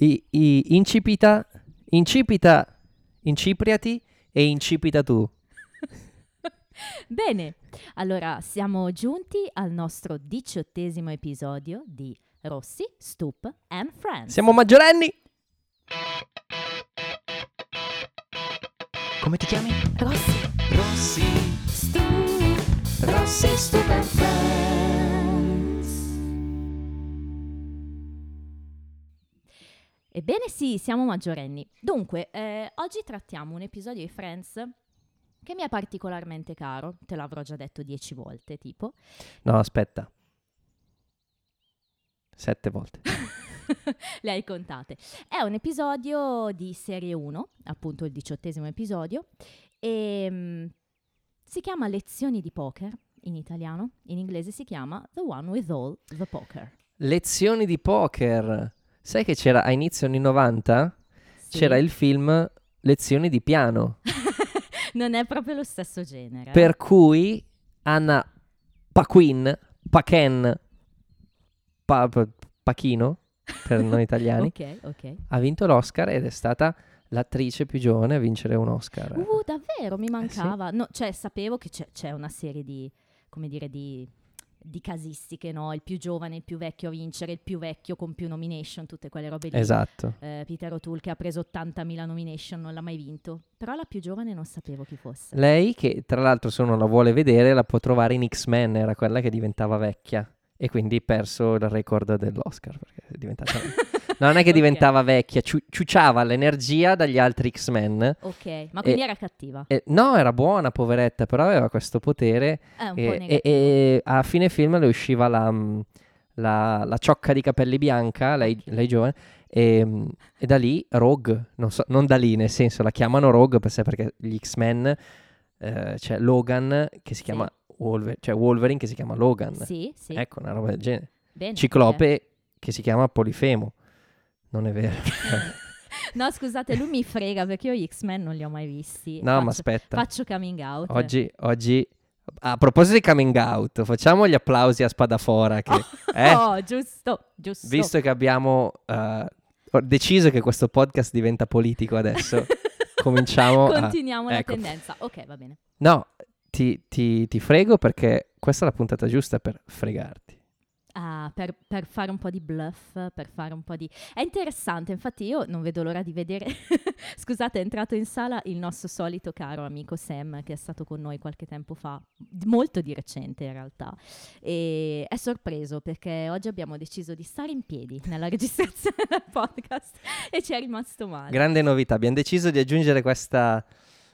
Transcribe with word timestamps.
I, 0.00 0.24
i- 0.30 0.64
incipita, 0.76 1.46
incipita, 1.90 2.78
incipriati 3.22 4.00
e 4.30 4.44
incipita 4.46 5.02
tu. 5.02 5.28
Bene, 7.08 7.56
allora 7.94 8.40
siamo 8.40 8.90
giunti 8.92 9.38
al 9.54 9.72
nostro 9.72 10.16
diciottesimo 10.20 11.10
episodio 11.10 11.82
di 11.86 12.16
Rossi, 12.42 12.84
Stoop 12.96 13.52
and 13.68 13.90
Friends. 13.92 14.32
Siamo 14.32 14.52
maggiorenni! 14.52 15.12
Come 19.20 19.36
ti 19.36 19.46
chiami? 19.46 19.70
Rossi, 19.98 20.32
Rossi. 20.70 21.22
Stoop, 21.66 22.62
Rossi, 23.00 23.48
Stoop 23.56 23.88
and 23.90 24.04
Friends. 24.04 25.07
Ebbene 30.10 30.48
sì, 30.48 30.78
siamo 30.78 31.04
maggiorenni. 31.04 31.68
Dunque, 31.80 32.30
eh, 32.30 32.72
oggi 32.76 33.02
trattiamo 33.04 33.54
un 33.54 33.62
episodio 33.62 34.02
di 34.02 34.08
Friends 34.08 34.62
che 35.42 35.54
mi 35.54 35.62
è 35.62 35.68
particolarmente 35.68 36.54
caro, 36.54 36.96
te 37.06 37.14
l'avrò 37.14 37.42
già 37.42 37.56
detto 37.56 37.82
dieci 37.82 38.14
volte, 38.14 38.58
tipo. 38.58 38.94
No, 39.42 39.58
aspetta. 39.58 40.10
Sette 42.34 42.70
volte. 42.70 43.00
Le 44.22 44.30
hai 44.30 44.44
contate. 44.44 44.96
È 45.26 45.40
un 45.42 45.54
episodio 45.54 46.50
di 46.52 46.72
serie 46.72 47.12
1, 47.12 47.48
appunto 47.64 48.04
il 48.04 48.12
diciottesimo 48.12 48.66
episodio, 48.66 49.26
e 49.78 50.28
mm, 50.30 50.66
si 51.44 51.60
chiama 51.60 51.88
Lezioni 51.88 52.40
di 52.40 52.52
poker 52.52 52.92
in 53.22 53.36
italiano, 53.36 53.90
in 54.04 54.18
inglese 54.18 54.50
si 54.52 54.64
chiama 54.64 55.06
The 55.12 55.20
One 55.20 55.50
with 55.50 55.70
All 55.70 55.98
the 56.04 56.26
Poker. 56.26 56.72
Lezioni 56.96 57.66
di 57.66 57.78
poker. 57.78 58.74
Sai 59.08 59.24
che 59.24 59.34
c'era 59.34 59.64
a 59.64 59.70
inizio 59.70 60.06
anni 60.06 60.18
90? 60.18 60.94
Sì. 61.34 61.56
C'era 61.60 61.78
il 61.78 61.88
film 61.88 62.46
Lezioni 62.80 63.30
di 63.30 63.40
piano. 63.40 64.00
non 64.92 65.14
è 65.14 65.24
proprio 65.24 65.54
lo 65.54 65.64
stesso 65.64 66.02
genere. 66.02 66.50
eh. 66.50 66.52
Per 66.52 66.76
cui 66.76 67.42
Anna 67.84 68.22
Paquin, 68.92 69.58
Pachen, 69.88 70.60
pa, 71.86 72.06
pa- 72.06 72.28
Pachino, 72.62 73.20
per 73.66 73.82
noi 73.82 74.02
italiani, 74.02 74.48
Ok, 74.54 74.78
ok. 74.82 75.14
ha 75.28 75.38
vinto 75.38 75.64
l'Oscar 75.64 76.10
ed 76.10 76.26
è 76.26 76.30
stata 76.30 76.76
l'attrice 77.08 77.64
più 77.64 77.78
giovane 77.78 78.16
a 78.16 78.18
vincere 78.18 78.56
un 78.56 78.68
Oscar. 78.68 79.16
Uh, 79.16 79.40
davvero, 79.42 79.96
mi 79.96 80.08
sì. 80.08 80.12
mancava. 80.12 80.70
No, 80.70 80.86
cioè, 80.90 81.12
sapevo 81.12 81.56
che 81.56 81.70
c'è, 81.70 81.88
c'è 81.92 82.10
una 82.10 82.28
serie 82.28 82.62
di, 82.62 82.92
come 83.30 83.48
dire, 83.48 83.70
di, 83.70 84.06
di 84.60 84.80
casistiche, 84.80 85.52
no? 85.52 85.72
Il 85.72 85.82
più 85.82 85.98
giovane, 85.98 86.36
il 86.36 86.42
più 86.42 86.58
vecchio 86.58 86.88
a 86.88 86.90
vincere, 86.90 87.32
il 87.32 87.40
più 87.42 87.58
vecchio 87.58 87.96
con 87.96 88.14
più 88.14 88.28
nomination, 88.28 88.86
tutte 88.86 89.08
quelle 89.08 89.28
robe 89.28 89.48
lì. 89.48 89.58
Esatto. 89.58 90.14
Eh, 90.20 90.44
Peter 90.46 90.72
O'Toole 90.72 91.00
che 91.00 91.10
ha 91.10 91.16
preso 91.16 91.46
80.000 91.52 92.06
nomination, 92.06 92.60
non 92.60 92.74
l'ha 92.74 92.80
mai 92.80 92.96
vinto. 92.96 93.42
Però 93.56 93.74
la 93.74 93.84
più 93.84 94.00
giovane 94.00 94.34
non 94.34 94.44
sapevo 94.44 94.84
chi 94.84 94.96
fosse. 94.96 95.36
Lei, 95.36 95.74
che 95.74 96.04
tra 96.06 96.20
l'altro 96.20 96.50
se 96.50 96.62
uno 96.62 96.76
la 96.76 96.86
vuole 96.86 97.12
vedere, 97.12 97.54
la 97.54 97.64
può 97.64 97.78
trovare 97.78 98.14
in 98.14 98.26
X-Men, 98.26 98.76
era 98.76 98.94
quella 98.94 99.20
che 99.20 99.30
diventava 99.30 99.76
vecchia. 99.76 100.30
E 100.56 100.68
quindi 100.68 101.00
perso 101.00 101.54
il 101.54 101.68
record 101.68 102.16
dell'Oscar. 102.16 102.78
Perché 102.78 103.02
è 103.14 103.16
diventata... 103.16 103.52
No, 104.18 104.26
non 104.26 104.36
è 104.36 104.42
che 104.42 104.52
diventava 104.52 105.02
vecchia, 105.02 105.40
ciu- 105.40 105.62
ciucciava 105.68 106.22
l'energia 106.24 106.94
dagli 106.94 107.18
altri 107.18 107.50
X-Men. 107.50 108.16
Ok, 108.20 108.68
ma 108.72 108.82
quindi 108.82 109.02
era 109.02 109.14
cattiva. 109.14 109.64
E- 109.68 109.82
no, 109.86 110.16
era 110.16 110.32
buona, 110.32 110.70
poveretta, 110.70 111.26
però 111.26 111.44
aveva 111.44 111.68
questo 111.70 112.00
potere. 112.00 112.60
È 112.76 112.88
un 112.88 112.94
po' 112.94 113.00
E, 113.00 113.26
e- 113.26 113.40
e 113.44 114.00
a 114.04 114.22
fine 114.22 114.48
film 114.48 114.78
le 114.78 114.86
usciva 114.86 115.28
la, 115.28 115.50
mm, 115.50 115.80
la- 116.34 116.84
la 116.84 116.98
ciocca 116.98 117.32
di 117.32 117.40
capelli 117.40 117.78
bianca, 117.78 118.36
lei, 118.36 118.56
Ok. 118.58 118.72
lei 118.74 118.88
giovane, 118.88 119.14
e, 119.48 119.84
mm, 119.84 120.06
e 120.38 120.46
da 120.46 120.56
lì 120.56 120.84
Rogue, 120.90 121.44
non, 121.56 121.70
so- 121.70 121.84
non 121.88 122.04
da 122.06 122.16
lì, 122.16 122.36
nel 122.36 122.50
senso 122.50 122.82
la 122.82 122.90
chiamano 122.90 123.30
Rogue 123.30 123.58
per 123.60 123.70
sé, 123.70 123.82
perché 123.82 124.14
gli 124.16 124.36
X-Men, 124.36 124.94
eh, 125.58 125.94
c'è 125.96 126.18
Logan 126.18 126.88
che 127.02 127.14
si 127.14 127.20
Sì. 127.20 127.22
chiama 127.24 127.50
Wolverine, 127.78 128.16
cioè 128.20 128.34
Wolverine 128.34 128.78
che 128.78 128.86
si 128.88 128.94
chiama 128.94 129.14
Logan. 129.14 129.54
Sì, 129.54 129.92
sì. 129.96 130.14
Ecco, 130.14 130.40
una 130.40 130.52
roba 130.52 130.70
del 130.70 130.78
genere. 130.80 131.10
Bene, 131.32 131.54
Ciclope 131.54 132.22
che 132.58 132.72
si 132.72 132.82
chiama 132.82 133.08
Polifemo. 133.08 133.72
Non 134.50 134.66
è 134.66 134.72
vero. 134.72 134.94
No, 136.14 136.30
scusate, 136.30 136.74
lui 136.74 136.88
mi 136.88 137.04
frega 137.04 137.44
perché 137.44 137.66
io 137.68 137.74
gli 137.74 137.86
X-Men 137.86 138.22
non 138.22 138.34
li 138.34 138.42
ho 138.42 138.48
mai 138.48 138.66
visti. 138.66 139.20
no, 139.22 139.32
ma 139.32 139.38
Faccio- 139.38 139.50
aspetta. 139.50 139.96
Faccio 139.96 140.24
coming 140.24 140.58
out. 140.60 140.90
Oggi, 140.90 141.30
oggi, 141.40 141.86
a 142.40 142.56
proposito 142.56 142.94
di 142.94 143.00
coming 143.02 143.34
out, 143.36 143.82
facciamo 143.84 144.26
gli 144.26 144.32
applausi 144.34 144.82
a 144.82 144.88
Spadafora. 144.88 145.60
Che, 145.60 145.84
eh, 146.14 146.32
Oh, 146.34 146.62
giusto, 146.62 147.32
giusto. 147.34 147.66
visto 147.68 148.00
che 148.00 148.08
abbiamo 148.08 148.72
ho 148.86 149.80
deciso 149.82 150.30
che 150.30 150.40
questo 150.40 150.68
podcast 150.68 151.12
diventa 151.12 151.46
politico 151.46 151.96
adesso, 151.96 152.46
cominciamo 153.02 153.66
a... 153.66 153.80
Continuiamo 153.80 154.30
la 154.30 154.38
ecco. 154.38 154.52
tendenza. 154.52 154.94
Ok, 154.98 155.26
va 155.26 155.36
bene. 155.36 155.58
No, 155.78 156.06
ti, 156.48 156.84
ti- 156.88 157.28
ti 157.28 157.40
frego 157.40 157.76
perché 157.76 158.30
questa 158.38 158.64
è 158.64 158.68
la 158.68 158.74
puntata 158.74 159.06
giusta 159.06 159.38
per 159.40 159.60
fregarti. 159.66 160.37
Ah, 161.00 161.30
per, 161.32 161.54
per 161.64 161.86
fare 161.86 162.10
un 162.10 162.18
po' 162.18 162.28
di 162.28 162.40
bluff, 162.40 162.90
per 163.14 163.28
fare 163.32 163.54
un 163.54 163.62
po' 163.62 163.76
di... 163.76 163.88
È 164.12 164.20
interessante, 164.20 164.90
infatti 164.90 165.26
io 165.26 165.44
non 165.46 165.62
vedo 165.62 165.84
l'ora 165.84 166.02
di 166.02 166.12
vedere... 166.12 166.46
Scusate, 167.16 167.60
è 167.60 167.62
entrato 167.62 167.94
in 167.94 168.04
sala 168.04 168.40
il 168.46 168.56
nostro 168.56 168.88
solito 168.88 169.32
caro 169.32 169.64
amico 169.64 169.94
Sam 169.94 170.42
che 170.42 170.54
è 170.54 170.56
stato 170.56 170.82
con 170.82 171.00
noi 171.00 171.18
qualche 171.18 171.46
tempo 171.46 171.74
fa, 171.74 172.02
molto 172.46 172.80
di 172.80 172.94
recente 172.94 173.44
in 173.44 173.52
realtà, 173.52 173.96
e 174.40 175.06
è 175.08 175.14
sorpreso 175.14 175.80
perché 175.80 176.28
oggi 176.30 176.48
abbiamo 176.48 176.76
deciso 176.76 177.14
di 177.14 177.22
stare 177.22 177.52
in 177.52 177.62
piedi 177.62 178.02
nella 178.06 178.26
registrazione 178.28 179.04
del 179.08 179.22
podcast 179.30 180.00
e 180.30 180.42
ci 180.42 180.52
è 180.52 180.58
rimasto 180.58 181.06
male. 181.06 181.30
Grande 181.30 181.62
novità, 181.62 181.94
abbiamo 181.94 182.16
deciso 182.16 182.50
di 182.50 182.58
aggiungere 182.58 183.02
questa, 183.02 183.64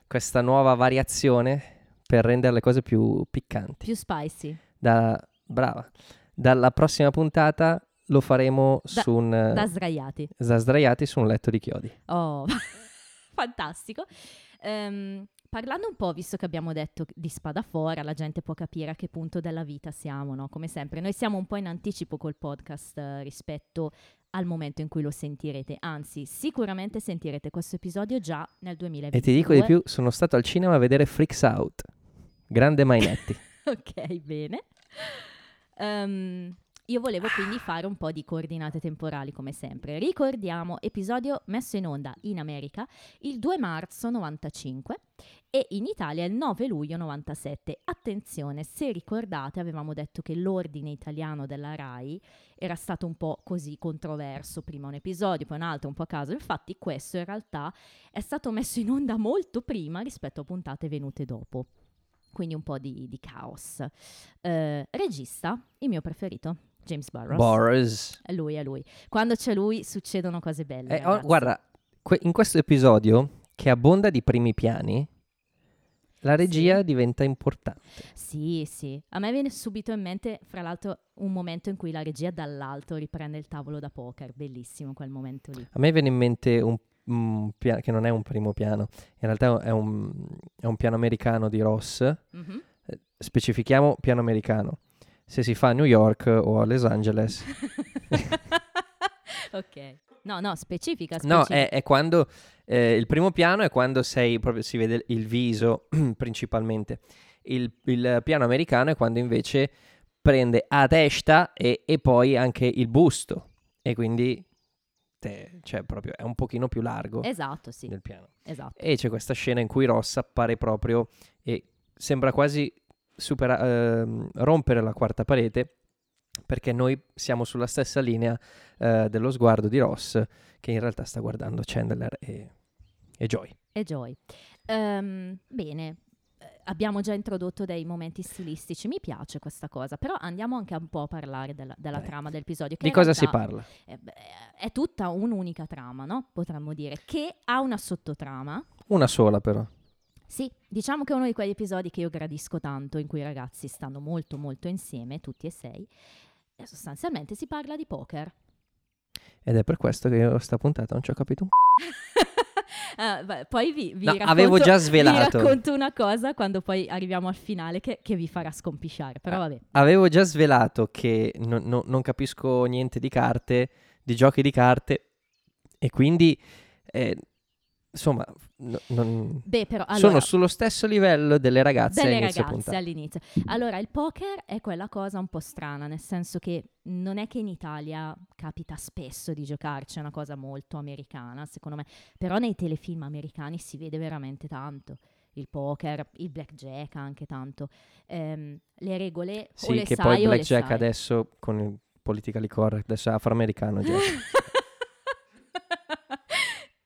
questa 0.07 0.43
nuova 0.43 0.75
variazione 0.75 1.63
per 2.07 2.27
rendere 2.27 2.53
le 2.53 2.61
cose 2.61 2.83
più 2.83 3.25
piccanti. 3.31 3.87
Più 3.87 3.95
spicy, 3.95 4.55
Da, 4.77 5.19
brava. 5.47 5.91
Dalla 6.35 6.71
prossima 6.71 7.11
puntata 7.11 7.81
lo 8.09 8.21
faremo 8.21 8.81
Da- 8.85 9.01
su 9.03 9.15
un... 9.15 9.31
da 9.31 9.67
sdraiati. 9.67 10.29
da 10.37 10.57
sdraiati 10.59 11.07
su 11.07 11.21
un 11.21 11.27
letto 11.27 11.51
di 11.51 11.59
chiodi. 11.59 11.93
Oh, 12.07 12.45
fantastico. 13.35 14.05
Ehm, 14.61 15.27
parlando 15.49 15.89
un 15.89 15.95
po', 15.97 16.13
visto 16.13 16.37
che 16.37 16.45
abbiamo 16.45 16.73
detto 16.73 17.05
di 17.15 17.29
Spadafora, 17.29 18.03
la 18.03 18.15
gente 18.15 18.43
può 18.43 18.55
capire 18.55 18.91
a 18.91 18.95
che 18.95 19.09
punto 19.09 19.41
della 19.41 19.63
vita 19.65 19.91
siamo, 19.91 20.35
no? 20.35 20.49
Come 20.49 20.69
sempre, 20.69 21.01
noi 21.01 21.13
siamo 21.13 21.39
un 21.39 21.47
po' 21.47 21.57
in 21.57 21.67
anticipo 21.67 22.17
col 22.17 22.37
podcast 22.37 22.99
eh, 22.99 23.23
rispetto 23.23 23.91
al 24.31 24.47
momento 24.47 24.81
in 24.81 24.89
cui 24.89 25.03
lo 25.03 25.11
sentirete. 25.13 25.77
Anzi, 25.79 26.27
sicuramente 26.27 26.99
sentirete 26.99 27.51
questo 27.51 27.77
episodio 27.77 28.19
già 28.19 28.47
nel 28.61 28.77
2022. 28.77 29.19
E 29.19 29.23
ti 29.23 29.33
dico 29.33 29.53
di 29.55 29.63
più, 29.63 29.81
sono 29.85 30.11
stato 30.11 30.35
al 30.37 30.43
cinema 30.43 30.75
a 30.75 30.79
vedere 30.79 31.07
Freaks 31.07 31.43
Out. 31.43 31.83
Grande 32.47 32.85
Mainetti. 32.85 33.37
ok, 33.65 34.13
bene. 34.21 34.65
Ehm, 35.77 36.55
io 36.89 37.01
volevo 37.01 37.29
quindi 37.35 37.59
fare 37.59 37.87
un 37.87 37.97
po' 37.97 38.13
di 38.13 38.25
coordinate 38.25 38.79
temporali 38.79 39.33
come 39.33 39.53
sempre. 39.53 39.99
Ricordiamo, 39.99 40.79
episodio 40.83 41.41
messo 41.47 41.79
in 41.79 41.87
onda 41.87 42.15
in 42.23 42.39
America 42.39 42.87
il 43.21 43.39
2 43.39 43.57
marzo 43.57 44.11
95 44.11 44.99
e 45.49 45.67
in 45.71 45.87
Italia 45.87 46.27
il 46.27 46.35
9 46.35 46.67
luglio 46.67 46.99
97. 46.99 47.81
Attenzione, 47.85 48.65
se 48.65 48.93
ricordate 48.93 49.61
avevamo 49.61 49.95
detto 49.95 50.21
che 50.21 50.35
l'ordine 50.35 50.91
italiano 50.91 51.47
della 51.47 51.75
RAI 51.75 52.21
era 52.55 52.75
stato 52.75 53.07
un 53.07 53.15
po' 53.15 53.41
così 53.43 53.79
controverso, 53.79 54.61
prima 54.61 54.89
un 54.89 54.95
episodio, 54.95 55.47
poi 55.47 55.57
un 55.57 55.63
altro, 55.63 55.89
un 55.89 55.95
po' 55.95 56.03
a 56.03 56.07
caso. 56.07 56.33
Infatti 56.33 56.77
questo 56.79 57.17
in 57.17 57.25
realtà 57.25 57.73
è 58.11 58.21
stato 58.21 58.51
messo 58.51 58.79
in 58.79 58.91
onda 58.91 59.17
molto 59.17 59.63
prima 59.63 60.01
rispetto 60.01 60.43
a 60.43 60.45
puntate 60.45 60.89
venute 60.89 61.25
dopo. 61.25 61.65
Quindi 62.35 62.55
un 62.55 62.63
po' 62.63 62.79
di, 62.79 63.07
di 63.09 63.19
caos. 63.21 63.83
Eh, 64.41 64.87
regista, 64.91 65.59
il 65.79 65.89
mio 65.89 66.01
preferito, 66.03 66.57
James 66.85 67.09
Burrows. 67.11 67.37
Boris. 67.39 68.21
È 68.23 68.33
lui, 68.33 68.55
è 68.57 68.63
lui. 68.63 68.85
Quando 69.09 69.37
c'è 69.37 69.55
lui 69.55 69.85
succedono 69.85 70.41
cose 70.41 70.65
belle. 70.67 71.01
Eh, 71.01 71.07
oh, 71.07 71.21
guarda, 71.21 71.59
que- 72.03 72.19
in 72.23 72.33
questo 72.33 72.59
episodio, 72.59 73.41
che 73.55 73.71
abbonda 73.71 74.11
di 74.11 74.23
primi 74.23 74.53
piani, 74.53 75.07
la 76.21 76.35
regia 76.37 76.79
Sì. 76.79 76.85
diventa 76.85 77.23
importante. 77.23 77.81
Sì, 78.15 78.65
sì. 78.67 79.01
A 79.11 79.19
me 79.19 79.31
viene 79.31 79.51
subito 79.51 79.93
in 79.93 80.01
mente, 80.01 80.41
fra 80.45 80.63
l'altro, 80.63 80.99
un 81.15 81.33
momento 81.33 81.69
in 81.69 81.77
cui 81.77 81.93
la 81.93 82.03
regia 82.03 82.31
dall'alto 82.31 82.97
riprende 82.97 83.39
il 83.39 83.47
tavolo 83.47 83.79
da 83.79 83.91
poker. 83.91 84.33
Bellissimo 84.35 84.93
quel 84.93 85.11
momento 85.11 85.53
lì. 85.53 85.65
A 85.71 85.79
me 85.79 85.93
viene 85.93 86.09
in 86.09 86.17
mente 86.17 86.61
un, 86.61 86.77
un 87.07 87.51
piano, 87.59 87.81
che 87.81 87.93
non 87.93 88.07
è 88.07 88.11
un 88.11 88.23
primo 88.23 88.53
piano, 88.53 88.89
in 89.21 89.29
realtà 89.29 89.61
è 89.61 89.71
un, 89.71 90.13
è 90.61 90.67
un 90.67 90.77
piano 90.77 90.97
americano 90.97 91.49
di 91.49 91.61
Ross. 91.61 92.01
Mhm. 92.31 92.63
Eh, 92.87 93.01
Specifichiamo 93.19 93.97
piano 94.01 94.21
americano. 94.21 94.79
Se 95.27 95.43
si 95.43 95.55
fa 95.55 95.69
a 95.69 95.73
New 95.73 95.85
York 95.87 96.27
o 96.27 96.61
a 96.61 96.67
Los 96.67 96.85
Angeles. 96.85 97.45
ok. 99.53 99.97
No, 100.23 100.41
no, 100.41 100.55
specifica, 100.55 101.17
No, 101.23 101.43
specifica. 101.45 101.69
è, 101.69 101.77
è 101.79 101.83
quando 101.83 102.27
eh, 102.65 102.95
il 102.95 103.07
primo 103.07 103.31
piano 103.31 103.63
è 103.63 103.69
quando 103.71 104.03
sei 104.03 104.39
proprio 104.39 104.63
si 104.63 104.77
vede 104.79 105.05
il 105.09 105.27
viso 105.27 105.89
principalmente. 106.17 107.01
Il, 107.43 107.71
il 107.85 108.21
piano 108.25 108.45
americano 108.45 108.91
è 108.91 108.97
quando 108.97 109.19
invece 109.19 109.71
prende 110.21 110.65
a 110.67 110.87
testa 110.87 111.53
e, 111.53 111.83
e 111.85 111.99
poi 111.99 112.37
anche 112.39 112.65
il 112.65 112.89
busto 112.89 113.51
e 113.83 113.95
quindi 113.95 114.43
parte, 115.29 115.59
cioè 115.63 115.83
proprio 115.83 116.13
è 116.17 116.23
un 116.23 116.35
pochino 116.35 116.69
più 116.69 116.81
largo 116.83 117.23
Esatto, 117.23 117.71
sì, 117.71 117.89
del 117.89 118.03
piano. 118.03 118.29
esatto. 118.43 118.79
E 118.79 118.97
c'è 118.97 119.09
questa 119.09 119.35
scena 119.35 119.61
in 119.61 119.67
cui 119.69 119.87
Ross 119.87 120.17
appare 120.17 120.57
proprio 120.57 121.09
e 121.43 121.65
sembra 121.95 122.33
quasi 122.33 122.73
supera- 123.17 123.59
ehm, 124.03 124.31
rompere 124.35 124.81
la 124.81 124.93
quarta 124.93 125.25
parete 125.25 125.77
perché 126.47 126.73
noi 126.73 127.01
siamo 127.15 127.45
sulla 127.45 127.67
stessa 127.67 128.01
linea 128.01 128.39
eh, 128.79 129.09
dello 129.09 129.31
sguardo 129.31 129.69
di 129.69 129.79
Ross 129.79 130.21
che 130.61 130.71
in 130.73 130.81
realtà 130.81 131.05
sta 131.05 131.21
guardando 131.21 131.63
Chandler 131.65 132.17
e, 132.21 132.51
e 133.17 133.27
Joy. 133.27 133.51
E 133.73 133.83
Joy. 133.85 134.17
Ehm, 134.67 135.39
bene, 135.47 135.89
eh, 135.89 135.97
abbiamo 136.65 137.01
già 137.01 137.13
introdotto 137.13 137.65
dei 137.65 137.85
momenti 137.85 138.23
stilistici, 138.23 138.89
mi 138.89 139.01
piace 139.01 139.39
questa 139.39 139.69
cosa, 139.69 139.97
però 139.97 140.15
andiamo 140.19 140.57
anche 140.57 140.75
un 140.75 140.89
po' 140.89 141.03
a 141.03 141.07
parlare 141.07 141.55
della, 141.55 141.75
della 141.77 142.01
trama 142.01 142.31
dell'episodio. 142.31 142.77
Di 142.79 142.91
cosa 142.91 143.15
si 143.15 143.29
parla? 143.29 143.65
È, 143.85 143.99
è 144.59 144.73
tutta 144.73 145.09
un'unica 145.09 145.67
trama, 145.67 146.05
no? 146.05 146.29
Potremmo 146.33 146.75
dire, 146.75 147.01
che 147.05 147.37
ha 147.45 147.61
una 147.61 147.77
sottotrama. 147.77 148.65
Una 148.89 149.07
sola 149.07 149.41
però. 149.41 149.65
Sì, 150.27 150.51
diciamo 150.69 151.05
che 151.05 151.13
è 151.13 151.17
uno 151.17 151.27
di 151.27 151.33
quegli 151.33 151.51
episodi 151.51 151.91
che 151.91 152.01
io 152.01 152.09
gradisco 152.09 152.59
tanto, 152.59 152.99
in 152.99 153.07
cui 153.07 153.21
i 153.21 153.23
ragazzi 153.25 153.69
stanno 153.69 154.01
molto 154.01 154.37
molto 154.37 154.69
insieme, 154.69 155.21
tutti 155.21 155.47
e 155.47 155.51
sei, 155.51 155.87
e 156.57 156.67
sostanzialmente 156.67 157.35
si 157.35 157.47
parla 157.47 157.77
di 157.77 157.87
poker. 157.87 158.33
Ed 159.43 159.57
è 159.57 159.63
per 159.63 159.77
questo 159.77 160.09
che 160.09 160.17
io 160.17 160.39
sta 160.39 160.57
puntata 160.57 160.95
non 160.95 161.03
ci 161.03 161.11
ho 161.11 161.15
capito 161.15 161.45
un 161.45 161.51
Beh, 163.25 163.47
poi 163.49 163.73
vi, 163.73 163.93
vi 163.95 164.05
No, 164.05 164.13
racconto, 164.13 164.33
avevo 164.33 164.59
già 164.59 164.77
svelato. 164.79 165.39
Vi 165.39 165.45
racconto 165.45 165.73
una 165.73 165.93
cosa 165.93 166.35
quando 166.35 166.61
poi 166.61 166.89
arriviamo 166.89 167.29
al 167.29 167.35
finale 167.35 167.81
che, 167.81 167.99
che 168.03 168.15
vi 168.17 168.29
farà 168.29 168.51
scompisciare, 168.51 169.21
però 169.21 169.39
vabbè. 169.39 169.59
Avevo 169.73 170.09
già 170.09 170.23
svelato 170.25 170.89
che 170.91 171.33
non- 171.39 171.63
non- 171.65 171.83
non 171.87 172.03
capisco 172.03 172.65
niente 172.65 172.99
di 172.99 173.09
carte, 173.09 173.69
di 174.03 174.15
giochi 174.15 174.43
di 174.43 174.51
carte, 174.51 175.05
e 175.79 175.91
quindi, 175.91 176.39
eh, 176.87 177.17
insomma, 177.95 178.27
no- 178.57 178.81
non- 178.89 179.41
Beh, 179.45 179.67
però 179.67 179.85
allora, 179.87 180.09
sono 180.09 180.21
sullo 180.21 180.49
stesso 180.49 180.87
livello 180.89 181.39
delle 181.39 181.63
ragazze 181.63 182.03
delle 182.03 182.17
all'inizio 182.17 182.43
ragazze 182.43 182.77
all'inizio. 182.77 183.21
Allora, 183.47 183.79
il 183.79 183.89
poker 183.89 184.43
è 184.45 184.61
quella 184.61 184.89
cosa 184.89 185.21
un 185.21 185.29
po' 185.29 185.39
strana, 185.39 185.87
nel 185.87 186.01
senso 186.01 186.39
che 186.41 186.65
non 186.83 187.19
è 187.19 187.29
che 187.29 187.39
in 187.39 187.47
Italia 187.47 188.15
capita 188.35 188.75
spesso 188.77 189.33
di 189.33 189.45
giocarci, 189.45 189.99
è 189.99 190.01
una 190.01 190.11
cosa 190.11 190.35
molto 190.35 190.77
americana, 190.77 191.47
secondo 191.47 191.77
me, 191.77 191.87
però 192.19 192.39
nei 192.39 192.55
telefilm 192.57 193.05
americani 193.05 193.59
si 193.59 193.77
vede 193.77 193.97
veramente 193.97 194.49
tanto. 194.49 194.99
Il 195.37 195.49
poker, 195.49 196.07
il 196.19 196.31
blackjack 196.31 196.95
anche 196.97 197.27
tanto. 197.27 197.69
Ehm, 198.07 198.59
le 198.77 198.99
regole 198.99 199.41
o 199.41 199.47
Sì, 199.55 199.75
le 199.75 199.83
che 199.85 199.95
sai 199.95 200.05
poi 200.05 200.15
o 200.15 200.19
le 200.19 200.27
Blackjack 200.37 200.71
adesso, 200.71 201.31
con 201.39 201.59
il 201.61 201.77
politically 202.03 202.47
correct, 202.47 202.85
adesso 202.85 203.11
afroamericano 203.11 203.81
già. 203.83 203.93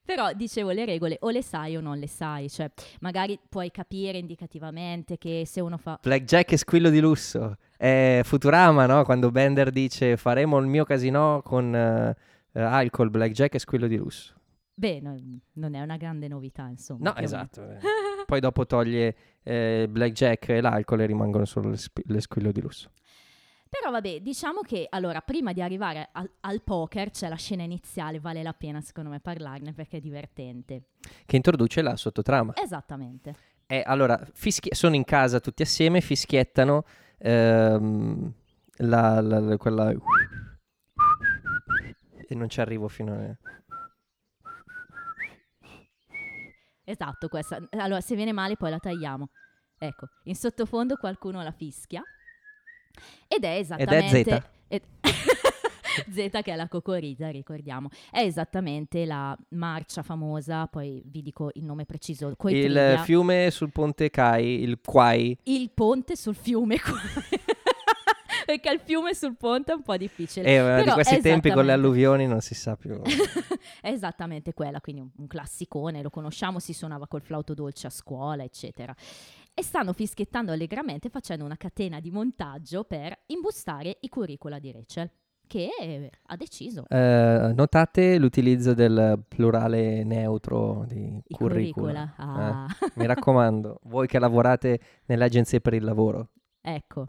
Però 0.08 0.32
dicevo 0.32 0.70
le 0.70 0.86
regole 0.86 1.18
o 1.20 1.28
le 1.28 1.42
sai 1.42 1.76
o 1.76 1.82
non 1.82 1.98
le 1.98 2.08
sai, 2.08 2.48
cioè 2.48 2.70
magari 3.00 3.38
puoi 3.46 3.70
capire 3.70 4.16
indicativamente 4.16 5.18
che 5.18 5.42
se 5.44 5.60
uno 5.60 5.76
fa 5.76 5.98
Blackjack 6.00 6.52
è 6.52 6.56
squillo 6.56 6.88
di 6.88 6.98
lusso. 6.98 7.58
È 7.76 8.22
Futurama, 8.24 8.86
no? 8.86 9.04
Quando 9.04 9.30
Bender 9.30 9.70
dice 9.70 10.16
faremo 10.16 10.56
il 10.60 10.66
mio 10.66 10.84
casino 10.86 11.42
con 11.44 11.74
eh, 11.74 12.16
alcol, 12.52 13.10
Blackjack 13.10 13.56
è 13.56 13.58
squillo 13.58 13.86
di 13.86 13.98
lusso. 13.98 14.32
beh, 14.72 15.00
no- 15.00 15.40
non 15.52 15.74
è 15.74 15.82
una 15.82 15.98
grande 15.98 16.26
novità, 16.26 16.66
insomma. 16.68 17.10
No, 17.10 17.16
esatto. 17.16 17.68
eh. 17.68 17.76
Poi 18.24 18.40
dopo 18.40 18.64
toglie 18.64 19.14
eh, 19.42 19.86
Blackjack 19.90 20.48
e 20.48 20.60
l'alcol 20.62 21.02
e 21.02 21.06
rimangono 21.06 21.44
solo 21.44 21.68
le, 21.68 21.76
spi- 21.76 22.02
le 22.06 22.20
squillo 22.22 22.50
di 22.50 22.62
lusso. 22.62 22.90
Però 23.68 23.90
vabbè, 23.90 24.20
diciamo 24.20 24.60
che 24.60 24.86
allora 24.88 25.20
prima 25.20 25.52
di 25.52 25.60
arrivare 25.60 26.08
al, 26.12 26.30
al 26.40 26.62
poker 26.62 27.10
c'è 27.10 27.28
la 27.28 27.36
scena 27.36 27.62
iniziale, 27.62 28.18
vale 28.18 28.42
la 28.42 28.54
pena 28.54 28.80
secondo 28.80 29.10
me 29.10 29.20
parlarne 29.20 29.72
perché 29.74 29.98
è 29.98 30.00
divertente. 30.00 30.88
Che 31.26 31.36
introduce 31.36 31.82
la 31.82 31.96
sottotrama. 31.96 32.54
Esattamente. 32.56 33.34
Eh, 33.66 33.82
allora, 33.84 34.18
fischie- 34.32 34.74
sono 34.74 34.94
in 34.94 35.04
casa 35.04 35.40
tutti 35.40 35.62
assieme, 35.62 36.00
fischiettano 36.00 36.84
ehm, 37.18 38.32
la, 38.78 39.20
la- 39.20 39.40
la- 39.40 39.56
quella... 39.58 39.90
E 42.30 42.34
non 42.34 42.48
ci 42.48 42.60
arrivo 42.60 42.88
fino 42.88 43.12
a... 43.14 43.36
Esatto, 46.84 47.28
questa. 47.28 47.58
Allora, 47.70 48.00
se 48.00 48.14
viene 48.16 48.32
male 48.32 48.56
poi 48.56 48.70
la 48.70 48.78
tagliamo. 48.78 49.28
Ecco, 49.76 50.06
in 50.24 50.34
sottofondo 50.34 50.96
qualcuno 50.96 51.42
la 51.42 51.52
fischia. 51.52 52.02
Ed 53.26 53.44
è 53.44 53.58
esattamente... 53.58 54.42
Ed- 54.68 54.82
Zeta 56.12 56.42
che 56.42 56.52
è 56.52 56.56
la 56.56 56.68
cocorita, 56.68 57.28
ricordiamo. 57.30 57.88
È 58.10 58.20
esattamente 58.20 59.04
la 59.04 59.36
marcia 59.50 60.02
famosa, 60.02 60.66
poi 60.66 61.02
vi 61.04 61.22
dico 61.22 61.50
il 61.54 61.64
nome 61.64 61.84
preciso, 61.84 62.32
coi 62.36 62.54
Il 62.54 63.00
fiume 63.04 63.50
sul 63.50 63.72
ponte 63.72 64.10
Kai, 64.10 64.62
il 64.62 64.78
Quai, 64.84 65.36
il 65.44 65.70
ponte 65.70 66.16
sul 66.16 66.34
fiume 66.34 66.78
qua. 66.78 66.98
Perché 68.46 68.70
il 68.70 68.80
fiume 68.82 69.14
sul 69.14 69.36
ponte 69.36 69.72
è 69.72 69.74
un 69.74 69.82
po' 69.82 69.96
difficile. 69.98 70.46
eh, 70.46 70.76
di 70.76 70.82
Però 70.82 70.94
questi 70.94 71.20
tempi 71.20 71.50
con 71.50 71.66
le 71.66 71.72
alluvioni 71.72 72.26
non 72.26 72.40
si 72.40 72.54
sa 72.54 72.76
più. 72.76 72.98
è 73.82 73.90
esattamente 73.90 74.54
quella, 74.54 74.80
quindi 74.80 75.02
un, 75.02 75.10
un 75.18 75.26
classicone, 75.26 76.00
lo 76.00 76.08
conosciamo, 76.08 76.58
si 76.58 76.72
suonava 76.72 77.06
col 77.06 77.20
flauto 77.20 77.52
dolce 77.52 77.88
a 77.88 77.90
scuola, 77.90 78.42
eccetera. 78.44 78.94
E 79.58 79.62
stanno 79.64 79.92
fischiettando 79.92 80.52
allegramente 80.52 81.08
facendo 81.08 81.44
una 81.44 81.56
catena 81.56 81.98
di 81.98 82.12
montaggio 82.12 82.84
per 82.84 83.22
imbustare 83.26 83.96
i 84.02 84.08
curricula 84.08 84.60
di 84.60 84.70
Rachel, 84.70 85.10
che 85.48 85.68
eh, 85.80 86.10
ha 86.26 86.36
deciso. 86.36 86.84
Eh, 86.88 87.52
notate 87.56 88.18
l'utilizzo 88.18 88.72
del 88.72 89.20
plurale 89.26 90.04
neutro 90.04 90.84
di 90.86 91.20
I 91.26 91.34
curricula. 91.34 92.14
curricula. 92.14 92.14
Ah, 92.16 92.66
Mi 92.94 93.06
raccomando, 93.06 93.80
voi 93.86 94.06
che 94.06 94.20
lavorate 94.20 94.78
nelle 95.06 95.24
agenzie 95.24 95.60
per 95.60 95.74
il 95.74 95.82
lavoro. 95.82 96.28
ecco. 96.60 97.08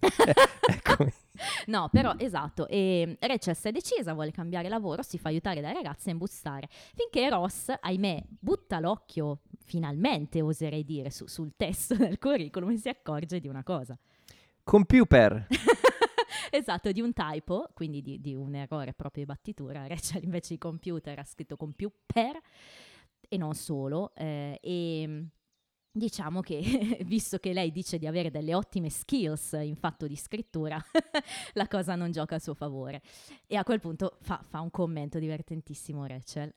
Eccomi. 0.68 1.10
No, 1.66 1.88
però 1.90 2.14
esatto. 2.16 2.66
E 2.66 3.16
Rachel 3.20 3.54
si 3.54 3.68
è 3.68 3.72
decisa, 3.72 4.14
vuole 4.14 4.30
cambiare 4.30 4.68
lavoro, 4.70 5.02
si 5.02 5.18
fa 5.18 5.28
aiutare 5.28 5.60
dai 5.60 5.74
ragazzi 5.74 6.08
a 6.08 6.12
imbustare. 6.12 6.66
Finché 6.70 7.28
Ross, 7.28 7.70
ahimè, 7.78 8.24
butta 8.26 8.80
l'occhio, 8.80 9.40
finalmente 9.66 10.40
oserei 10.40 10.84
dire, 10.84 11.10
su- 11.10 11.26
sul 11.26 11.52
testo 11.56 11.94
del 11.98 12.18
curriculum 12.18 12.74
si 12.76 12.88
accorge 12.88 13.40
di 13.40 13.48
una 13.48 13.62
cosa. 13.62 13.98
Computer. 14.62 15.46
esatto, 16.50 16.92
di 16.92 17.00
un 17.00 17.12
typo, 17.12 17.68
quindi 17.74 18.00
di, 18.00 18.20
di 18.20 18.34
un 18.34 18.54
errore 18.54 18.94
proprio 18.94 19.24
di 19.24 19.30
battitura. 19.30 19.86
Rachel 19.88 20.22
invece 20.22 20.54
di 20.54 20.58
computer 20.58 21.18
ha 21.18 21.24
scritto 21.24 21.56
computer 21.56 22.40
e 23.28 23.36
non 23.36 23.54
solo. 23.54 24.12
eh, 24.14 24.58
e 24.62 25.26
diciamo 25.90 26.42
che, 26.42 27.00
visto 27.04 27.38
che 27.38 27.52
lei 27.52 27.72
dice 27.72 27.98
di 27.98 28.06
avere 28.06 28.30
delle 28.30 28.54
ottime 28.54 28.90
skills 28.90 29.52
in 29.60 29.76
fatto 29.76 30.06
di 30.06 30.16
scrittura, 30.16 30.82
la 31.54 31.66
cosa 31.66 31.94
non 31.94 32.12
gioca 32.12 32.36
a 32.36 32.38
suo 32.38 32.54
favore. 32.54 33.02
E 33.46 33.56
a 33.56 33.64
quel 33.64 33.80
punto 33.80 34.18
fa, 34.20 34.42
fa 34.46 34.60
un 34.60 34.70
commento 34.70 35.18
divertentissimo 35.18 36.04
Rachel. 36.06 36.54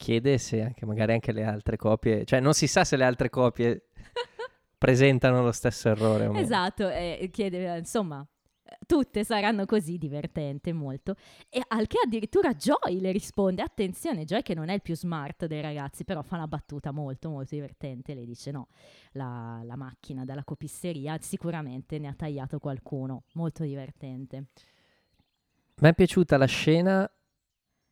Chiede 0.00 0.38
se 0.38 0.62
anche 0.62 0.86
magari 0.86 1.12
anche 1.12 1.30
le 1.30 1.44
altre 1.44 1.76
copie, 1.76 2.24
cioè 2.24 2.40
non 2.40 2.54
si 2.54 2.66
sa 2.66 2.84
se 2.84 2.96
le 2.96 3.04
altre 3.04 3.28
copie 3.28 3.88
presentano 4.78 5.42
lo 5.42 5.52
stesso 5.52 5.90
errore 5.90 6.24
o 6.24 6.32
meno. 6.32 6.42
Esatto, 6.42 6.88
e 6.88 7.28
chiede, 7.30 7.74
eh, 7.74 7.78
insomma, 7.80 8.26
eh, 8.64 8.78
tutte 8.86 9.24
saranno 9.24 9.66
così, 9.66 9.98
divertente 9.98 10.72
molto. 10.72 11.16
E 11.50 11.60
al 11.68 11.86
che 11.86 11.98
addirittura 12.02 12.54
Joy 12.54 12.98
le 12.98 13.12
risponde, 13.12 13.60
attenzione, 13.60 14.24
Joy 14.24 14.40
che 14.40 14.54
non 14.54 14.70
è 14.70 14.72
il 14.72 14.80
più 14.80 14.96
smart 14.96 15.44
dei 15.44 15.60
ragazzi, 15.60 16.04
però 16.04 16.22
fa 16.22 16.36
una 16.36 16.48
battuta 16.48 16.92
molto 16.92 17.28
molto 17.28 17.54
divertente, 17.54 18.14
le 18.14 18.24
dice 18.24 18.50
no, 18.50 18.68
la, 19.12 19.60
la 19.64 19.76
macchina 19.76 20.24
della 20.24 20.44
copisteria 20.44 21.18
sicuramente 21.20 21.98
ne 21.98 22.08
ha 22.08 22.14
tagliato 22.14 22.58
qualcuno, 22.58 23.24
molto 23.34 23.64
divertente. 23.64 24.46
Mi 25.76 25.88
è 25.90 25.94
piaciuta 25.94 26.38
la 26.38 26.46
scena 26.46 27.10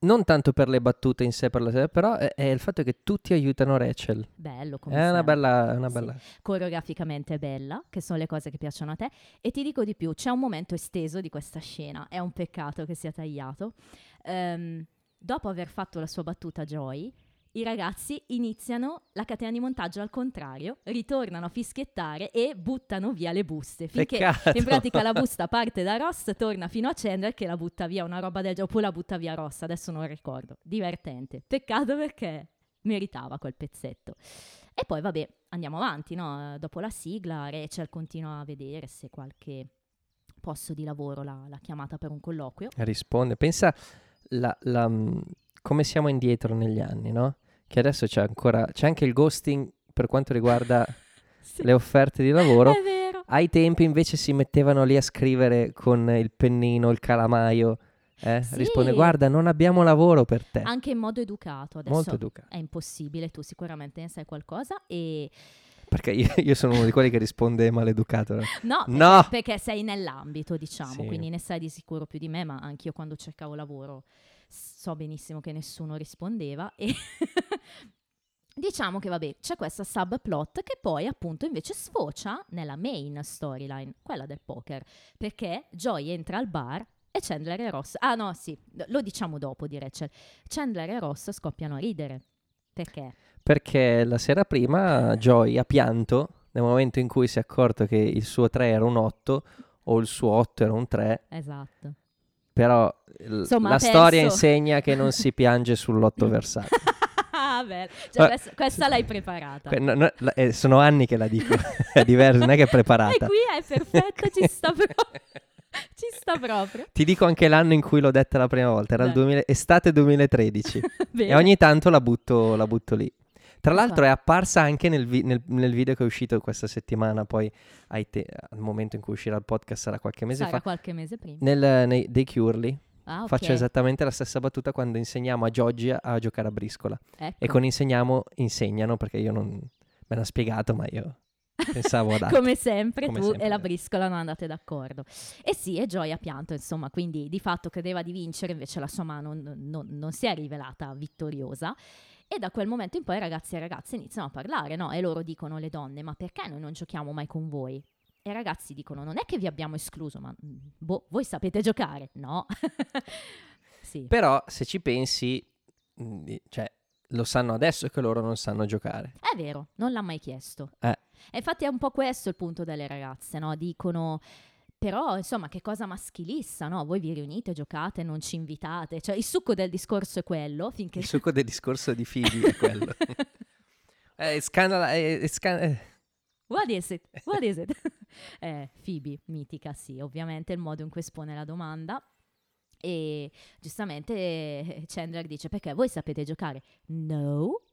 non 0.00 0.22
tanto 0.24 0.52
per 0.52 0.68
le 0.68 0.80
battute 0.80 1.24
in 1.24 1.32
sé, 1.32 1.50
per 1.50 1.60
la- 1.62 1.88
però 1.88 2.14
è, 2.16 2.32
è 2.34 2.44
il 2.44 2.58
fatto 2.60 2.82
che 2.82 2.98
tutti 3.02 3.32
aiutano 3.32 3.76
Rachel. 3.76 4.26
Bello 4.34 4.78
come 4.78 4.94
È 4.96 5.10
una 5.10 5.22
bella, 5.24 5.74
una 5.76 5.88
Sì. 5.88 5.94
bella. 5.94 6.16
coreograficamente 6.42 7.34
è 7.34 7.38
bella, 7.38 7.82
che 7.90 8.00
sono 8.00 8.18
le 8.18 8.26
cose 8.26 8.50
che 8.50 8.58
piacciono 8.58 8.92
a 8.92 8.96
te. 8.96 9.10
E 9.40 9.50
ti 9.50 9.62
dico 9.62 9.84
di 9.84 9.94
più, 9.96 10.12
c'è 10.14 10.30
un 10.30 10.38
momento 10.38 10.74
esteso 10.74 11.20
di 11.20 11.28
questa 11.28 11.58
scena, 11.60 12.06
è 12.08 12.18
un 12.18 12.30
peccato 12.32 12.84
che 12.84 12.94
sia 12.94 13.10
tagliato. 13.12 13.74
Ehm, 14.22 14.84
dopo 15.18 15.48
aver 15.48 15.66
fatto 15.68 15.98
la 16.00 16.06
sua 16.06 16.22
battuta 16.22 16.64
Joy, 16.64 17.12
i 17.52 17.62
ragazzi 17.62 18.22
iniziano 18.28 19.02
la 19.12 19.24
catena 19.24 19.50
di 19.50 19.60
montaggio 19.60 20.00
al 20.00 20.10
contrario, 20.10 20.78
ritornano 20.84 21.46
a 21.46 21.48
fischiettare 21.48 22.30
e 22.30 22.54
buttano 22.54 23.12
via 23.12 23.32
le 23.32 23.44
buste. 23.44 23.88
Finché 23.88 24.18
Peccato. 24.18 24.56
in 24.56 24.64
pratica 24.64 25.02
la 25.02 25.12
busta 25.12 25.48
parte 25.48 25.82
da 25.82 25.96
Ross, 25.96 26.30
torna 26.36 26.68
fino 26.68 26.88
a 26.88 26.92
Chandler 26.94 27.34
che 27.34 27.46
la 27.46 27.56
butta 27.56 27.86
via, 27.86 28.04
una 28.04 28.18
roba 28.20 28.42
del 28.42 28.54
gioco, 28.54 28.72
poi 28.72 28.82
la 28.82 28.92
butta 28.92 29.16
via 29.16 29.34
Ross, 29.34 29.62
adesso 29.62 29.90
non 29.90 30.06
ricordo. 30.06 30.58
Divertente. 30.62 31.42
Peccato 31.46 31.96
perché 31.96 32.48
meritava 32.82 33.38
quel 33.38 33.54
pezzetto. 33.54 34.14
E 34.74 34.84
poi 34.86 35.00
vabbè, 35.00 35.28
andiamo 35.48 35.76
avanti, 35.78 36.14
no? 36.14 36.56
Dopo 36.58 36.78
la 36.80 36.90
sigla 36.90 37.50
Rachel 37.50 37.88
continua 37.88 38.38
a 38.40 38.44
vedere 38.44 38.86
se 38.86 39.08
qualche 39.10 39.66
posto 40.40 40.72
di 40.72 40.84
lavoro 40.84 41.22
l'ha, 41.24 41.46
l'ha 41.48 41.58
chiamata 41.58 41.98
per 41.98 42.10
un 42.12 42.20
colloquio. 42.20 42.68
Risponde. 42.76 43.36
Pensa 43.36 43.74
la- 44.30 44.56
la, 44.62 44.88
come 45.62 45.84
siamo 45.84 46.08
indietro 46.08 46.54
negli 46.54 46.80
anni, 46.80 47.12
no? 47.12 47.36
Che 47.66 47.78
adesso 47.78 48.06
c'è 48.06 48.20
ancora, 48.22 48.64
c'è 48.72 48.86
anche 48.86 49.04
il 49.04 49.12
ghosting 49.12 49.68
per 49.92 50.06
quanto 50.06 50.32
riguarda 50.32 50.86
Sì. 51.40 51.62
le 51.64 51.72
offerte 51.72 52.22
di 52.22 52.30
lavoro. 52.30 52.70
È 52.72 52.82
vero. 52.82 53.22
Ai 53.26 53.48
tempi 53.48 53.82
invece 53.84 54.16
si 54.16 54.32
mettevano 54.32 54.84
lì 54.84 54.96
a 54.96 55.00
scrivere 55.02 55.72
con 55.72 56.08
il 56.10 56.30
pennino, 56.34 56.90
il 56.90 56.98
calamaio. 56.98 57.78
eh? 58.20 58.42
Sì. 58.42 58.56
Risponde, 58.56 58.92
guarda, 58.92 59.28
non 59.28 59.46
abbiamo 59.46 59.82
lavoro 59.82 60.24
per 60.24 60.44
te. 60.44 60.62
Anche 60.62 60.90
in 60.90 60.98
modo 60.98 61.20
educato. 61.20 61.78
Adesso 61.78 61.94
Molto 61.94 62.14
educato. 62.14 62.48
è 62.50 62.56
impossibile, 62.58 63.28
tu 63.30 63.42
sicuramente 63.42 64.00
ne 64.00 64.08
sai 64.08 64.24
qualcosa 64.24 64.82
e... 64.86 65.30
Perché 65.88 66.10
io, 66.10 66.28
io 66.36 66.54
sono 66.54 66.74
uno 66.74 66.84
di 66.84 66.90
quelli 66.90 67.08
che 67.08 67.16
risponde 67.16 67.70
maleducato. 67.70 68.34
no? 68.34 68.44
No, 68.62 68.84
perché, 68.84 68.92
No! 68.98 69.26
perché 69.30 69.58
sei 69.58 69.82
nell'ambito, 69.82 70.56
diciamo, 70.58 70.92
Sì. 70.92 71.06
quindi 71.06 71.30
ne 71.30 71.38
sai 71.38 71.58
di 71.58 71.70
sicuro 71.70 72.04
più 72.04 72.18
di 72.18 72.28
me, 72.28 72.44
ma 72.44 72.56
anch'io 72.56 72.92
quando 72.92 73.16
cercavo 73.16 73.54
lavoro 73.54 74.04
so 74.48 74.96
benissimo 74.96 75.40
che 75.40 75.52
nessuno 75.52 75.96
rispondeva 75.96 76.72
e 76.74 76.92
diciamo 78.54 78.98
che 78.98 79.08
vabbè, 79.08 79.36
c'è 79.40 79.56
questa 79.56 79.84
subplot 79.84 80.62
che 80.62 80.78
poi 80.80 81.06
appunto 81.06 81.46
invece 81.46 81.74
sfocia 81.74 82.44
nella 82.50 82.76
main 82.76 83.20
storyline, 83.22 83.94
quella 84.02 84.26
del 84.26 84.40
poker, 84.44 84.82
perché 85.16 85.66
Joy 85.70 86.10
entra 86.10 86.38
al 86.38 86.48
bar 86.48 86.84
e 87.10 87.20
Chandler 87.20 87.60
e 87.60 87.70
Ross, 87.70 87.94
ah 87.98 88.14
no 88.14 88.32
sì, 88.32 88.58
lo 88.86 89.00
diciamo 89.00 89.38
dopo 89.38 89.66
di 89.66 89.78
Rachel, 89.78 90.10
Chandler 90.46 90.90
e 90.90 90.98
Ross 90.98 91.30
scoppiano 91.30 91.76
a 91.76 91.78
ridere, 91.78 92.22
perché? 92.72 93.14
Perché 93.42 94.04
la 94.04 94.18
sera 94.18 94.44
prima 94.44 95.16
Joy 95.16 95.58
ha 95.58 95.64
pianto 95.64 96.46
nel 96.52 96.62
momento 96.62 96.98
in 96.98 97.08
cui 97.08 97.26
si 97.28 97.38
è 97.38 97.42
accorto 97.42 97.86
che 97.86 97.96
il 97.96 98.24
suo 98.24 98.48
3 98.48 98.68
era 98.68 98.84
un 98.84 98.96
8 98.96 99.42
o 99.84 99.98
il 99.98 100.06
suo 100.06 100.30
8 100.30 100.64
era 100.64 100.72
un 100.72 100.86
3, 100.86 101.24
Esatto. 101.28 101.94
Però 102.58 102.92
Insomma, 103.20 103.68
la 103.68 103.74
ha 103.76 103.78
storia 103.78 104.20
insegna 104.20 104.80
che 104.80 104.96
non 104.96 105.12
si 105.12 105.32
piange 105.32 105.76
sull'otto 105.76 106.26
versato. 106.28 106.68
Ah. 107.30 107.64
Cioè, 108.10 108.32
Eh, 108.34 108.54
questa, 108.56 108.88
l'hai 108.88 109.04
preparata. 109.04 109.68
Que- 109.68 109.78
no- 109.78 109.94
no, 109.94 110.10
la- 110.18 110.32
eh, 110.34 110.52
sono 110.52 110.78
anni 110.80 111.06
che 111.06 111.16
la 111.16 111.28
dico, 111.28 111.54
è 111.94 112.04
diverso, 112.04 112.38
non 112.40 112.50
è 112.50 112.56
che 112.56 112.62
è 112.62 112.66
E 112.66 112.68
preparata. 112.68 113.26
qui 113.26 113.36
è 113.56 113.62
perfetta, 113.62 114.28
ci 114.28 114.48
sta 114.48 114.72
proprio. 114.72 115.20
ci 115.94 116.06
sta 116.12 116.36
proprio. 116.36 116.86
Ti 116.92 117.04
dico 117.04 117.26
anche 117.26 117.46
l'anno 117.46 117.74
in 117.74 117.80
cui 117.80 118.00
l'ho 118.00 118.10
detta 118.10 118.38
la 118.38 118.48
prima 118.48 118.70
volta, 118.70 118.94
era 118.94 119.04
il 119.04 119.12
Dai. 119.12 119.22
2000 119.22 119.42
estate 119.46 119.92
2013 119.92 120.80
Bene. 121.10 121.30
e 121.30 121.34
ogni 121.36 121.56
tanto 121.56 121.90
la 121.90 122.00
butto, 122.00 122.56
la 122.56 122.66
butto 122.66 122.96
lì. 122.96 123.12
Tra 123.60 123.72
l'altro 123.74 124.02
fa? 124.02 124.06
è 124.06 124.08
apparsa 124.08 124.60
anche 124.62 124.88
nel, 124.88 125.06
vi- 125.06 125.22
nel- 125.22 125.42
nel 125.46 125.72
video 125.72 125.94
che 125.94 126.02
è 126.02 126.06
uscito 126.06 126.38
questa 126.40 126.66
settimana, 126.66 127.24
poi 127.24 127.50
te- 128.10 128.26
al 128.50 128.58
momento 128.58 128.96
in 128.96 129.02
cui 129.02 129.14
uscirà 129.14 129.36
il 129.36 129.44
podcast 129.44 129.82
sarà 129.82 129.98
qualche 129.98 130.24
mese 130.24 130.44
Sarà 130.44 130.56
fa, 130.56 130.62
qualche 130.62 130.92
mese 130.92 131.18
prima. 131.18 131.38
nel, 131.40 131.86
nei, 131.88 132.06
dei 132.08 132.24
Curly. 132.24 132.78
Ah, 133.04 133.22
ok. 133.22 133.28
Faccio 133.28 133.52
esattamente 133.52 134.04
la 134.04 134.10
stessa 134.10 134.38
battuta 134.38 134.70
quando 134.72 134.98
insegniamo 134.98 135.44
a 135.46 135.48
Gioggi 135.50 135.90
a, 135.90 135.98
a 136.02 136.18
giocare 136.18 136.48
a 136.48 136.50
briscola. 136.50 136.98
Ecco. 137.16 137.36
E 137.42 137.46
con 137.48 137.64
insegniamo, 137.64 138.24
insegnano, 138.36 138.96
perché 138.98 139.16
io 139.16 139.32
non 139.32 139.58
me 140.06 140.16
l'ha 140.16 140.24
spiegato, 140.24 140.74
ma 140.74 140.84
io 140.90 141.16
pensavo 141.72 142.14
ad 142.14 142.20
altro. 142.28 142.38
Come 142.38 142.54
sempre 142.54 143.06
Come 143.06 143.18
tu 143.18 143.24
sempre, 143.28 143.46
e 143.46 143.48
la 143.48 143.56
eh. 143.56 143.60
briscola 143.60 144.08
non 144.08 144.18
andate 144.18 144.46
d'accordo. 144.46 145.04
E 145.42 145.54
sì, 145.54 145.78
e 145.78 145.86
Joy 145.86 146.12
ha 146.12 146.18
pianto, 146.18 146.52
insomma, 146.52 146.90
quindi 146.90 147.30
di 147.30 147.40
fatto 147.40 147.70
credeva 147.70 148.02
di 148.02 148.12
vincere, 148.12 148.52
invece 148.52 148.78
la 148.78 148.86
sua 148.88 149.04
mano 149.04 149.32
non, 149.32 149.54
non- 149.56 149.86
non 149.88 150.12
si 150.12 150.26
è 150.26 150.34
rivelata 150.34 150.92
vittoriosa. 150.94 151.74
E 152.28 152.38
da 152.38 152.50
quel 152.50 152.66
momento 152.66 152.98
in 152.98 153.04
poi 153.04 153.18
ragazzi 153.18 153.56
e 153.56 153.58
ragazze 153.58 153.96
iniziano 153.96 154.28
a 154.28 154.30
parlare, 154.30 154.76
no? 154.76 154.90
E 154.92 155.00
loro 155.00 155.22
dicono 155.22 155.56
le 155.56 155.70
donne, 155.70 156.02
ma 156.02 156.14
perché 156.14 156.46
noi 156.46 156.60
non 156.60 156.72
giochiamo 156.72 157.12
mai 157.12 157.26
con 157.26 157.48
voi? 157.48 157.82
E 158.20 158.30
i 158.30 158.32
ragazzi 158.34 158.74
dicono, 158.74 159.02
non 159.02 159.16
è 159.16 159.24
che 159.24 159.38
vi 159.38 159.46
abbiamo 159.46 159.76
escluso, 159.76 160.20
ma 160.20 160.30
mm, 160.44 160.56
boh, 160.76 161.06
voi 161.08 161.24
sapete 161.24 161.62
giocare? 161.62 162.10
No. 162.14 162.44
sì. 163.82 164.02
Però 164.02 164.42
se 164.46 164.66
ci 164.66 164.80
pensi, 164.80 165.42
di- 165.94 166.40
cioè, 166.50 166.70
lo 167.12 167.24
sanno 167.24 167.54
adesso 167.54 167.88
che 167.88 168.00
loro 168.02 168.20
non 168.20 168.36
sanno 168.36 168.66
giocare. 168.66 169.14
È 169.20 169.34
vero, 169.34 169.68
non 169.76 169.92
l'ha 169.92 170.02
mai 170.02 170.18
chiesto. 170.18 170.70
Eh. 170.80 170.98
E 171.30 171.38
infatti 171.38 171.64
è 171.64 171.68
un 171.68 171.78
po' 171.78 171.90
questo 171.90 172.28
il 172.28 172.36
punto 172.36 172.64
delle 172.64 172.86
ragazze, 172.86 173.38
no? 173.38 173.56
Dicono, 173.56 174.20
però 174.78 175.16
insomma, 175.16 175.48
che 175.48 175.60
cosa 175.60 175.86
maschilista, 175.86 176.68
no? 176.68 176.84
Voi 176.84 177.00
vi 177.00 177.12
riunite, 177.12 177.52
giocate, 177.52 178.04
non 178.04 178.20
ci 178.20 178.36
invitate. 178.36 179.00
Cioè, 179.00 179.16
il 179.16 179.24
succo 179.24 179.54
del 179.54 179.68
discorso 179.68 180.20
è 180.20 180.22
quello, 180.22 180.70
finché... 180.70 181.00
Il 181.00 181.06
succo 181.06 181.32
del 181.32 181.44
discorso 181.44 181.92
di 181.94 182.06
Phoebe 182.10 182.48
è 182.48 182.54
quello. 182.54 182.86
È 184.14 184.40
scandalo... 184.40 184.82
È, 184.84 185.20
è 185.20 185.26
scan- 185.28 185.62
eh. 185.62 185.80
What 186.48 186.68
is 186.70 186.90
it? 186.90 187.08
What 187.24 187.42
is 187.42 187.56
it? 187.56 187.70
eh, 188.40 188.68
Phoebe, 188.82 189.20
mitica, 189.26 189.72
sì, 189.74 190.00
ovviamente 190.00 190.52
il 190.52 190.58
modo 190.58 190.82
in 190.82 190.88
cui 190.88 191.02
espone 191.02 191.36
la 191.36 191.44
domanda. 191.44 192.02
E 192.80 193.30
giustamente 193.60 194.12
eh, 194.14 194.84
Chandler 194.86 195.26
dice, 195.26 195.48
perché 195.48 195.72
voi 195.72 195.88
sapete 195.88 196.24
giocare? 196.24 196.62
No. 196.86 197.67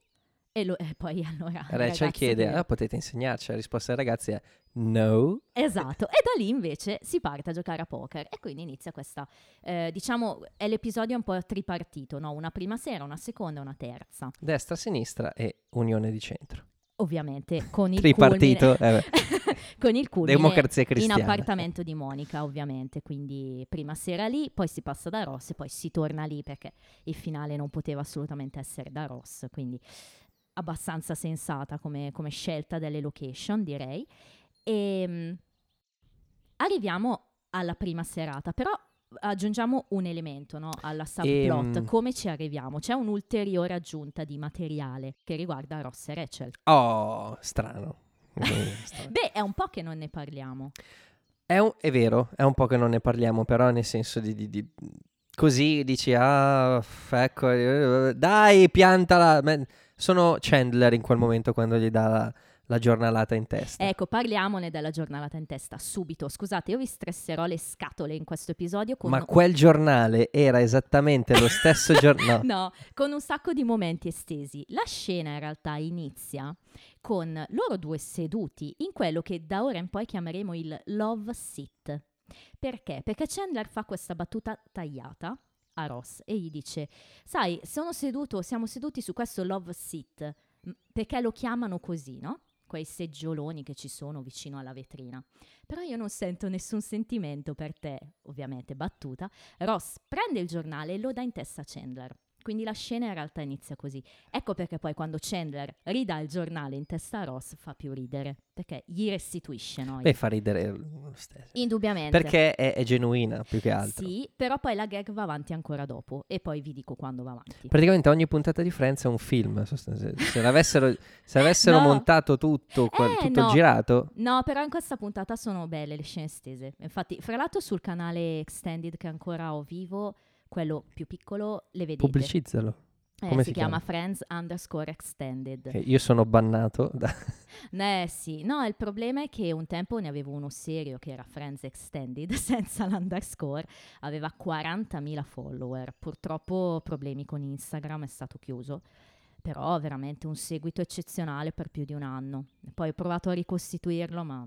E, 0.56 0.64
lo- 0.64 0.78
e 0.78 0.94
poi 0.96 1.22
allora... 1.22 1.66
le 1.70 1.76
Rachel 1.76 2.10
chiede, 2.12 2.44
dicono- 2.44 2.60
ah, 2.60 2.64
potete 2.64 2.94
insegnarci? 2.94 3.50
La 3.50 3.56
risposta 3.56 3.94
dei 3.94 4.02
ragazzi 4.02 4.30
è 4.30 4.40
no. 4.72 5.42
Esatto, 5.52 6.08
e 6.08 6.22
da 6.24 6.30
lì 6.38 6.48
invece 6.48 6.98
si 7.02 7.20
parte 7.20 7.50
a 7.50 7.52
giocare 7.52 7.82
a 7.82 7.84
poker 7.84 8.26
e 8.30 8.38
quindi 8.40 8.62
inizia 8.62 8.90
questa, 8.90 9.28
eh, 9.60 9.90
diciamo, 9.92 10.44
è 10.56 10.66
l'episodio 10.66 11.14
un 11.14 11.22
po' 11.22 11.38
tripartito, 11.44 12.18
no? 12.18 12.32
Una 12.32 12.50
prima 12.50 12.78
sera, 12.78 13.04
una 13.04 13.18
seconda 13.18 13.60
e 13.60 13.62
una 13.64 13.74
terza. 13.76 14.30
Destra, 14.40 14.76
sinistra 14.76 15.34
e 15.34 15.64
unione 15.72 16.10
di 16.10 16.20
centro. 16.20 16.64
Ovviamente 16.98 17.68
con 17.70 17.92
il 17.92 18.00
Tripartito, 18.00 18.74
culmine, 18.76 18.98
eh 19.00 19.04
con 19.78 19.94
il 19.94 20.08
culmine 20.08 20.34
Democrazia 20.34 20.86
in 20.94 21.12
appartamento 21.12 21.82
di 21.82 21.92
Monica, 21.92 22.42
ovviamente, 22.42 23.02
quindi 23.02 23.66
prima 23.68 23.94
sera 23.94 24.26
lì, 24.28 24.50
poi 24.50 24.66
si 24.66 24.80
passa 24.80 25.10
da 25.10 25.22
Ross 25.22 25.50
e 25.50 25.54
poi 25.54 25.68
si 25.68 25.90
torna 25.90 26.24
lì 26.24 26.42
perché 26.42 26.72
il 27.02 27.14
finale 27.14 27.56
non 27.56 27.68
poteva 27.68 28.00
assolutamente 28.00 28.58
essere 28.58 28.90
da 28.90 29.04
Ross, 29.04 29.44
quindi 29.50 29.78
abbastanza 30.58 31.14
sensata 31.14 31.78
come, 31.78 32.10
come 32.12 32.30
scelta 32.30 32.78
delle 32.78 33.00
location, 33.00 33.62
direi. 33.62 34.06
E 34.62 35.36
arriviamo 36.56 37.24
alla 37.50 37.74
prima 37.74 38.02
serata, 38.02 38.52
però 38.52 38.70
aggiungiamo 39.18 39.86
un 39.90 40.06
elemento 40.06 40.58
no, 40.58 40.70
alla 40.80 41.04
subplot. 41.04 41.76
Ehm. 41.76 41.84
Come 41.84 42.12
ci 42.12 42.28
arriviamo? 42.28 42.78
C'è 42.78 42.92
un'ulteriore 42.92 43.74
aggiunta 43.74 44.24
di 44.24 44.38
materiale 44.38 45.14
che 45.24 45.36
riguarda 45.36 45.80
Ross 45.80 46.08
e 46.08 46.14
Rachel. 46.14 46.50
Oh, 46.64 47.36
strano. 47.40 47.96
Eh. 48.34 49.08
Beh, 49.08 49.32
è 49.32 49.40
un 49.40 49.52
po' 49.52 49.66
che 49.66 49.82
non 49.82 49.98
ne 49.98 50.08
parliamo. 50.08 50.72
È, 51.46 51.58
un- 51.58 51.74
è 51.80 51.90
vero, 51.90 52.30
è 52.34 52.42
un 52.42 52.54
po' 52.54 52.66
che 52.66 52.76
non 52.76 52.90
ne 52.90 53.00
parliamo, 53.00 53.44
però 53.44 53.70
nel 53.70 53.84
senso 53.84 54.20
di... 54.20 54.34
di- 54.34 54.50
di- 54.50 54.68
così 55.36 55.84
dici, 55.84 56.12
ah, 56.14 56.82
ecco, 57.10 57.50
eh, 57.50 58.14
dai, 58.16 58.70
piantala. 58.70 59.42
Sono 59.98 60.36
Chandler 60.38 60.92
in 60.92 61.00
quel 61.00 61.16
momento 61.16 61.54
quando 61.54 61.78
gli 61.78 61.88
dà 61.88 62.08
la, 62.08 62.34
la 62.66 62.78
giornalata 62.78 63.34
in 63.34 63.46
testa. 63.46 63.82
Ecco, 63.82 64.06
parliamone 64.06 64.70
della 64.70 64.90
giornata 64.90 65.38
in 65.38 65.46
testa 65.46 65.78
subito. 65.78 66.28
Scusate, 66.28 66.72
io 66.72 66.78
vi 66.78 66.84
stresserò 66.84 67.46
le 67.46 67.58
scatole 67.58 68.14
in 68.14 68.24
questo 68.24 68.50
episodio 68.50 68.96
Ma 69.04 69.24
quel 69.24 69.54
giornale 69.54 70.30
era 70.30 70.60
esattamente 70.60 71.38
lo 71.38 71.48
stesso 71.48 71.94
giornale. 71.98 72.44
No, 72.44 72.72
con 72.92 73.10
un 73.10 73.20
sacco 73.22 73.54
di 73.54 73.64
momenti 73.64 74.08
estesi. 74.08 74.64
La 74.68 74.84
scena 74.84 75.30
in 75.30 75.38
realtà 75.38 75.76
inizia 75.76 76.54
con 77.00 77.42
loro 77.48 77.78
due 77.78 77.96
seduti 77.96 78.74
in 78.78 78.92
quello 78.92 79.22
che 79.22 79.46
da 79.46 79.64
ora 79.64 79.78
in 79.78 79.88
poi 79.88 80.04
chiameremo 80.04 80.54
il 80.54 80.78
love 80.86 81.32
sit. 81.32 82.02
Perché? 82.58 83.00
Perché 83.02 83.24
Chandler 83.26 83.68
fa 83.68 83.84
questa 83.84 84.14
battuta 84.14 84.60
tagliata 84.72 85.38
a 85.76 85.86
Ross 85.86 86.22
e 86.24 86.38
gli 86.38 86.50
dice: 86.50 86.88
Sai, 87.24 87.60
sono 87.62 87.92
seduto, 87.92 88.42
siamo 88.42 88.66
seduti 88.66 89.00
su 89.00 89.12
questo 89.12 89.44
love 89.44 89.72
m- 89.72 90.70
perché 90.92 91.20
lo 91.20 91.32
chiamano 91.32 91.78
così, 91.78 92.18
no? 92.18 92.40
Quei 92.66 92.84
seggioloni 92.84 93.62
che 93.62 93.74
ci 93.74 93.88
sono 93.88 94.22
vicino 94.22 94.58
alla 94.58 94.72
vetrina. 94.72 95.22
Però 95.64 95.80
io 95.82 95.96
non 95.96 96.08
sento 96.08 96.48
nessun 96.48 96.80
sentimento 96.80 97.54
per 97.54 97.78
te, 97.78 97.98
ovviamente 98.22 98.74
battuta. 98.74 99.30
Ross 99.58 99.96
prende 100.06 100.40
il 100.40 100.48
giornale 100.48 100.94
e 100.94 100.98
lo 100.98 101.12
dà 101.12 101.22
in 101.22 101.32
testa 101.32 101.60
a 101.60 101.64
Chandler. 101.64 102.16
Quindi 102.46 102.62
la 102.62 102.74
scena 102.74 103.06
in 103.06 103.14
realtà 103.14 103.40
inizia 103.40 103.74
così. 103.74 104.00
Ecco 104.30 104.54
perché 104.54 104.78
poi 104.78 104.94
quando 104.94 105.16
Chandler 105.20 105.74
ridà 105.82 106.20
il 106.20 106.28
giornale 106.28 106.76
in 106.76 106.86
testa 106.86 107.18
a 107.18 107.24
Ross 107.24 107.56
fa 107.56 107.74
più 107.74 107.92
ridere, 107.92 108.36
perché 108.54 108.84
gli 108.86 109.08
restituisce, 109.08 109.82
no? 109.82 109.96
Beh, 110.00 110.14
fa 110.14 110.28
ridere 110.28 110.70
lo 110.70 111.10
stesso. 111.16 111.50
Indubbiamente. 111.54 112.16
Perché 112.16 112.54
è, 112.54 112.74
è 112.74 112.84
genuina 112.84 113.42
più 113.42 113.58
che 113.60 113.72
altro. 113.72 114.06
Sì, 114.06 114.30
però 114.36 114.60
poi 114.60 114.76
la 114.76 114.86
gag 114.86 115.10
va 115.10 115.22
avanti 115.22 115.54
ancora 115.54 115.86
dopo 115.86 116.22
e 116.28 116.38
poi 116.38 116.60
vi 116.60 116.72
dico 116.72 116.94
quando 116.94 117.24
va 117.24 117.32
avanti. 117.32 117.66
Praticamente 117.66 118.08
ogni 118.10 118.28
puntata 118.28 118.62
di 118.62 118.70
Friends 118.70 119.02
è 119.04 119.08
un 119.08 119.18
film. 119.18 119.64
sostanzialmente. 119.64 120.22
Se 120.22 120.40
l'avessero, 120.40 120.94
se 121.24 121.38
avessero 121.40 121.78
No. 121.82 121.82
montato 121.88 122.38
tutto, 122.38 122.86
quel- 122.88 123.10
Eh, 123.10 123.16
tutto 123.26 123.40
no. 123.40 123.48
girato, 123.48 124.10
No, 124.14 124.42
però 124.44 124.62
in 124.62 124.70
questa 124.70 124.96
puntata 124.96 125.34
sono 125.34 125.66
belle 125.66 125.96
le 125.96 126.02
scene 126.04 126.26
estese. 126.26 126.74
Infatti, 126.78 127.18
fra 127.20 127.34
l'altro 127.34 127.58
sul 127.58 127.80
canale 127.80 128.38
Extended 128.38 128.96
che 128.96 129.08
ancora 129.08 129.52
ho 129.52 129.62
vivo, 129.62 130.14
quello 130.48 130.84
più 130.94 131.06
piccolo, 131.06 131.68
le 131.72 131.86
vedete. 131.86 132.04
pubblicizzalo. 132.04 132.84
Eh, 133.18 133.28
Come 133.28 133.42
si, 133.42 133.48
si 133.48 133.54
chiama 133.54 133.78
chiama? 133.78 133.84
Friends 133.84 134.24
underscore 134.28 134.90
extended. 134.90 135.70
Che 135.70 135.78
io 135.78 135.98
sono 135.98 136.26
bannato 136.26 136.90
da... 136.92 137.10
Eh 137.72 138.06
sì, 138.08 138.42
no, 138.42 138.62
il 138.66 138.74
problema 138.74 139.22
è 139.22 139.30
che 139.30 139.50
un 139.52 139.66
tempo 139.66 139.98
ne 139.98 140.08
avevo 140.08 140.32
uno 140.32 140.50
serio 140.50 140.98
che 140.98 141.12
era 141.12 141.22
Friends 141.22 141.64
Extended 141.64 142.30
senza 142.34 142.86
l'underscore, 142.86 143.66
aveva 144.00 144.30
40.000 144.38 145.22
follower, 145.22 145.94
purtroppo 145.98 146.82
problemi 146.84 147.24
con 147.24 147.42
Instagram, 147.42 148.04
è 148.04 148.08
stato 148.08 148.36
chiuso, 148.38 148.82
però 149.40 149.78
veramente 149.80 150.26
un 150.26 150.36
seguito 150.36 150.82
eccezionale 150.82 151.52
per 151.52 151.68
più 151.68 151.84
di 151.84 151.94
un 151.94 152.02
anno. 152.02 152.48
Poi 152.74 152.90
ho 152.90 152.92
provato 152.92 153.30
a 153.30 153.32
ricostituirlo, 153.32 154.22
ma 154.22 154.46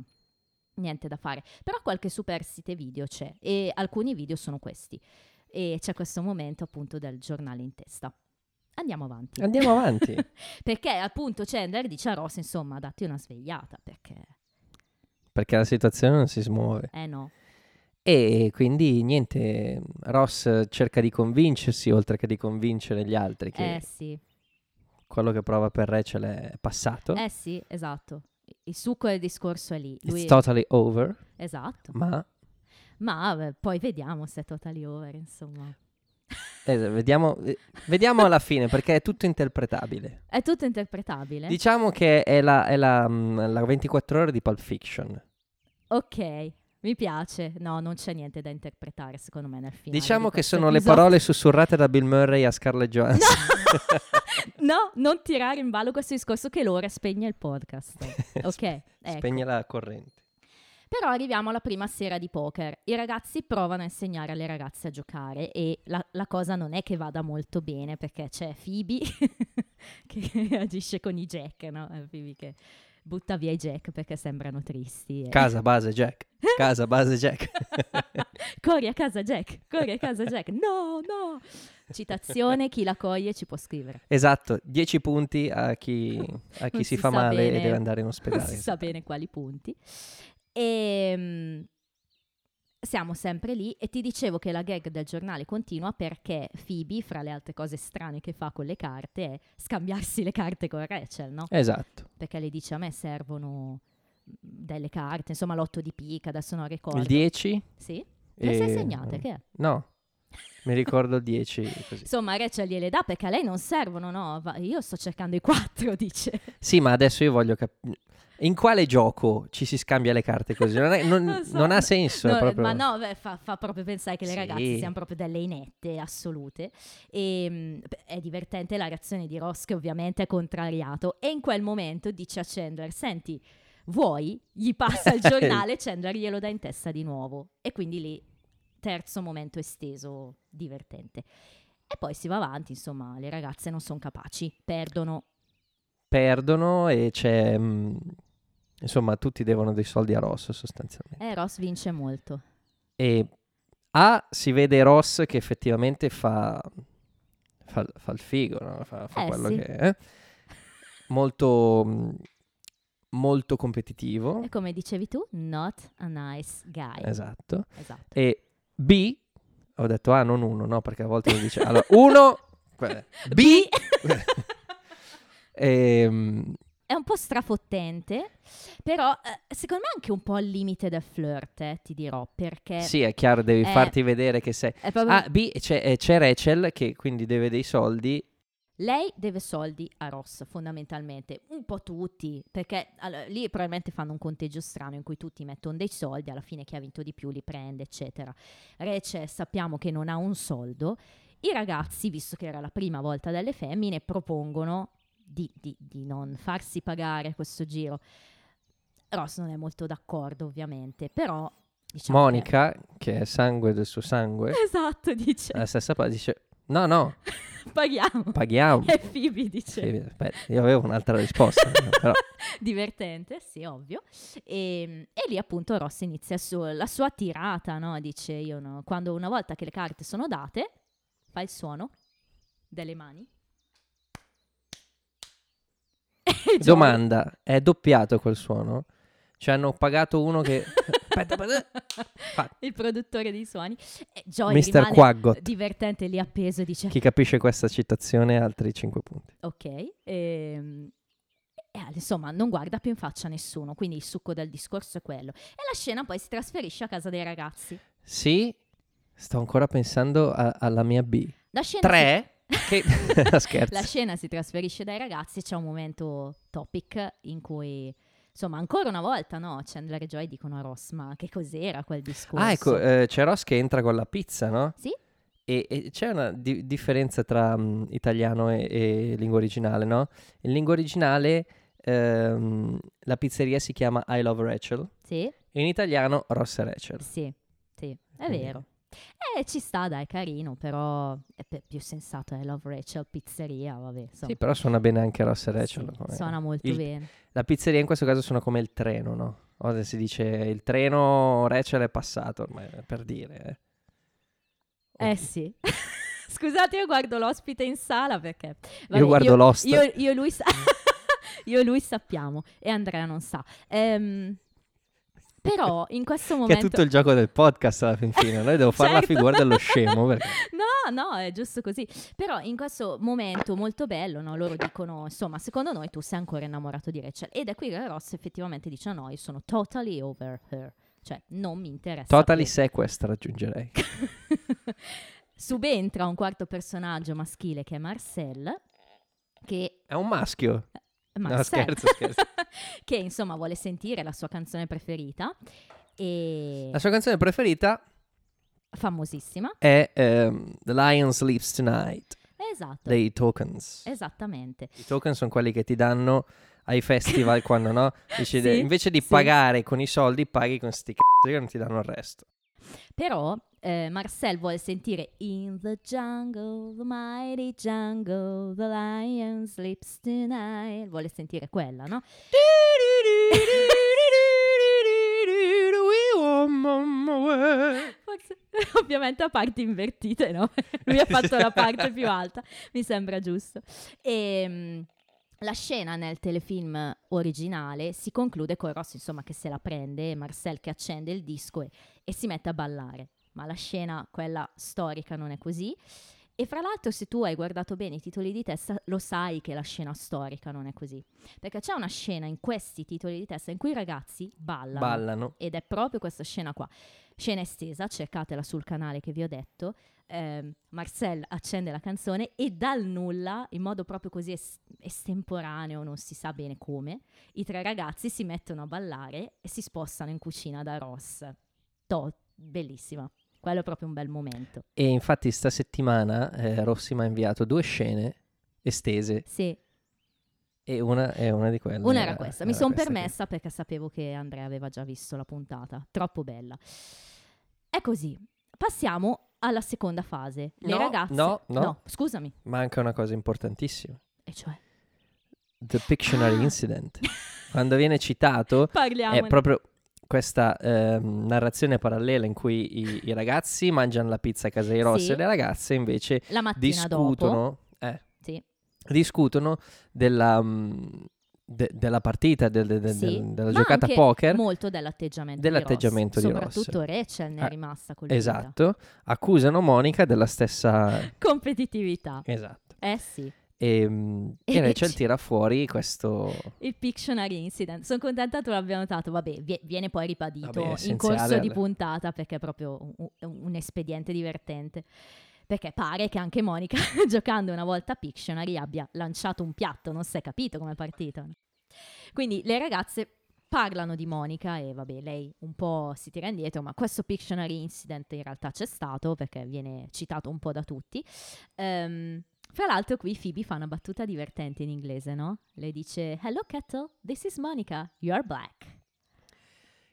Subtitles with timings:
[0.76, 1.44] niente da fare.
[1.64, 5.02] Però qualche superstite video c'è e alcuni video sono questi.
[5.52, 8.14] E c'è questo momento appunto del giornale in testa.
[8.76, 9.42] Andiamo avanti.
[9.42, 10.16] Andiamo avanti.
[10.64, 14.24] Perché appunto Chandler dice a Ross, insomma, datti una svegliata, perché
[15.32, 16.90] perché la situazione non si smuove.
[16.92, 17.32] eh no.
[18.02, 23.82] E quindi niente, Ross cerca di convincersi, oltre che di convincere gli altri, che Eh
[23.82, 24.20] sì,
[25.08, 27.16] quello che prova per Rachel è passato.
[27.16, 28.22] eh sì, esatto.
[28.64, 29.98] Il succo del discorso è lì.
[30.04, 31.92] Lui- It's totally over, esatto.
[31.94, 32.26] ma
[33.00, 35.74] Ma vabbè, poi vediamo se è totally over, insomma.
[36.66, 40.24] eh, vediamo, eh, vediamo alla fine perché è tutto interpretabile.
[40.28, 41.48] È tutto interpretabile.
[41.48, 45.22] Diciamo che è la, è la, mm, la 24 ore di Pulp Fiction.
[45.88, 46.52] ok,
[46.82, 47.54] mi piace.
[47.58, 50.00] No, non c'è niente da interpretare, secondo me, nel finale.
[50.00, 50.96] Diciamo di che sono le episodio.
[50.96, 53.36] parole sussurrate da Bill Murray a Scarlett Johansson.
[54.62, 57.98] No, non tirare in ballo questo discorso che l'ora spegne il podcast.
[58.44, 59.18] Ok, ecco.
[59.18, 60.24] Spegne la corrente.
[60.90, 62.80] Però arriviamo alla prima sera di poker.
[62.86, 66.82] I ragazzi provano a insegnare alle ragazze a giocare e la, la cosa non è
[66.82, 68.98] che vada molto bene perché c'è Phoebe
[70.08, 71.88] che agisce con i jack, no?
[71.92, 72.56] Eh, Phoebe che
[73.04, 75.24] butta via i jack perché sembrano tristi.
[75.24, 76.26] e- Casa base Jack.
[76.58, 77.50] Casa base Jack.
[78.60, 80.50] corri a casa Jack, corri a casa Jack.
[80.50, 81.40] No, no.
[81.92, 84.02] Citazione, chi la coglie ci può scrivere.
[84.08, 86.20] esatto, 10 punti a chi,
[86.60, 87.58] a chi Non si, si fa male bene.
[87.58, 88.46] e deve andare in Non ospedale.
[88.46, 89.76] si sa bene quali punti.
[90.60, 91.66] E
[92.82, 97.22] siamo sempre lì e ti dicevo che la gag del giornale continua perché Phoebe, fra
[97.22, 101.32] le altre cose strane che fa con le carte, è scambiarsi le carte con Rachel,
[101.32, 101.46] no?
[101.50, 102.10] Esatto.
[102.18, 103.80] Perché le dice a me servono
[104.24, 107.00] delle carte, insomma l'otto di picca, adesso non ricordo.
[107.00, 107.62] Il 10?
[107.78, 108.06] Sì?
[108.36, 109.40] Le sei e- segnate, che è?
[109.58, 109.92] No,
[110.64, 112.02] mi ricordo il 10 così.
[112.02, 114.42] Insomma, Rachel gliele dà perché a lei non servono, no?
[114.58, 116.40] Io sto cercando i quattro, dice.
[116.60, 117.98] Sì, ma adesso io voglio capire...
[118.42, 120.78] In quale gioco ci si scambia le carte così?
[120.78, 121.58] Non, è- non- Non so.
[121.58, 122.28] non ha senso.
[122.30, 124.38] No, proprio- Ma no, beh, fa, fa proprio pensare che le Sì.
[124.38, 126.72] ragazze siano proprio delle inette assolute.
[127.10, 131.18] E mh, beh, è divertente la reazione di Ross che ovviamente è contrariato.
[131.20, 133.42] E in quel momento dice a Chandler, senti,
[133.86, 134.40] vuoi?
[134.52, 135.20] Gli passa il
[135.68, 137.50] giornale, Chandler glielo dà in testa di nuovo.
[137.62, 138.24] E quindi lì,
[138.80, 141.24] terzo momento esteso, divertente.
[141.92, 145.24] E poi si va avanti, insomma, le ragazze non sono capaci, perdono.
[146.08, 147.58] Perdono e c'è...
[147.58, 147.96] mm,
[148.82, 151.24] insomma, tutti devono dei soldi a Ross sostanzialmente.
[151.26, 152.42] E Ross vince molto.
[152.96, 153.28] E
[153.92, 156.62] A si vede Ross che effettivamente fa,
[157.66, 158.84] fa, fa il figo, no?
[158.84, 159.56] fa, fa Eh, quello sì.
[159.56, 159.96] che è.
[161.08, 162.14] Molto,
[163.10, 164.44] molto competitivo.
[164.44, 167.02] E come dicevi tu, not a nice guy.
[167.02, 167.66] Esatto.
[167.78, 168.04] Esatto.
[168.14, 168.44] E
[168.76, 169.18] B,
[169.78, 170.82] ho detto A, non uno, no?
[170.82, 171.62] Perché a volte mi dice...
[171.62, 172.38] Allora, uno...
[172.78, 173.68] que- B...
[175.54, 176.54] ehm,
[176.90, 178.32] È un po' strafottente,
[178.82, 182.82] però eh, secondo me anche un po' al limite del flirt, eh, ti dirò, perché
[182.82, 184.72] sì, è chiaro, devi Eh, farti vedere che sei...
[184.82, 188.26] è proprio- Ah, B, c'è, eh, c'è Rachel che quindi deve dei soldi.
[188.78, 194.18] lei deve soldi a Ross, fondamentalmente, un po' tutti, perché allora, lì probabilmente fanno un
[194.18, 197.30] conteggio strano in cui tutti mettono dei soldi, alla fine chi ha vinto di più
[197.30, 198.34] li prende, eccetera.
[198.78, 200.98] Rachel sappiamo che non ha un soldo,
[201.42, 204.90] i ragazzi, visto che era la prima volta delle femmine, propongono
[205.32, 208.00] di, di- di non farsi pagare questo giro.
[209.10, 211.52] Ross non è molto d'accordo, ovviamente, però...
[211.92, 215.54] diciamo che- Monica, che è sangue del suo sangue, Esatto, dice.
[215.56, 216.44] la stessa parte dice...
[216.70, 217.16] No, no,
[217.74, 218.24] Paghiamo.
[218.32, 218.86] paghiamo.
[218.86, 219.90] E Phoebe dice.
[219.90, 221.68] Sì, aspetta, io avevo un'altra risposta,
[222.00, 222.12] però...
[222.60, 224.04] Divertente, sì, ovvio.
[224.44, 228.00] E, e lì appunto Ross inizia su- la sua tirata, no?
[228.00, 230.72] Dice io, no, quando una volta che le carte sono date,
[231.32, 231.90] fa il suono
[232.68, 233.28] delle mani.
[236.22, 238.86] E Joey- Domanda, è doppiato quel suono?
[239.38, 240.64] Ci hanno pagato uno che...
[241.20, 242.56] Aspetta, aspetta.
[242.60, 243.76] Il produttore dei suoni.
[244.14, 244.64] E Joy Mr.
[244.66, 245.40] rimane Quaggot.
[245.42, 249.36] divertente lì appeso dice Chi capisce questa citazione ha altri 5 punti.
[249.42, 249.94] ok.
[250.04, 250.90] ehm,
[251.72, 255.02] E, insomma, non guarda più in faccia a nessuno, quindi il succo del discorso è
[255.02, 255.32] quello.
[255.32, 257.78] E la scena poi si trasferisce a casa dei ragazzi.
[258.02, 258.54] Sì,
[259.14, 261.28] sto ancora pensando a- alla mia B.
[261.52, 262.34] La scena si- 3?
[262.68, 262.84] Che...
[263.72, 267.94] La scena si trasferisce dai ragazzi, c'è un momento topic in cui,
[268.32, 272.02] insomma, ancora una volta, no, Chandler e Joy dicono a Ross, ma che cos'era quel
[272.02, 272.44] discorso?
[272.46, 274.74] Ah, ecco, eh, c'è Ross che entra con la pizza, no?
[274.78, 274.92] Sì.
[275.46, 280.08] E, e c'è una di- differenza tra mm, italiano e, e lingua originale, no?
[280.42, 281.46] In lingua originale
[281.82, 287.02] ehm, la pizzeria si chiama I Love Rachel, Sì, in italiano Ross e Rachel.
[287.02, 287.34] sì,
[287.76, 288.64] sì, è Quindi- vero.
[289.38, 294.00] Eh, ci sta, dai, carino, però è pe- più sensato è Love Rachel Pizzeria, vabbè,
[294.02, 294.32] insomma.
[294.32, 295.96] Sì, però suona bene anche Ross e Sì, Rachel.
[295.98, 297.08] come- suona molto il- bene.
[297.34, 299.38] La pizzeria in questo caso suona come il treno, no?
[299.58, 303.60] Ora si dice il treno Rachel è passato, ormai, per dire.
[304.98, 305.12] eh.
[305.12, 305.54] Eh sì.
[306.30, 308.56] Scusate, io guardo l'ospite in sala perché...
[308.90, 309.54] Io guardo.
[309.64, 310.46] Io, io e lui sa-
[311.46, 313.44] io lui sappiamo e Andrea non sa.
[313.68, 314.36] Ehm,
[315.42, 316.68] però in questo Che è momento...
[316.68, 318.42] tutto il gioco del podcast alla fin fine.
[318.42, 319.14] Noi devo fare la Certo.
[319.14, 320.06] figura dello scemo.
[320.08, 320.28] Perché...
[320.90, 321.88] No, no, è giusto così.
[322.16, 324.36] Però in questo momento molto bello, no?
[324.36, 327.30] loro dicono, insomma, secondo noi tu sei ancora innamorato di Rachel.
[327.32, 330.74] Ed è qui che Ross effettivamente dice a noi, sono totally over her.
[331.02, 332.08] Cioè, non mi interessa.
[332.08, 332.52] Totally più.
[332.52, 333.72] sequest raggiungerei.
[335.36, 338.54] Subentra un quarto personaggio maschile che è Marcel,
[339.46, 339.84] che...
[339.86, 340.68] È un maschio.
[341.20, 342.22] No, Marcel, scherzo, scherzo.
[342.84, 345.36] che insomma vuole sentire la sua canzone preferita
[345.96, 347.82] e La sua canzone preferita
[348.72, 349.52] famosissima.
[349.58, 352.18] è ehm, The Lion Sleeps Tonight
[352.54, 353.84] Esatto, dei Tokens.
[353.86, 354.70] esattamente.
[354.76, 356.26] I token sono quelli che ti danno
[356.66, 357.92] ai festival quando no?
[358.18, 359.08] Dici, Sì, invece di sì.
[359.08, 362.26] pagare con i soldi, paghi con sti cazzo che non ti danno il resto.
[362.96, 370.88] Però eh, Marcel vuole sentire In the jungle, the mighty jungle, the lion sleeps tonight.
[370.90, 372.02] Vuole sentire quella, no?
[378.04, 378.38] Forse,
[378.82, 380.50] ovviamente a parti invertite, no?
[380.86, 382.44] Lui ha fatto la parte più alta,
[382.74, 383.62] mi sembra giusto.
[384.02, 384.82] E mm,
[385.40, 390.60] la scena nel telefilm originale si conclude con Ross, insomma, che se la prende, Marcel
[390.60, 391.70] che accende il disco e,
[392.04, 393.10] e si mette a ballare.
[393.34, 395.76] Ma la scena, quella storica, non è così.
[396.36, 399.54] E fra l'altro, se tu hai guardato bene i titoli di testa, lo sai che
[399.54, 401.04] la scena storica non è così.
[401.38, 404.80] Perché c'è una scena in questi titoli di testa in cui i ragazzi ballano.
[404.80, 405.34] Ballano.
[405.38, 406.66] Ed è proprio questa scena qua.
[407.16, 409.74] Scena estesa, cercatela sul canale che vi ho detto.
[410.12, 415.98] ehm, Marcel accende la canzone e dal nulla, in modo proprio così es- estemporaneo, non
[415.98, 417.02] si sa bene come,
[417.34, 421.30] i tre ragazzi si mettono a ballare e si spostano in cucina da Ross.
[421.86, 423.10] To- bellissima.
[423.40, 424.62] Quello è proprio un bel momento.
[424.74, 428.16] E infatti sta settimana eh, Rossi mi ha inviato due scene
[428.62, 429.58] estese Sì,
[430.64, 431.78] e una è una di quelle.
[431.86, 432.44] una era questa.
[432.44, 432.94] Mi era sono questa qui.
[433.00, 435.86] permessa perché sapevo che Andrea aveva già visto la puntata.
[435.90, 436.58] Troppo bella.
[437.70, 438.20] È così.
[438.58, 440.52] Passiamo alla seconda fase.
[440.58, 441.14] Le No, ragazze...
[441.14, 441.82] no, no.
[441.86, 442.32] scusami.
[442.44, 443.98] Manca una cosa importantissima.
[444.24, 444.56] E cioè...
[445.58, 446.42] The Pictionary Ah.
[446.42, 447.00] Incident.
[447.52, 449.16] Quando viene citato Parliamo.
[449.16, 449.62] è proprio
[450.10, 454.82] questa ehm, narrazione parallela in cui i, i ragazzi mangiano la pizza a casa di
[454.82, 455.12] Ross Sì.
[455.12, 456.24] e le ragazze invece
[456.58, 458.44] discutono, eh, Sì.
[458.88, 459.58] discutono
[459.92, 460.82] della, mm,
[461.46, 464.36] de- della partita, del- del- Sì, della giocata anche poker.
[464.36, 466.60] Molto dell'atteggiamento, Dell'atteggiamento di Ross.
[466.60, 468.18] Soprattutto Rachel ne è Eh, rimasta colpita.
[468.20, 470.90] Esatto, accusano Monica della stessa...
[471.20, 472.24] Competitività.
[472.26, 472.76] Esatto.
[472.80, 473.32] Eh sì.
[473.62, 476.34] E, mm, E e Rachel ci- tira fuuri questo...
[476.60, 477.84] Il Pictionary Incident.
[477.84, 479.12] Sono contenta tu l'abbia notato.
[479.12, 483.56] Vabbè, vie- viene poi ribadito Vabbè, in corso di puntata perché è proprio un, un-
[483.56, 484.86] espediente divertente.
[485.46, 486.78] Perché pare che anche Monica,
[487.10, 489.92] giocando una volta a Pictionary, abbia lanciato un piatto.
[489.92, 491.28] Non si è capito come è partito.
[492.14, 493.10] Quindi le ragazze
[493.50, 498.14] parlano di Monica e vabbè, lei un po' si tira indietro, ma questo Pictionary Incident
[498.14, 501.04] in realtà c'è stato perché viene citato un po' da tutti.
[501.56, 505.40] Ehm, fra l'altro qui Phoebe fa una battuta divertente in inglese, no?
[505.54, 508.78] Le dice Hello Kettle, this is Monica, you're black.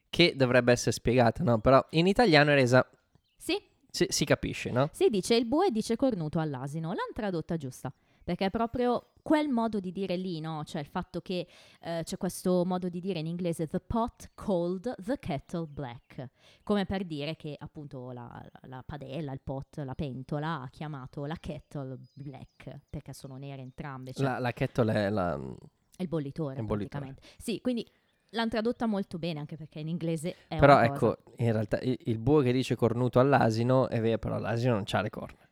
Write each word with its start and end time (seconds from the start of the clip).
che 0.08 0.34
dovrebbe 0.34 0.72
essere 0.72 0.92
spiegata, 0.92 1.42
no? 1.42 1.58
Però 1.60 1.84
in 1.90 2.06
italiano 2.06 2.50
è 2.50 2.54
resa... 2.54 2.88
Sì, 3.36 3.60
Si, 3.90 4.06
si 4.08 4.24
capisce, 4.24 4.70
no? 4.70 4.88
si 4.92 5.08
dice 5.10 5.34
il 5.34 5.44
bue 5.46 5.70
dice 5.70 5.96
cornuto 5.96 6.38
all'asino, 6.38 6.88
l'hanno 6.88 7.12
tradotta 7.14 7.56
giusta. 7.56 7.92
Perché 8.26 8.46
è 8.46 8.50
proprio 8.50 9.12
quel 9.22 9.48
modo 9.48 9.78
di 9.78 9.92
dire 9.92 10.16
lì, 10.16 10.40
no? 10.40 10.64
Cioè 10.64 10.80
il 10.80 10.88
fatto 10.88 11.20
che 11.20 11.46
eh, 11.80 12.00
c'è 12.02 12.16
questo 12.16 12.64
modo 12.64 12.88
di 12.88 12.98
dire 12.98 13.20
in 13.20 13.26
inglese 13.26 13.68
the 13.68 13.78
pot 13.78 14.30
called 14.34 14.92
the 15.00 15.16
kettle 15.20 15.66
black. 15.68 16.30
Come 16.64 16.86
per 16.86 17.04
dire 17.04 17.36
che 17.36 17.54
appunto 17.56 18.10
la, 18.10 18.28
la- 18.50 18.68
la 18.68 18.82
padella, 18.84 19.30
il 19.30 19.38
pot, 19.40 19.76
la 19.84 19.94
pentola 19.94 20.62
ha 20.62 20.68
chiamato 20.70 21.24
la 21.24 21.36
kettle 21.36 21.96
black. 22.14 22.80
Perché 22.90 23.12
sono 23.12 23.36
nere 23.36 23.62
entrambe. 23.62 24.12
Cioè 24.12 24.24
La, 24.24 24.38
la 24.40 24.52
kettle 24.52 24.92
è 24.92 25.08
la... 25.08 25.38
È 25.96 26.02
il 26.02 26.08
bollitore, 26.08 26.58
il 26.58 26.66
bollitore. 26.66 27.14
Sì, 27.38 27.60
quindi 27.60 27.88
l'hanno 28.30 28.50
tradotta 28.50 28.86
molto 28.86 29.18
bene, 29.18 29.38
anche 29.38 29.56
perché 29.56 29.78
in 29.78 29.86
inglese 29.86 30.34
è 30.48 30.58
Però 30.58 30.76
una 30.78 30.88
cosa. 30.88 31.12
ecco, 31.12 31.32
in 31.36 31.52
realtà 31.52 31.78
il, 31.78 31.96
il 32.06 32.18
bue 32.18 32.42
che 32.42 32.50
dice 32.50 32.74
cornuto 32.74 33.20
all'asino 33.20 33.88
è 33.88 34.00
vero, 34.00 34.18
però 34.18 34.36
l'asino 34.40 34.74
non 34.74 34.82
c'ha 34.84 35.00
le 35.00 35.10
corna. 35.10 35.45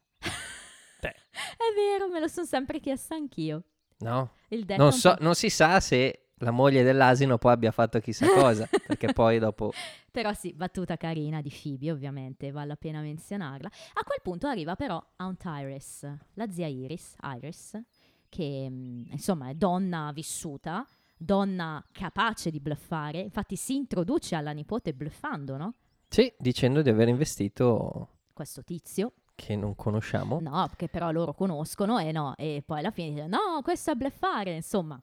È 1.11 1.75
vero, 1.75 2.09
me 2.09 2.21
lo 2.21 2.29
sono 2.29 2.47
sempre 2.47 2.81
chiesta 2.81 3.15
anch'io. 3.15 3.65
No? 3.99 4.33
Non, 4.77 4.93
so, 4.93 5.17
non 5.21 5.35
si 5.35 5.49
sa 5.49 5.81
se 5.81 6.25
la 6.39 6.51
moglie 6.51 6.83
dell'asino 6.83 7.39
poi 7.39 7.53
abbia 7.53 7.71
fatto 7.71 7.99
chissà 8.01 8.27
cosa, 8.35 8.69
perché 8.87 9.13
poi 9.13 9.39
dopo... 9.39 9.73
Però 10.11 10.33
sì, 10.33 10.53
battuta 10.53 10.97
carina 10.97 11.41
di 11.41 11.51
Phoebe, 11.51 11.91
ovviamente, 11.91 12.51
vale 12.51 12.69
la 12.69 12.77
pena 12.77 13.01
menzionarla. 13.01 13.69
A 13.69 14.05
quel 14.05 14.21
punto 14.23 14.47
arriva 14.47 14.77
però 14.77 15.03
Aunt 15.17 15.43
Iris, 15.45 16.09
la 16.35 16.51
zia 16.51 16.67
Iris, 16.67 17.15
Iris, 17.37 17.81
che 18.29 18.69
mh, 18.69 19.09
insomma 19.13 19.49
è 19.49 19.55
donna 19.55 20.11
vissuta, 20.13 20.87
donna 21.17 21.85
capace 21.91 22.51
di 22.51 22.61
bluffare. 22.61 23.21
Infatti 23.21 23.57
si 23.57 23.75
introduce 23.75 24.35
alla 24.35 24.53
nipote 24.53 24.93
bluffando, 24.93 25.57
no? 25.57 25.75
Sì, 26.09 26.33
dicendo 26.39 26.83
di 26.83 26.91
aver 26.91 27.09
investito 27.09 28.09
Questo 28.33 28.63
tizio, 28.63 29.15
che 29.35 29.57
non 29.57 29.75
conosciamo. 29.75 30.41
No, 30.41 30.71
che 30.77 30.89
però 30.89 31.11
loro 31.11 31.35
conoscono 31.35 31.99
e 31.99 32.13
no, 32.13 32.35
e 32.37 32.63
poi 32.65 32.79
alla 32.79 32.91
fine 32.91 33.11
dice 33.11 33.27
no, 33.27 33.61
questo 33.63 33.91
è 33.91 33.95
bleffare, 33.95 34.55
insomma, 34.55 35.01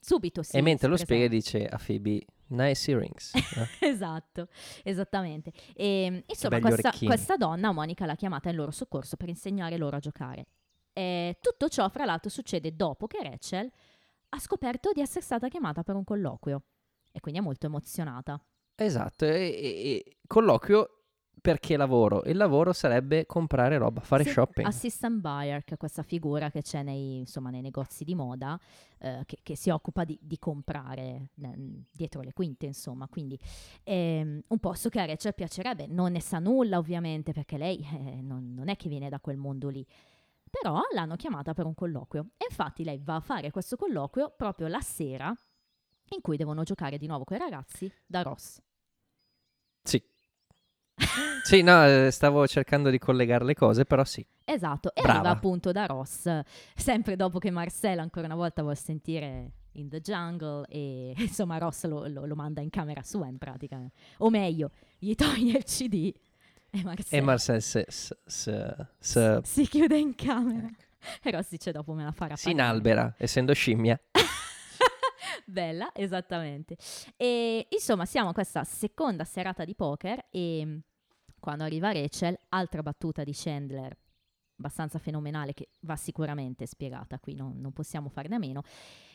subito 0.00 0.42
si 0.42 0.56
e 0.56 0.62
mentre 0.62 0.88
lo 0.88 0.96
spiega 0.96 1.28
dice 1.28 1.66
a 1.66 1.78
Phoebe, 1.84 2.24
nice 2.48 2.90
earrings. 2.90 3.32
no? 3.34 3.66
esatto, 3.88 4.48
esattamente. 4.82 5.52
E, 5.74 6.24
insomma, 6.26 6.58
belli 6.58 6.74
questa, 6.74 6.92
questa 7.04 7.36
donna, 7.36 7.72
Monica, 7.72 8.06
l'ha 8.06 8.16
chiamata 8.16 8.48
in 8.48 8.56
loro 8.56 8.70
soccorso 8.70 9.16
per 9.16 9.28
insegnare 9.28 9.76
loro 9.76 9.96
a 9.96 10.00
giocare. 10.00 10.46
E 10.92 11.38
tutto 11.40 11.68
ciò, 11.68 11.88
fra 11.88 12.04
l'altro, 12.04 12.30
succede 12.30 12.74
dopo 12.74 13.06
che 13.06 13.22
Rachel 13.22 13.70
ha 14.30 14.38
scoperto 14.38 14.92
di 14.92 15.00
essere 15.00 15.22
stata 15.22 15.48
chiamata 15.48 15.82
per 15.82 15.94
un 15.96 16.04
colloquio. 16.04 16.62
E 17.12 17.20
quindi 17.20 17.40
è 17.40 17.42
molto 17.42 17.66
emozionata. 17.66 18.40
Esatto, 18.76 19.24
e- 19.24 20.02
e 20.04 20.16
colloquio 20.26 21.03
perché 21.40 21.76
lavoro? 21.76 22.22
Il 22.24 22.36
lavoro 22.36 22.72
sarebbe 22.72 23.26
comprare 23.26 23.76
roba, 23.76 24.00
fare 24.00 24.24
Sì, 24.24 24.30
shopping. 24.30 24.66
Assistant 24.66 25.20
buyer, 25.20 25.62
che 25.64 25.74
è 25.74 25.76
questa 25.76 26.02
figura 26.02 26.50
che 26.50 26.62
c'è 26.62 26.82
nei, 26.82 27.18
insomma, 27.18 27.50
nei 27.50 27.60
negozi 27.60 28.04
di 28.04 28.14
moda, 28.14 28.58
eh, 28.98 29.22
che, 29.26 29.38
che 29.42 29.56
si 29.56 29.70
occupa 29.70 30.04
di, 30.04 30.18
di 30.22 30.38
comprare 30.38 31.30
ne- 31.34 31.84
dietro 31.90 32.22
le 32.22 32.32
quinte, 32.32 32.66
insomma. 32.66 33.08
Quindi 33.08 33.38
ehm, 33.82 34.42
un 34.46 34.58
posto 34.58 34.88
che 34.88 35.00
a 35.00 35.04
Rachel 35.04 35.34
piacerebbe. 35.34 35.86
Non 35.86 36.12
ne 36.12 36.20
sa 36.20 36.38
nulla, 36.38 36.78
ovviamente, 36.78 37.32
perché 37.32 37.58
lei 37.58 37.78
eh, 37.92 38.22
non, 38.22 38.54
non 38.54 38.68
è 38.68 38.76
che 38.76 38.88
viene 38.88 39.08
da 39.08 39.20
quel 39.20 39.36
mondo 39.36 39.68
lì. 39.68 39.86
Però 40.48 40.80
l'hanno 40.94 41.16
chiamata 41.16 41.52
per 41.52 41.66
un 41.66 41.74
colloquio. 41.74 42.30
E 42.36 42.46
infatti 42.48 42.84
lei 42.84 43.00
va 43.02 43.16
a 43.16 43.20
fare 43.20 43.50
questo 43.50 43.76
colloquio 43.76 44.32
proprio 44.36 44.66
la 44.68 44.80
sera 44.80 45.34
in 46.10 46.20
cui 46.20 46.36
devono 46.36 46.62
giocare 46.62 46.96
di 46.96 47.06
nuovo 47.06 47.24
con 47.24 47.36
i 47.36 47.40
ragazzi 47.40 47.92
da 48.06 48.22
Ross. 48.22 48.60
Sì. 49.82 50.02
Sì, 51.42 51.62
no, 51.62 51.84
eh, 51.86 52.10
stavo 52.10 52.46
cercando 52.46 52.90
di 52.90 52.98
collegare 52.98 53.44
le 53.44 53.54
cose, 53.54 53.84
però 53.84 54.04
sì. 54.04 54.24
Esatto, 54.44 54.94
e 54.94 55.00
Brava. 55.02 55.18
arriva 55.20 55.34
appunto 55.34 55.72
da 55.72 55.86
Ross, 55.86 56.40
sempre 56.74 57.16
dopo 57.16 57.38
che 57.38 57.50
Marcella 57.50 58.02
ancora 58.02 58.26
una 58.26 58.34
volta 58.34 58.62
vuol 58.62 58.76
sentire 58.76 59.52
In 59.72 59.88
the 59.88 60.00
Jungle 60.00 60.66
e 60.68 61.14
insomma 61.18 61.58
Ross 61.58 61.84
lo, 61.86 62.06
lo- 62.08 62.26
lo 62.26 62.34
manda 62.34 62.60
in 62.60 62.70
camera 62.70 63.02
sua 63.02 63.26
in 63.26 63.38
pratica, 63.38 63.80
o 64.18 64.30
meglio, 64.30 64.70
gli 64.98 65.14
toglie 65.14 65.58
il 65.58 65.64
CD 65.64 66.12
e 66.70 66.82
Marcella 66.82 67.22
E 67.22 67.24
Marcel 67.24 67.62
se, 67.62 67.86
se- 67.88 68.16
se- 68.98 69.40
si 69.42 69.66
chiude 69.66 69.96
in 69.96 70.14
camera. 70.14 70.68
E 71.22 71.30
Ross 71.30 71.48
dice 71.50 71.70
dopo 71.72 71.92
me 71.92 72.02
la 72.04 72.12
farà 72.12 72.34
si 72.36 72.50
inalbera, 72.50 73.14
essendo 73.18 73.52
scimmia. 73.52 73.98
Bella, 75.46 75.90
esattamente. 75.94 76.76
E 77.16 77.66
insomma, 77.70 78.06
siamo 78.06 78.30
a 78.30 78.32
questa 78.32 78.64
seconda 78.64 79.24
serata 79.24 79.64
di 79.64 79.74
poker 79.74 80.24
e 80.30 80.80
quando 81.44 81.64
arriva 81.64 81.92
Rachel, 81.92 82.38
altra 82.48 82.82
battuta 82.82 83.22
di 83.22 83.32
Chandler, 83.34 83.94
abbastanza 84.56 84.98
fenomenale, 84.98 85.52
che 85.52 85.68
va 85.80 85.94
sicuramente 85.94 86.64
spiegata 86.64 87.18
qui, 87.18 87.34
non, 87.34 87.60
non 87.60 87.70
possiamo 87.74 88.08
farne 88.08 88.36
a 88.36 88.38
meno. 88.38 88.62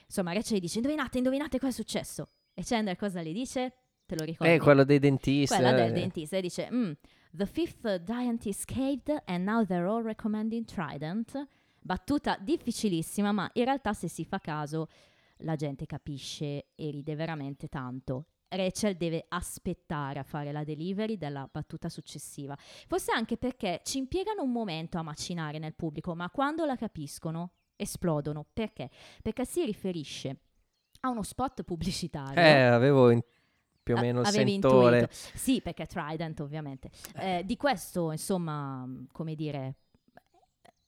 Insomma, 0.05 0.31
Rachel 0.31 0.59
dice, 0.59 0.77
indovinate, 0.77 1.17
indovinate 1.17 1.57
cosa 1.57 1.71
è 1.71 1.73
successo? 1.73 2.27
E 2.53 2.61
Chandler 2.63 2.97
cosa 2.97 3.23
le 3.23 3.33
dice? 3.33 3.73
Te 4.05 4.15
lo 4.15 4.25
ricordi? 4.25 4.53
Eh, 4.53 4.59
quello 4.59 4.83
dei 4.83 4.99
dentisti. 4.99 5.55
Quella 5.55 5.71
del 5.71 5.89
eh. 5.89 5.91
dentista 5.91 6.37
e 6.37 6.41
dice 6.41 6.69
"Mm, 6.71 6.91
The 7.31 7.47
fifth 7.47 7.95
dentist 7.95 8.65
caved 8.65 9.23
and 9.25 9.43
now 9.43 9.65
they're 9.65 9.87
all 9.87 10.03
recommending 10.03 10.65
Trident 10.65 11.47
battuta 11.81 12.37
difficilissima 12.39 13.31
ma 13.31 13.49
in 13.53 13.63
realtà 13.63 13.93
se 13.93 14.07
si 14.07 14.23
fa 14.25 14.37
caso 14.39 14.87
la 15.37 15.55
gente 15.55 15.85
capisce 15.85 16.67
e 16.75 16.91
ride 16.91 17.15
veramente 17.15 17.67
tanto 17.69 18.25
Rachel 18.49 18.95
deve 18.97 19.25
aspettare 19.29 20.19
a 20.19 20.23
fare 20.23 20.51
la 20.51 20.63
delivery 20.63 21.17
della 21.17 21.47
battuta 21.51 21.88
successiva 21.89 22.55
forse 22.88 23.12
anche 23.12 23.38
perché 23.38 23.81
ci 23.83 23.97
impiegano 23.99 24.41
un 24.43 24.51
momento 24.51 24.97
a 24.97 25.03
macinare 25.03 25.59
nel 25.59 25.73
pubblico 25.75 26.15
ma 26.15 26.29
quando 26.29 26.65
la 26.65 26.75
capiscono 26.75 27.51
esplodono 27.75 28.45
perché? 28.51 28.89
perché 29.21 29.45
si 29.45 29.63
riferisce 29.65 30.38
a 31.01 31.09
uno 31.09 31.23
spot 31.23 31.63
pubblicitario 31.63 32.41
Eh, 32.41 32.62
avevo 32.63 33.09
in- 33.12 33.21
più 33.81 33.95
o 33.95 33.97
A- 33.97 34.01
meno 34.01 34.19
il 34.21 34.25
avevi 34.27 34.51
sentore. 34.51 34.99
intuito. 34.99 35.13
Sì, 35.35 35.62
perché 35.62 35.85
Trident 35.88 36.39
ovviamente. 36.41 36.91
Eh, 37.15 37.41
di 37.43 37.55
questo, 37.57 38.12
insomma, 38.12 38.88
come 39.12 39.33
dire, 39.33 39.77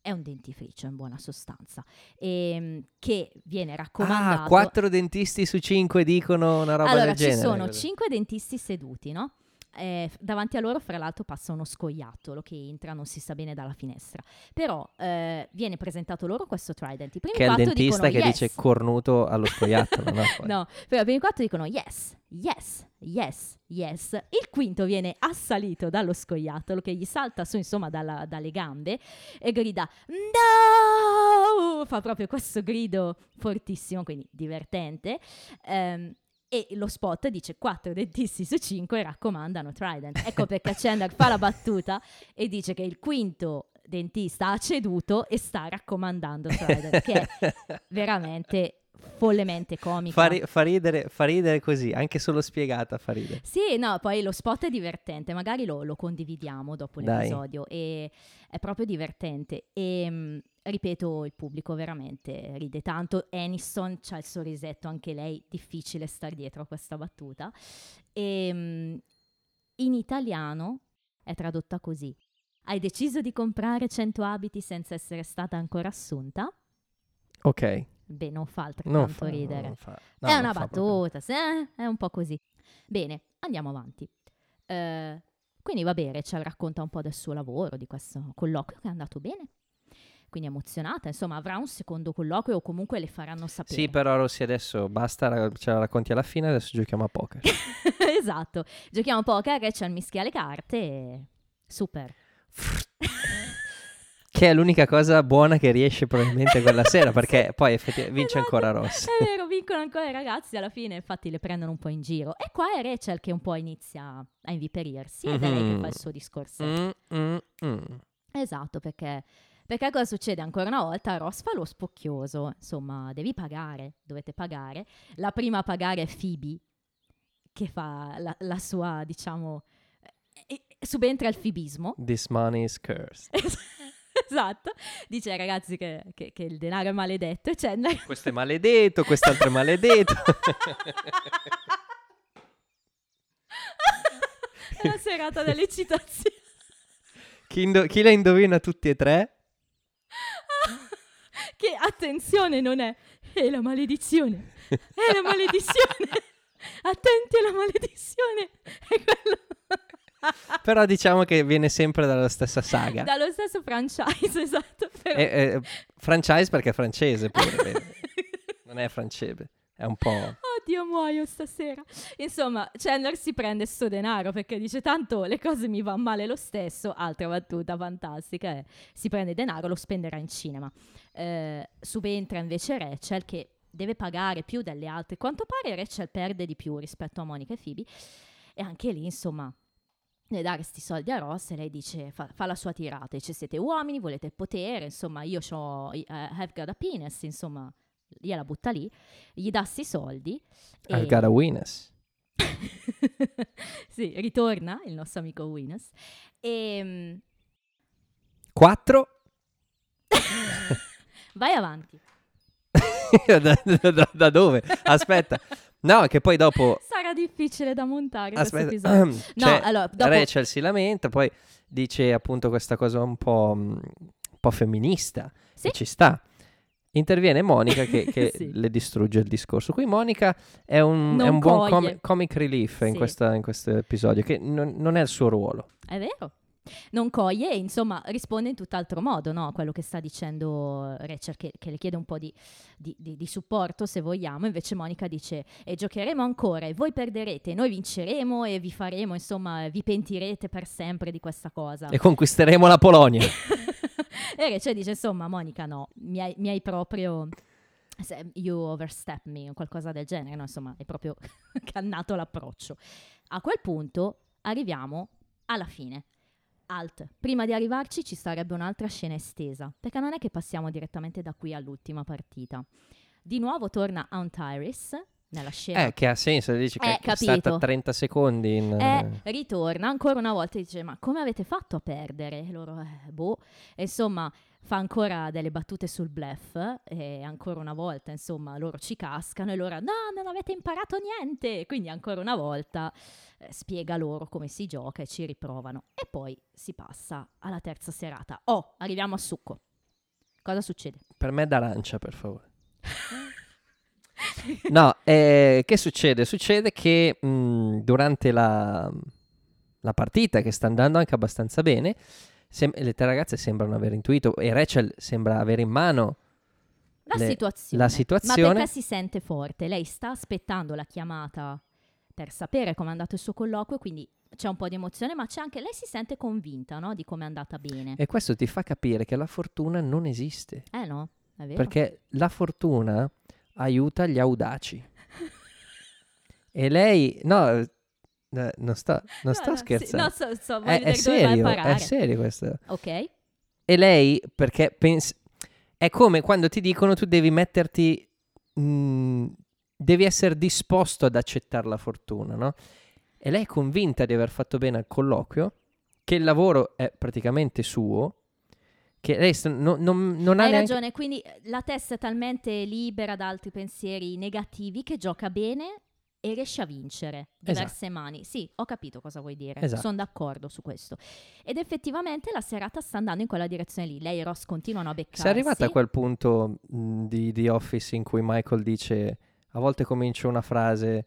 è 0.01 0.11
un 0.11 0.21
dentifricio 0.21 0.87
in 0.87 0.95
buona 0.95 1.17
sostanza, 1.17 1.83
ehm, 2.17 2.83
che 2.99 3.31
viene 3.43 3.75
raccomandato... 3.75 4.43
Ah, 4.43 4.47
quattro 4.47 4.89
dentisti 4.89 5.45
su 5.45 5.59
cinque 5.59 6.03
dicono 6.03 6.61
una 6.61 6.75
roba 6.75 6.89
allora, 6.89 7.05
del 7.07 7.17
ci 7.17 7.23
genere. 7.25 7.41
sono 7.41 7.69
cinque 7.69 8.07
dentisti 8.09 8.57
seduti, 8.57 9.11
no? 9.11 9.33
Eh, 9.73 10.09
davanti 10.19 10.57
a 10.57 10.59
loro, 10.59 10.79
fra 10.79 10.97
l'altro, 10.97 11.23
passa 11.23 11.53
uno 11.53 11.63
scoiattolo 11.63 12.41
che 12.41 12.55
entra, 12.55 12.93
non 12.93 13.05
si 13.05 13.19
sa 13.19 13.35
bene 13.35 13.53
dalla 13.53 13.73
finestra. 13.73 14.21
Però 14.53 14.87
eh, 14.97 15.47
viene 15.51 15.77
presentato 15.77 16.27
loro 16.27 16.45
questo 16.45 16.73
Trident. 16.73 17.15
I 17.15 17.19
primi 17.19 17.37
Che 17.37 17.45
è 17.45 17.49
il 17.49 17.55
dentista 17.55 18.07
dicono 18.07 18.11
che 18.11 18.27
yes. 18.27 18.39
dice 18.39 18.51
cornuto 18.55 19.25
allo 19.25 19.45
scoiattolo. 19.45 20.11
no? 20.11 20.21
No, 20.51 20.67
però 20.87 21.01
i 21.01 21.05
primi 21.05 21.19
quattro 21.19 21.43
dicono 21.43 21.65
yes, 21.65 22.17
yes, 22.29 22.85
yes, 22.99 23.57
yes. 23.67 24.13
Il 24.29 24.49
quinto 24.49 24.85
viene 24.85 25.15
assalito 25.19 25.89
dallo 25.89 26.13
scoiattolo 26.13 26.81
che 26.81 26.93
gli 26.93 27.05
salta 27.05 27.45
su, 27.45 27.57
insomma, 27.57 27.89
dalla- 27.89 28.25
dalle 28.25 28.51
gambe 28.51 28.99
e 29.39 29.51
grida 29.51 29.87
no! 30.07 31.85
Fa 31.85 32.01
proprio 32.01 32.27
questo 32.27 32.61
grido 32.61 33.15
fortissimo, 33.37 34.03
quindi 34.03 34.27
divertente. 34.29 35.19
Ehm, 35.65 36.13
e 36.53 36.67
lo 36.71 36.87
spot 36.87 37.29
dice 37.29 37.55
4 37.57 37.93
dentisti 37.93 38.43
su 38.43 38.57
5 38.57 39.01
raccomandano 39.03 39.71
Trident. 39.71 40.21
Ecco 40.25 40.45
perché 40.45 40.75
Chandler 40.77 41.13
fa 41.15 41.29
la 41.29 41.37
battuta 41.37 42.01
e 42.33 42.49
dice 42.49 42.73
che 42.73 42.83
il 42.83 42.99
quinto 42.99 43.69
dentista 43.85 44.51
ha 44.51 44.57
ceduto 44.57 45.29
e 45.29 45.37
sta 45.37 45.69
raccomandando 45.69 46.49
Trident, 46.49 46.99
che 46.99 47.13
è 47.13 47.53
veramente 47.87 48.80
follemente 49.17 49.77
comica. 49.77 50.13
Fa, 50.13 50.27
ri- 50.27 50.41
fa 50.45 50.61
ridere, 50.61 51.05
fa 51.07 51.25
ridere 51.25 51.59
così, 51.59 51.91
anche 51.91 52.19
solo 52.19 52.41
spiegata 52.41 52.97
fa 52.97 53.11
ridere. 53.11 53.41
Sì, 53.43 53.77
no, 53.77 53.97
poi 53.99 54.21
lo 54.21 54.31
spot 54.31 54.65
è 54.65 54.69
divertente, 54.69 55.33
magari 55.33 55.65
lo, 55.65 55.83
lo 55.83 55.95
condividiamo 55.95 56.75
dopo 56.75 57.01
Dai. 57.01 57.17
l'episodio 57.17 57.65
e 57.67 58.11
è 58.49 58.59
proprio 58.59 58.85
divertente 58.85 59.65
e 59.73 60.09
mh, 60.09 60.41
ripeto 60.63 61.25
il 61.25 61.33
pubblico 61.33 61.73
veramente 61.75 62.53
ride 62.57 62.81
tanto, 62.81 63.27
Aniston 63.29 63.99
c'ha 64.01 64.17
il 64.17 64.25
sorrisetto 64.25 64.87
anche 64.87 65.13
lei, 65.13 65.43
difficile 65.47 66.07
star 66.07 66.33
dietro 66.33 66.63
a 66.63 66.65
questa 66.65 66.97
battuta 66.97 67.51
e 68.13 68.53
mh, 68.53 68.97
in 69.75 69.93
italiano 69.93 70.81
è 71.23 71.33
tradotta 71.33 71.79
così. 71.79 72.15
Hai 72.65 72.79
deciso 72.79 73.21
di 73.21 73.31
comprare 73.33 73.87
100 73.87 74.23
abiti 74.23 74.61
senza 74.61 74.93
essere 74.93 75.23
stata 75.23 75.57
ancora 75.57 75.87
assunta? 75.87 76.51
Ok. 77.43 77.85
Beh, 78.11 78.29
non 78.29 78.45
fa 78.45 78.65
altrettanto 78.65 79.07
fa, 79.07 79.27
ridere. 79.27 79.67
non 79.67 79.75
fa- 79.75 79.99
no, 80.19 80.29
è 80.29 80.35
una 80.35 80.53
battuta, 80.53 81.19
sì, 81.19 81.31
eh, 81.31 81.69
è 81.75 81.85
un 81.85 81.97
po' 81.97 82.09
così. 82.09 82.39
Bene, 82.85 83.21
andiamo 83.39 83.69
avanti. 83.69 84.07
Eh, 84.65 85.21
quindi 85.61 85.83
va 85.83 85.93
bene, 85.93 86.21
ci 86.23 86.35
racconta 86.41 86.81
un 86.81 86.89
po' 86.89 87.01
del 87.01 87.13
suo 87.13 87.33
lavoro, 87.33 87.77
di 87.77 87.87
questo 87.87 88.31
colloquio 88.35 88.79
che 88.79 88.87
è 88.87 88.91
andato 88.91 89.19
bene. 89.19 89.47
Quindi 90.29 90.47
emozionata, 90.47 91.09
insomma, 91.09 91.35
avrà 91.35 91.57
un 91.57 91.67
secondo 91.67 92.13
colloquio 92.13 92.55
o 92.55 92.61
comunque 92.61 92.99
le 92.99 93.07
faranno 93.07 93.47
sapere. 93.47 93.75
Sì, 93.75 93.89
però 93.89 94.15
Rossi 94.15 94.43
adesso 94.43 94.87
basta, 94.87 95.51
ce 95.51 95.71
la 95.71 95.79
racconti 95.79 96.13
alla 96.13 96.23
fine, 96.23 96.47
adesso 96.47 96.69
giochiamo 96.71 97.03
a 97.03 97.09
poker. 97.09 97.41
esatto. 98.17 98.63
Giochiamo 98.91 99.19
a 99.19 99.23
poker, 99.23 99.59
Rachel 99.59 99.91
mischia 99.91 100.23
le 100.23 100.29
carte 100.29 100.77
e... 100.77 101.25
Super. 101.67 102.13
Che 104.41 104.49
è 104.49 104.53
l'unica 104.55 104.87
cosa 104.87 105.21
buona 105.21 105.59
che 105.59 105.69
riesce 105.69 106.07
probabilmente 106.07 106.63
quella 106.63 106.83
sera, 106.83 107.11
perché 107.13 107.53
poi 107.55 107.73
effettivamente 107.73 108.19
vince 108.19 108.39
Esatto, 108.39 108.55
ancora 108.55 108.71
Rossi. 108.71 109.05
È 109.05 109.23
vero, 109.23 109.45
vincono 109.45 109.81
ancora 109.81 110.09
i 110.09 110.11
ragazzi, 110.11 110.57
alla 110.57 110.69
fine 110.69 110.95
infatti 110.95 111.29
le 111.29 111.37
prendono 111.37 111.69
un 111.69 111.77
po' 111.77 111.89
in 111.89 112.01
giro. 112.01 112.35
E 112.35 112.49
qua 112.51 112.73
è 112.75 112.81
Rachel 112.81 113.19
che 113.19 113.31
un 113.31 113.39
po' 113.39 113.53
inizia 113.53 114.03
a 114.41 114.51
inviperirsi 114.51 115.27
ed 115.27 115.43
è 115.43 115.47
lei 115.47 115.75
che 115.75 115.79
fa 115.79 115.87
il 115.89 115.95
suo 115.95 116.09
discorso. 116.09 116.63
Mm, 116.63 116.89
mm, 117.13 117.37
mm. 117.65 117.77
Esatto, 118.31 118.79
perché, 118.79 119.23
perché 119.67 119.91
cosa 119.91 120.05
succede 120.05 120.41
ancora 120.41 120.69
una 120.69 120.85
volta? 120.85 121.17
Ross 121.17 121.43
fa 121.43 121.51
lo 121.53 121.63
spocchioso, 121.63 122.51
insomma, 122.55 123.13
devi 123.13 123.35
pagare, 123.35 123.97
dovete 124.01 124.33
pagare. 124.33 124.87
La 125.17 125.29
prima 125.29 125.59
a 125.59 125.63
pagare 125.63 126.01
è 126.01 126.07
Phoebe, 126.07 126.57
che 127.53 127.67
fa 127.67 128.15
la, 128.17 128.35
la 128.39 128.57
sua, 128.57 129.03
diciamo, 129.05 129.65
subentra 130.79 131.27
il 131.27 131.35
fibismo. 131.35 131.93
This 132.03 132.27
money 132.29 132.63
is 132.63 132.79
cursed. 132.79 133.29
esatto, 134.31 134.71
dice 135.07 135.31
ai 135.31 135.37
ragazzi 135.37 135.77
che, 135.77 136.01
che- 136.13 136.31
che 136.33 136.43
il 136.43 136.57
denaro 136.57 136.89
è 136.89 136.91
maledetto 136.91 137.49
e 137.49 137.55
Chandler... 137.55 138.03
Questo 138.05 138.29
è 138.29 138.31
maledetto, 138.31 139.03
quest'altro 139.03 139.47
è 139.47 139.51
maledetto. 139.51 140.13
è 144.81 144.87
la 144.87 144.97
serata 144.97 145.43
delle 145.43 145.67
citazioni. 145.67 146.35
chi, 147.47 147.61
indo- 147.63 147.85
chi 147.85 148.01
la 148.01 148.09
indovina 148.09 148.59
tutti 148.59 148.89
e 148.89 148.95
tre? 148.95 149.35
che 151.57 151.75
attenzione 151.79 152.61
non 152.61 152.79
è, 152.79 152.95
è 153.33 153.49
la 153.49 153.61
maledizione, 153.61 154.53
è 154.69 155.13
la 155.13 155.21
maledizione, 155.21 156.09
attenti 156.83 157.37
alla 157.37 157.51
maledizione, 157.51 158.49
è 158.63 159.03
quello. 159.03 159.37
Però 160.61 160.85
diciamo 160.85 161.23
che 161.23 161.43
viene 161.43 161.69
sempre 161.69 162.05
dalla 162.05 162.29
stessa 162.29 162.61
saga. 162.61 163.03
Dallo 163.03 163.31
stesso 163.31 163.61
franchise, 163.61 164.41
esatto. 164.41 164.89
Però... 165.01 165.19
Eh, 165.19 165.23
eh, 165.23 165.61
franchise 165.97 166.49
perché 166.49 166.69
è 166.69 166.73
francese 166.73 167.29
pure? 167.29 167.99
Non 168.71 168.79
è 168.79 168.87
francese, 168.87 169.49
è 169.75 169.83
un 169.83 169.97
po'... 169.97 170.09
Oddio, 170.09 170.85
muoio 170.85 171.25
stasera. 171.25 171.83
Insomma, 172.15 172.71
Chandler 172.77 173.17
si 173.17 173.33
prende 173.33 173.65
sto 173.65 173.89
denaro 173.89 174.31
perché 174.31 174.57
dice 174.57 174.79
tanto 174.79 175.25
le 175.25 175.39
cose 175.39 175.67
mi 175.67 175.81
vanno 175.81 176.03
male 176.03 176.25
lo 176.25 176.37
stesso. 176.37 176.93
Altra 176.95 177.27
battuta 177.27 177.75
fantastica 177.75 178.51
è 178.51 178.63
si 178.93 179.09
prende 179.09 179.33
denaro, 179.33 179.67
lo 179.67 179.75
spenderà 179.75 180.15
in 180.15 180.29
cinema. 180.29 180.71
Eh, 181.11 181.69
subentra 181.81 182.39
invece 182.39 182.77
Rachel 182.77 183.25
che 183.25 183.49
deve 183.69 183.95
pagare 183.95 184.43
più 184.43 184.61
delle 184.61 184.87
altre. 184.87 185.17
Quanto 185.17 185.45
pare 185.45 185.75
Rachel 185.75 186.09
perde 186.09 186.45
di 186.45 186.55
più 186.55 186.77
rispetto 186.77 187.19
a 187.19 187.25
Monica 187.25 187.53
e 187.53 187.57
Phoebe. 187.57 187.83
E 188.53 188.61
anche 188.63 188.91
lì, 188.91 189.03
insomma, 189.03 189.53
deve 190.35 190.43
dare 190.43 190.55
questi 190.57 190.81
soldi 190.81 191.11
a 191.11 191.17
Ross 191.17 191.51
e 191.51 191.55
lei 191.55 191.69
dice, 191.69 192.11
fa, 192.11 192.27
fa 192.33 192.45
la 192.45 192.55
sua 192.55 192.73
tirata, 192.73 193.17
dice 193.17 193.33
siete 193.33 193.57
uomini, 193.57 193.99
volete 193.99 194.31
potere, 194.31 194.85
insomma 194.85 195.23
io 195.23 195.39
ho, 195.49 195.89
uh, 195.89 196.03
have 196.07 196.51
got 196.53 196.69
a 196.69 196.73
penis, 196.73 197.21
insomma 197.23 197.71
gliela 198.07 198.43
butta 198.43 198.71
lì, 198.71 198.89
gli 199.33 199.49
dà 199.49 199.63
sti 199.63 199.85
soldi. 199.85 200.41
I've 200.87 201.07
got 201.07 201.23
a 201.23 201.29
Winners. 201.29 201.91
sì, 203.89 204.13
ritorna 204.17 204.81
il 204.85 204.93
nostro 204.93 205.21
amico 205.21 205.43
Winners. 205.45 205.89
E... 206.39 207.19
4. 208.53 209.07
Vai 211.35 211.53
avanti. 211.53 211.99
da, 213.25 213.61
da, 213.91 214.09
da, 214.13 214.29
dove? 214.29 214.63
Aspetta. 214.83 215.39
No, 215.81 216.05
che 216.07 216.21
poi 216.21 216.37
dopo... 216.37 216.79
Sarà 216.87 217.13
difficile 217.13 217.73
da 217.73 217.85
montare 217.85 218.35
Aspetta. 218.35 218.67
questo 218.67 218.87
episodio. 218.87 219.13
no, 219.35 219.45
cioè, 219.45 219.59
allora, 219.63 219.89
dopo... 219.91 220.09
Rachel 220.09 220.45
si 220.45 220.59
lamenta, 220.59 221.09
poi 221.09 221.29
dice 221.67 222.13
appunto 222.13 222.49
questa 222.49 222.75
cosa 222.75 223.01
un 223.01 223.15
po', 223.17 223.53
un 223.55 223.79
po 224.39 224.51
femminista. 224.51 225.31
Sì. 225.53 225.71
Ci 225.71 225.85
sta. 225.85 226.21
Interviene 226.93 227.41
Monica 227.41 227.85
che, 227.85 228.05
che 228.11 228.31
Sì. 228.35 228.51
le 228.53 228.69
distrugge 228.69 229.19
il 229.19 229.27
discorso. 229.27 229.71
Qui 229.73 229.85
Monica 229.85 230.35
è 230.65 230.81
un, 230.81 231.19
è 231.19 231.27
un 231.27 231.39
buon 231.39 231.69
com- 231.69 231.97
comic 232.01 232.33
relief 232.33 232.81
in, 232.81 232.91
Sì. 232.91 232.97
questa- 232.97 233.33
in 233.35 233.41
questo 233.41 233.77
episodio, 233.77 234.23
che 234.23 234.37
non, 234.37 234.73
non 234.77 234.97
è 234.97 235.01
il 235.01 235.07
suo 235.07 235.29
ruolo. 235.29 235.69
È 235.87 235.97
vero. 235.97 236.33
Non 236.91 237.09
coglie 237.09 237.51
e 237.51 237.57
insomma 237.57 238.01
risponde 238.05 238.49
in 238.49 238.55
tutt'altro 238.55 239.01
modo 239.01 239.31
no, 239.31 239.47
a 239.47 239.51
quello 239.51 239.71
che 239.71 239.81
sta 239.81 239.99
dicendo 239.99 240.95
Rachel 240.99 241.35
che, 241.35 241.51
che 241.57 241.71
le 241.71 241.77
chiede 241.77 241.95
un 241.95 242.05
po' 242.05 242.19
di, 242.19 242.31
di- 242.77 242.95
di- 242.97 243.15
di 243.15 243.25
supporto 243.25 243.85
se 243.87 243.99
vogliamo, 244.01 244.45
invece 244.45 244.75
Monica 244.75 245.07
dice 245.07 245.43
e 245.63 245.75
giocheremo 245.75 246.21
ancora 246.21 246.67
e 246.67 246.73
voi 246.73 246.93
perderete, 246.93 247.53
noi 247.55 247.69
vinceremo 247.69 248.43
e 248.45 248.59
vi 248.59 248.71
faremo, 248.71 249.15
insomma 249.15 249.67
vi 249.69 249.81
pentirete 249.81 250.49
per 250.49 250.67
sempre 250.67 251.09
di 251.09 251.19
questa 251.19 251.49
cosa. 251.49 251.89
E 251.89 251.97
conquisteremo 251.97 252.67
la 252.67 252.77
Polonia. 252.77 253.23
e 254.37 254.49
Rachel 254.49 254.75
dice 254.75 254.91
insomma 254.91 255.27
Monica 255.27 255.65
no, 255.65 255.89
mi 255.95 256.21
hai, 256.21 256.33
mi 256.37 256.49
hai 256.49 256.61
proprio... 256.61 257.27
You 258.33 258.57
overstep 258.57 259.25
me 259.25 259.51
o 259.51 259.53
qualcosa 259.53 259.91
del 259.91 260.05
genere, 260.05 260.35
no? 260.35 260.41
Insomma, 260.43 260.73
hai 260.75 260.85
proprio 260.85 261.13
cannato 261.71 262.15
l'approccio. 262.15 262.75
A 263.27 263.41
quel 263.41 263.59
punto 263.61 264.21
arriviamo 264.41 265.09
alla 265.45 265.65
fine. 265.65 266.05
Alt. 266.71 267.05
Prima 267.19 267.45
di 267.45 267.53
arrivarci 267.53 268.03
ci 268.03 268.15
sarebbe 268.15 268.53
un'altra 268.53 268.87
scena 268.87 269.13
estesa, 269.13 269.71
perché 269.77 269.99
non 269.99 270.13
è 270.13 270.17
che 270.17 270.29
passiamo 270.29 270.69
direttamente 270.69 271.21
da 271.21 271.33
qui 271.33 271.53
all'ultima 271.53 272.03
partita. 272.03 272.63
Di 273.21 273.39
nuovo 273.39 273.69
torna 273.69 274.07
Aunt 274.09 274.37
Iris 274.39 274.95
nella 275.29 275.49
scena. 275.49 275.85
eh, 275.87 275.93
che 275.93 276.07
ha 276.07 276.15
senso, 276.15 276.53
dici 276.53 276.79
che 276.79 276.89
Eh, 276.93 276.97
è 276.99 277.15
stata 277.15 277.39
capito. 277.39 277.57
30 277.57 277.93
secondi 277.93 278.55
in... 278.57 278.71
E 278.79 279.31
ritorna 279.31 279.87
ancora 279.89 280.19
una 280.19 280.33
volta 280.33 280.57
e 280.57 280.63
dice: 280.63 280.81
Ma 280.83 280.97
come 280.99 281.19
avete 281.19 281.43
fatto 281.43 281.75
a 281.75 281.79
perdere? 281.79 282.39
E 282.39 282.51
loro, 282.51 282.79
eh, 282.79 283.11
boh. 283.11 283.37
E 283.75 283.83
insomma, 283.83 284.31
fa 284.63 284.75
ancora 284.77 285.31
delle 285.31 285.51
battute 285.51 285.87
sul 285.87 286.09
bluff. 286.09 286.55
E 286.83 287.21
ancora 287.23 287.59
una 287.59 287.73
volta, 287.73 288.11
insomma, 288.11 288.57
loro 288.57 288.77
ci 288.77 288.95
cascano. 288.95 289.51
E 289.51 289.55
loro, 289.55 289.79
no, 289.79 289.91
non 290.15 290.27
avete 290.27 290.51
imparato 290.51 290.97
niente. 290.97 291.65
Quindi, 291.65 291.89
ancora 291.89 292.21
una 292.21 292.35
volta, 292.35 292.91
eh, 293.37 293.51
spiega 293.51 293.97
loro 293.97 294.27
come 294.27 294.47
si 294.47 294.67
gioca 294.67 295.01
e 295.01 295.07
ci 295.07 295.25
riprovano. 295.25 295.85
E 295.93 296.07
poi 296.09 296.37
si 296.53 296.73
passa 296.73 297.27
alla 297.39 297.59
terza 297.59 297.91
serata. 297.91 298.39
Oh, 298.45 298.75
arriviamo 298.77 299.15
a 299.15 299.17
succo. 299.17 299.59
Cosa 300.41 300.61
succede? 300.61 300.97
Per 301.15 301.31
me 301.31 301.45
d'arancia, 301.47 301.97
per 301.97 302.13
favore. 302.13 302.49
No, 304.69 304.95
eh, 305.03 305.63
che 305.65 305.77
succede? 305.77 306.25
Succede 306.25 306.71
che 306.71 307.17
mh, 307.19 307.77
durante 307.79 308.31
la, 308.31 308.91
la 309.81 309.93
partita, 309.93 310.41
che 310.41 310.51
sta 310.51 310.67
andando 310.67 310.97
anche 310.99 311.15
abbastanza 311.15 311.61
bene, 311.61 311.95
sem- 312.51 312.73
le 312.75 312.93
tre 312.93 313.05
ragazze 313.05 313.37
sembrano 313.37 313.73
aver 313.75 313.93
intuito 313.93 314.35
e 314.35 314.51
Rachel 314.53 314.93
sembra 314.97 315.39
avere 315.39 315.61
in 315.61 315.69
mano 315.69 316.17
La 317.05 317.15
le- 317.17 317.27
situazione. 317.29 317.83
la 317.83 317.89
situazione. 317.89 318.41
Ma 318.47 318.53
perché 318.53 318.67
si 318.69 318.81
sente 318.81 319.19
forte? 319.21 319.67
Lei 319.69 319.85
sta 319.85 320.09
aspettando 320.11 320.75
la 320.75 320.83
chiamata 320.83 321.59
per 322.13 322.29
sapere 322.29 322.75
come 322.75 322.89
è 322.89 322.91
andato 322.91 323.15
il 323.15 323.21
suo 323.21 323.33
colloquio, 323.33 323.79
quindi 323.79 324.07
c'è 324.35 324.49
un 324.49 324.57
po' 324.57 324.67
di 324.67 324.75
emozione, 324.75 325.15
ma 325.15 325.25
c'è 325.25 325.39
anche 325.41 325.61
lei 325.61 325.73
si 325.73 325.85
sente 325.85 326.17
convinta, 326.17 326.79
no, 326.79 326.93
di 326.93 327.03
come 327.05 327.23
è 327.23 327.27
andata 327.27 327.57
bene. 327.57 327.95
e 327.97 328.05
questo 328.05 328.35
ti 328.35 328.47
fa 328.47 328.63
capire 328.63 329.05
che 329.05 329.15
la 329.15 329.25
fortuna 329.25 329.79
non 329.81 330.05
esiste. 330.05 330.63
Eh 330.71 330.85
no, 330.85 331.09
è 331.37 331.43
vero. 331.45 331.55
Perché 331.55 332.01
la 332.09 332.27
fortuna 332.29 333.09
aiuta 333.55 334.05
gli 334.07 334.19
audaci. 334.19 334.83
e 336.51 336.69
lei, 336.69 337.19
no, 337.23 337.65
eh, 338.33 338.51
non 338.57 338.75
sto, 338.75 338.93
non 339.23 339.33
No, 339.33 339.33
sto 339.33 339.49
no, 339.51 339.55
sì, 339.55 339.63
scherzando. 339.63 340.03
no, 340.03 340.09
so, 340.09 340.35
so, 340.41 340.61
è, 340.63 340.81
è 340.81 340.93
serio, 340.93 341.47
è 341.47 341.77
serio 341.77 342.17
questo. 342.17 342.57
Ok? 342.67 343.09
E 343.65 343.77
lei, 343.77 344.21
perché 344.33 344.71
pens- 344.77 345.15
è 345.77 345.89
come 345.89 346.21
quando 346.21 346.49
ti 346.49 346.61
dicono 346.61 346.93
tu 346.93 347.05
devi 347.05 347.31
metterti, 347.31 348.07
mm, 348.59 349.27
devi 349.75 350.03
essere 350.03 350.37
disposto 350.37 351.05
ad 351.05 351.15
accettare 351.15 351.67
la 351.67 351.77
fortuna, 351.77 352.35
no? 352.35 352.53
E 353.17 353.29
lei 353.31 353.43
è 353.43 353.45
convinta 353.45 354.05
di 354.05 354.13
aver 354.13 354.29
fatto 354.29 354.57
bene 354.57 354.77
al 354.77 354.87
colloquio, 354.87 355.53
che 356.03 356.15
il 356.15 356.23
lavoro 356.23 356.75
è 356.75 356.91
praticamente 356.97 357.63
suo, 357.63 358.15
che 358.99 359.17
lei 359.17 359.33
st- 359.33 359.47
no- 359.49 359.77
non, 359.79 360.17
non 360.19 360.39
ha 360.39 360.43
Hai 360.43 360.51
neanche... 360.51 360.73
ragione, 360.73 360.91
quindi 360.91 361.21
la 361.43 361.61
testa 361.61 361.95
è 361.95 361.97
talmente 361.97 362.51
libera 362.65 363.15
da 363.15 363.27
altri 363.27 363.51
pensieri 363.51 364.17
negativi 364.17 364.83
che 364.83 364.97
gioca 364.97 365.29
bene 365.29 365.81
e 366.21 366.33
riesce 366.35 366.61
a 366.61 366.65
vincere 366.65 367.29
diverse 367.39 367.89
mani. 367.89 368.23
Sì, 368.23 368.49
ho 368.55 368.65
capito 368.65 369.01
cosa 369.01 369.19
vuoi 369.19 369.35
dire. 369.35 369.59
Esatto. 369.59 369.81
Sono 369.81 369.95
d'accordo 369.95 370.47
su 370.47 370.61
questo. 370.61 370.95
Ed 371.43 371.57
effettivamente 371.57 372.29
la 372.31 372.41
serata 372.41 372.79
sta 372.79 372.99
andando 372.99 373.23
in 373.23 373.27
quella 373.27 373.47
direzione 373.47 373.87
lì. 373.87 373.99
Lei 373.99 374.19
e 374.19 374.23
Ross 374.23 374.45
continuano 374.45 374.91
a 374.91 374.93
beccarsi. 374.93 375.23
Sei 375.23 375.31
arrivata 375.31 375.65
a 375.65 375.69
quel 375.69 375.89
punto 375.89 376.59
mh, 376.67 377.05
di, 377.05 377.31
di 377.31 377.47
Office 377.47 377.95
in 377.95 378.03
cui 378.03 378.21
Michael 378.23 378.61
dice 378.61 379.17
a 379.53 379.59
volte 379.59 379.83
comincio 379.83 380.29
una 380.29 380.41
frase 380.41 381.05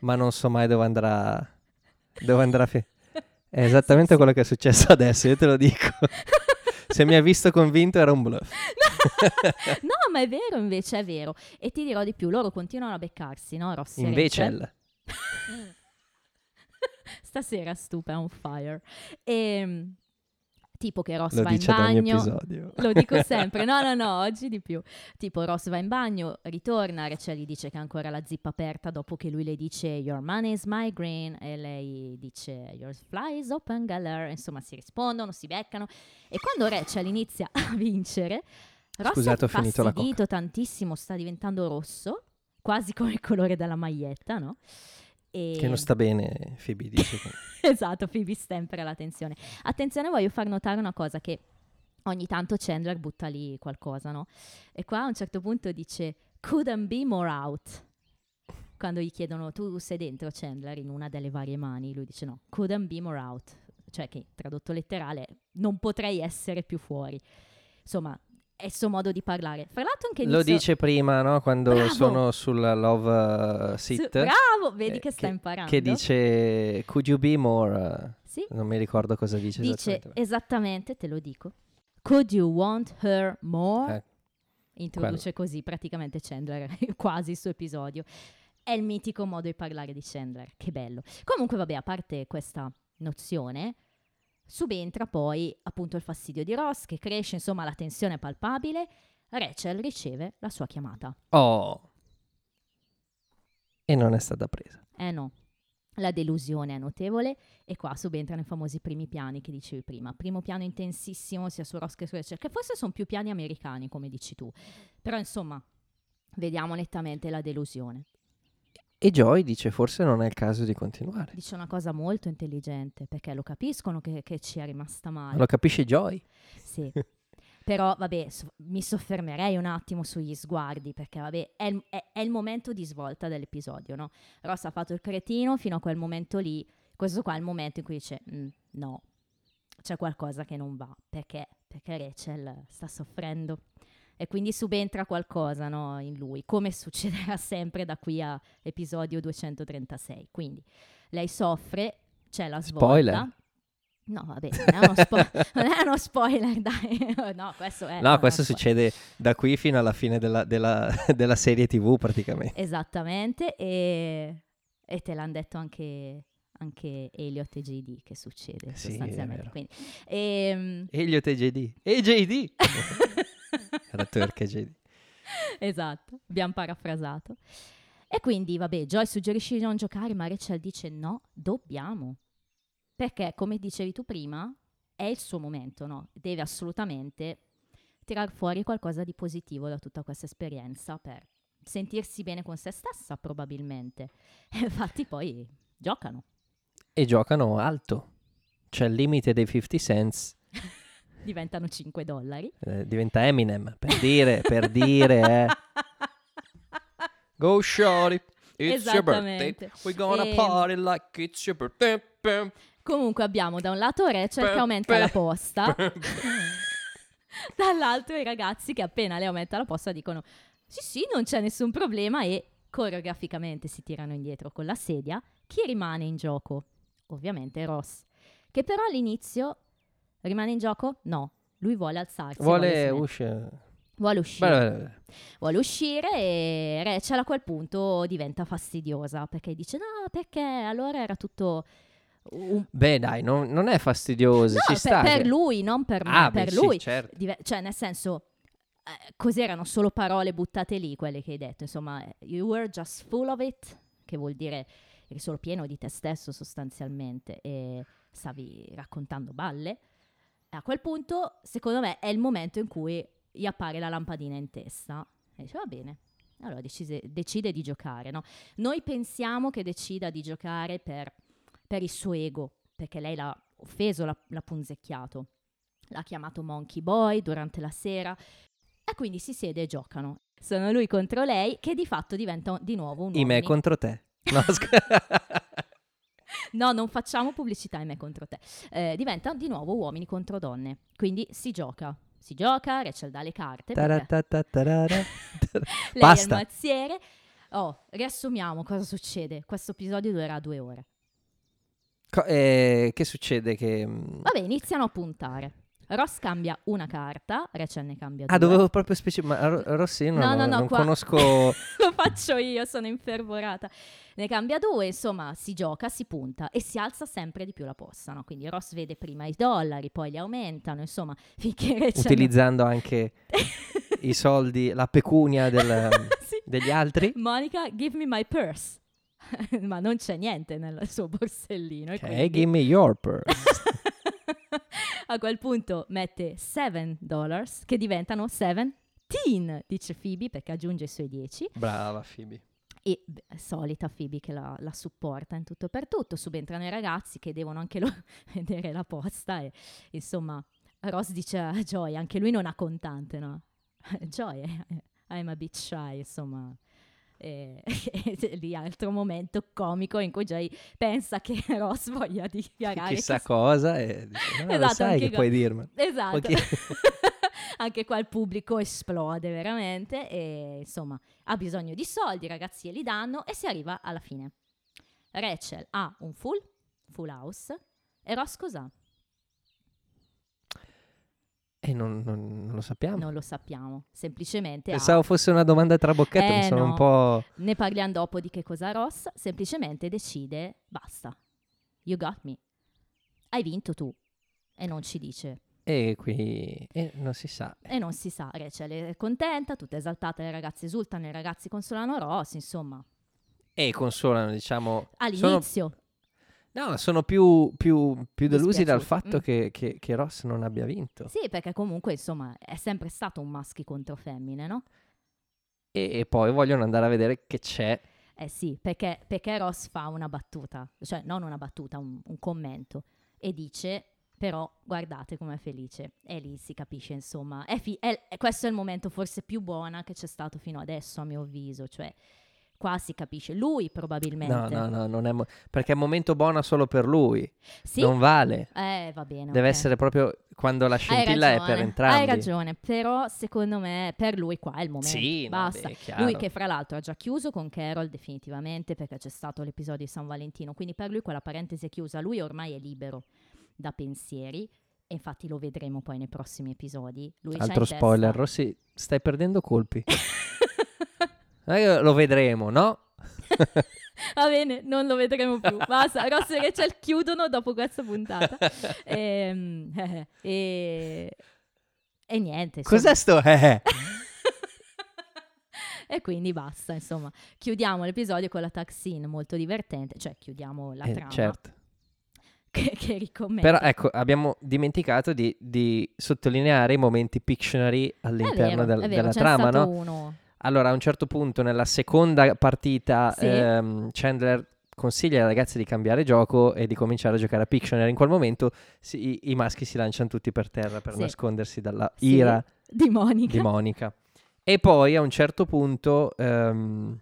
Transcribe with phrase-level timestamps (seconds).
[0.00, 1.46] ma non so mai dove andrà
[2.20, 2.84] dove andrà fi-".
[3.48, 4.16] È esattamente sì.
[4.16, 5.88] quello che è successo adesso, io te lo dico.
[6.86, 8.52] Se mi ha visto convinto era un bluff.
[9.82, 11.34] no, ma è vero invece, è vero.
[11.58, 13.74] E ti dirò di più, loro continuano a beccarsi, no?
[13.74, 14.72] Ross e Invece Rachel?
[17.20, 18.80] Stasera stupa on fire.
[19.24, 19.88] E,
[20.78, 22.22] tipo che Ross lo va in bagno.
[22.76, 24.80] Lo dico sempre, no, no, no, oggi di più.
[25.18, 28.92] Tipo, Ross va in bagno, ritorna, Rachel gli dice che ha ancora la zippa aperta
[28.92, 33.40] dopo che lui le dice Your money is my green e lei dice Your fly
[33.40, 34.30] is open, galler.
[34.30, 35.86] Insomma, si rispondono, si beccano.
[36.28, 38.44] E quando Rachel inizia a vincere,
[38.96, 42.24] Ross Scusate, ho finito la fastidito tantissimo, sta diventando rosso,
[42.62, 44.58] quasi come il colore della maglietta, no?
[45.30, 45.56] E...
[45.58, 47.18] Che non sta bene, Phoebe dice.
[47.60, 49.34] esatto, Phoebe stempera l'attenzione.
[49.62, 51.40] Attenzione, voglio far notare una cosa che
[52.04, 54.26] ogni tanto Chandler butta lì qualcosa, no?
[54.72, 57.86] E qua a un certo punto dice couldn't be more out.
[58.76, 62.40] Quando gli chiedono tu sei dentro Chandler in una delle varie mani, lui dice no,
[62.48, 63.56] couldn't be more out.
[63.90, 67.20] Cioè che tradotto letterale non potrei essere più fuori.
[67.80, 68.18] Insomma,
[68.56, 69.66] è il suo modo di parlare.
[69.70, 71.40] Fra l'altro anche Lo dice prima, no?
[71.40, 71.88] Quando Bravo!
[71.92, 74.10] sono sulla love uh, Su- seat.
[74.10, 75.70] bravo, vedi eh, che sta imparando.
[75.70, 78.18] Che dice, could you be more...
[78.22, 78.44] Sì.
[78.50, 79.60] Non mi ricordo cosa dice.
[79.60, 80.20] Dice esattamente.
[80.20, 81.52] esattamente, te lo dico.
[82.02, 83.94] Could you want her more?
[83.94, 88.02] Eh, Introduce così praticamente Chandler, quasi il suo episodio.
[88.62, 91.02] È il mitico modo di parlare di Chandler, che bello.
[91.22, 93.74] Comunque, vabbè, a parte questa nozione,
[94.46, 98.88] subentra poi appunto il fastidio di Ross che cresce, insomma, la tensione è palpabile.
[99.28, 101.14] Rachel riceve la sua chiamata.
[101.30, 101.90] Oh.
[103.84, 104.82] E non è stata presa.
[104.96, 105.32] Eh no,
[105.94, 110.12] la delusione è notevole e qua subentrano i famosi primi piani che dicevi prima.
[110.14, 113.88] Primo piano intensissimo sia su Ross che su Rachel, che forse sono più piani americani,
[113.88, 114.50] come dici tu.
[115.02, 115.62] Però insomma,
[116.36, 118.06] vediamo nettamente la delusione.
[118.98, 121.32] E Joy dice forse non è il caso di continuare.
[121.34, 125.36] Dice una cosa molto intelligente, perché lo capiscono che, che ci è rimasta male.
[125.38, 126.22] Lo capisce Joy?
[126.62, 126.90] Sì.
[127.64, 132.20] Però, vabbè, so- mi soffermerei un attimo sugli sguardi, perché, vabbè, è il, è- è
[132.20, 134.10] il momento di svolta dell'episodio, no?
[134.42, 136.66] Ross ha fatto il cretino fino a quel momento lì.
[136.96, 139.02] Questo qua è il momento in cui dice, "Mm, no,
[139.82, 140.94] c'è qualcosa che non va.
[141.08, 141.48] Perché?
[141.66, 143.58] Perché Rachel sta soffrendo.
[144.16, 150.28] E quindi subentra qualcosa, no, in lui, come succederà sempre da qui a episodio 236.
[150.30, 150.62] Quindi,
[151.10, 151.98] lei soffre,
[152.30, 152.86] c'è la svolta.
[152.86, 153.36] Spoiler.
[154.06, 155.16] No, vabbè, non è uno, spo-
[155.54, 157.14] non è uno spoiler, dai.
[157.34, 158.00] No, questo è...
[158.02, 162.60] no, questo succede da qui fino alla fine della, della- della serie TV praticamente.
[162.60, 164.42] Esattamente, e,
[164.84, 166.22] e te l'hanno detto anche,
[166.58, 169.48] anche Elliot e JD che succede Sì, è sostanzialmente.
[169.48, 169.70] Quindi,
[170.06, 171.72] ehm, Elliot e JD.
[171.82, 172.52] E JD!
[174.10, 174.72] Turk e JD.
[175.58, 177.36] esatto, abbiamo parafrasato.
[178.06, 182.16] E quindi, vabbè, Joy suggerisce di non giocare, ma Rachel dice no, dobbiamo.
[182.94, 184.54] Perché, come dicevi tu prima,
[184.94, 186.08] è il suo momento, no?
[186.12, 187.40] Deve assolutamente
[188.04, 191.26] tirar fuori qualcosa di positivo da tutta questa esperienza per
[191.62, 194.10] sentirsi bene con se stessa, probabilmente.
[194.48, 195.46] E infatti poi
[195.76, 196.22] giocano.
[196.92, 198.12] E giocano alto.
[198.68, 200.36] C'è il limite dei 50 cents.
[201.24, 202.52] Diventano 5 dollari.
[202.60, 203.74] Eh, diventa Eminem.
[203.78, 205.46] Per dire, per dire, eh.
[207.36, 208.20] Go shorty.
[208.56, 209.54] It's your birthday.
[209.82, 210.34] We're gonna Ehm.
[210.36, 212.00] party like it's your birthday.
[212.82, 215.74] Comunque abbiamo da un lato Rachel che aumenta la posta,
[217.56, 220.22] dall'altro i ragazzi che appena lei aumenta la posta dicono
[220.66, 225.22] sì sì non c'è nessun problema e coreograficamente si tirano indietro con la sedia.
[225.46, 226.64] Chi rimane in gioco?
[227.08, 228.02] Ovviamente Ross,
[228.50, 229.58] che però all'inizio
[230.28, 230.96] rimane in gioco?
[231.02, 232.42] No, lui vuole alzarsi.
[232.42, 232.90] Vuole smettere.
[232.90, 233.48] uscire.
[233.96, 234.48] vuole uscire.
[234.50, 234.90] Beh, beh, beh.
[235.38, 241.14] vuole uscire e Rachel a quel punto diventa fastidiosa perché dice no perché allora era
[241.16, 241.64] tutto
[242.30, 242.64] un...
[242.70, 244.54] Beh, dai, non, non è fastidioso.
[244.68, 247.14] No, per, per lui non per me Ah, per sì, lui certo.
[247.16, 248.28] Dive- cioè nel senso
[248.82, 253.06] eh, così erano solo parole buttate lì quelle che hai detto insomma you were just
[253.08, 254.66] full of it che vuol dire
[255.06, 259.78] eri solo pieno di te stesso sostanzialmente e stavi raccontando balle
[260.56, 264.50] a quel punto secondo me è il momento in cui gli appare la lampadina in
[264.50, 265.98] testa e dice va bene
[266.42, 268.22] allora decise- decide di giocare no?
[268.56, 271.12] noi pensiamo che decida di giocare per,
[271.66, 275.26] per il suo ego perché lei l'ha offeso l'ha, l'ha punzecchiato
[275.88, 278.16] l'ha chiamato Monkey Boy durante la sera
[278.84, 280.20] e quindi si siede e giocano.
[280.38, 284.02] Sono lui contro lei che di fatto diventa di nuovo un I me contro te.
[284.32, 284.68] No, sc-
[286.54, 288.38] No, non facciamo pubblicità i me contro te.
[288.70, 290.78] Eh, diventa di nuovo uomini contro donne.
[290.96, 291.96] Quindi si gioca.
[292.18, 293.74] Si gioca, Rachel dà le carte.
[295.52, 296.36] lei è il Basta.
[296.36, 296.98] mazziere.
[297.50, 299.44] Oh, riassumiamo cosa succede.
[299.44, 300.86] Questo episodio durerà due ore.
[302.08, 303.56] Co- eh, che succede?
[303.56, 303.86] Che...
[303.86, 305.52] mm, Vabbè, iniziano a puntare.
[305.88, 308.34] Ross cambia una carta, Rachel ne cambia due.
[308.34, 309.40] Ah, dovevo proprio specificare.
[309.40, 311.16] Ma Ro- Rossi, no, No, no, no, no, non qua- conosco.
[311.78, 313.68] Lo faccio io, sono infervorata.
[314.16, 317.74] Ne cambia due, insomma, si gioca, si punta e si alza sempre di più la
[317.74, 318.22] posta, no?
[318.24, 322.04] Quindi Ross vede prima i dollari, poi li aumentano, insomma, finché Rachel...
[322.04, 323.12] utilizzando anche
[324.00, 326.40] i soldi, la pecunia del- Sì.
[326.44, 327.12] degli altri.
[327.16, 328.78] Monica, give me my purse.
[329.62, 331.92] Ma non c'è niente nel suo borsellino.
[331.94, 333.62] Ok, quindi- give me your purse.
[335.06, 341.08] a quel punto mette 7 dollars che diventano 17, dice Phoebe perché aggiunge i suoi
[341.08, 341.50] 10.
[341.54, 342.40] Brava Phoebe.
[342.86, 346.16] E beh, solita Phoebe che la, la supporta in tutto e per tutto.
[346.16, 347.94] Subentrano i ragazzi che devono anche loro
[348.34, 349.40] vedere la posta.
[349.40, 349.52] E
[349.90, 350.44] insomma,
[350.80, 353.42] Ross dice a Joy, anche lui non ha contante, no?
[354.00, 356.54] Joy, eh, I'm a bit shy, insomma.
[357.24, 363.16] E, e lì altro momento comico in cui Joy pensa che Ross voglia dichiarare Chissà
[363.18, 363.78] che cosa.
[363.78, 365.68] E dice, no, lo Esatto, sai anche che qua- puoi dirmi.
[365.74, 366.20] Esatto.
[366.20, 366.34] Pochi-
[367.56, 372.82] Anche qua il pubblico esplode veramente e insomma ha bisogno di soldi, i ragazzi li
[372.82, 374.32] danno e si arriva alla fine.
[375.12, 376.42] Rachel ha un full,
[376.90, 377.56] full house,
[378.02, 378.68] E Ross cos'ha?
[381.66, 382.98] E non, non- non lo sappiamo.
[382.98, 386.74] Non lo sappiamo, semplicemente Pensavo fosse una domanda tra bocchetto, mi Eh, sono un no.
[386.74, 387.24] po'...
[387.36, 391.16] ne parliamo dopo di che cosa Ross, semplicemente decide, basta,
[391.84, 392.36] you got me,
[393.30, 393.92] hai vinto tu.
[394.56, 396.68] E non ci dice, E qui...
[396.70, 397.56] e non si sa.
[397.62, 401.96] e non si sa, Rachel è contenta, tutta esaltata, le ragazze esultano, i ragazzi consolano
[401.98, 402.84] Ross, insomma,
[403.54, 404.88] E consolano, diciamo...
[405.12, 405.72] Sono, all'inizio.
[406.54, 409.20] No, sono più, più, più delusi dal fatto mm.
[409.20, 411.06] che, che- che Ross non abbia vinto.
[411.08, 414.62] Sì, perché comunque, insomma, è sempre stato un maschi contro femmine, no?
[415.70, 417.80] E, e poi vogliono andare a vedere che c'è.
[418.16, 422.84] Eh sì, perché, perché Ross fa una battuta, cioè non una battuta, un, un commento,
[423.18, 423.84] e dice,
[424.16, 425.94] però guardate com'è felice.
[426.04, 429.40] E lì si capisce, insomma, è fi- è- è- questo è il momento forse più
[429.40, 431.92] buono che c'è stato fino adesso, a mio avviso, cioè
[432.56, 434.34] qua si capisce, lui probabilmente.
[434.34, 435.12] No, no, no, non è...
[435.12, 437.30] mo- perché è un momento buono solo per lui.
[437.62, 437.80] Sì?
[437.80, 438.48] Non vale.
[438.54, 439.32] Eh, va bene.
[439.32, 439.54] Deve ok.
[439.54, 442.00] essere proprio quando la scintilla è per entrambi.
[442.00, 444.96] Hai ragione, però secondo me per lui qua è il momento.
[444.96, 445.68] Sì, no, Basta.
[445.68, 446.04] beh, chiaro.
[446.04, 449.90] Lui che fra l'altro ha già chiuso con Carol definitivamente perché c'è stato l'episodio di
[449.90, 453.04] San Valentino, quindi per lui quella parentesi è chiusa, lui ormai è libero
[453.56, 454.48] da pensieri
[454.86, 457.12] e infatti lo vedremo poi nei prossimi episodi.
[457.20, 459.84] Lui Altro in testa- spoiler, Rossi, stai perdendo colpi.
[461.46, 462.78] Eh, lo vedremo, no?
[464.14, 465.56] Va bene, non lo vedremo più.
[465.56, 468.36] Basta, Ross e Rachel chiudono dopo questa puntata.
[468.84, 471.16] Ehm, eh, e,
[472.06, 472.60] e niente.
[472.60, 472.80] insomma.
[472.80, 473.22] Cos'è sto?
[473.22, 473.62] Eh?
[475.86, 477.10] e quindi basta, insomma.
[477.38, 481.52] Chiudiamo l'episodio con la scene molto divertente, cioè chiudiamo la Eh, trama certo.
[482.50, 483.46] che, che ricommetta.
[483.46, 489.00] Però ecco, abbiamo dimenticato di, di sottolineare i momenti Pictionary all'interno vero, del- è vero,
[489.02, 489.68] della trama, stato no?
[489.70, 490.14] uno.
[490.44, 493.26] Allora, a un certo punto, nella seconda partita, Sì.
[493.26, 497.88] ehm, Chandler consiglia ai ragazzi di cambiare gioco e di cominciare a giocare a Pictionary.
[497.90, 501.00] In quel momento si- i, i maschi si lanciano tutti per terra per Sì.
[501.00, 503.32] nascondersi dalla Sì, ira di Monica.
[503.32, 503.92] di Monica.
[504.42, 506.98] E poi a un certo punto, ehm,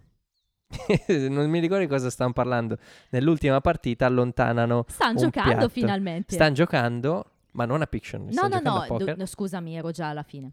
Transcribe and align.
non 1.29 1.49
mi 1.49 1.59
ricordo 1.59 1.83
di 1.83 1.89
cosa 1.89 2.09
stanno 2.09 2.31
parlando, 2.31 2.77
nell'ultima 3.09 3.59
partita 3.59 4.05
allontanano, 4.05 4.85
Stanno 4.87 5.19
giocando 5.19 5.49
piatto. 5.51 5.67
finalmente. 5.69 6.33
stanno 6.35 6.53
giocando, 6.53 7.25
ma 7.51 7.65
non 7.65 7.81
a 7.81 7.87
Pictionary, 7.87 8.33
no, 8.33 8.47
no, 8.47 8.59
no, 8.61 8.85
no, 9.17 9.25
scusami, 9.25 9.75
ero 9.75 9.91
già 9.91 10.07
alla 10.09 10.23
fine. 10.23 10.51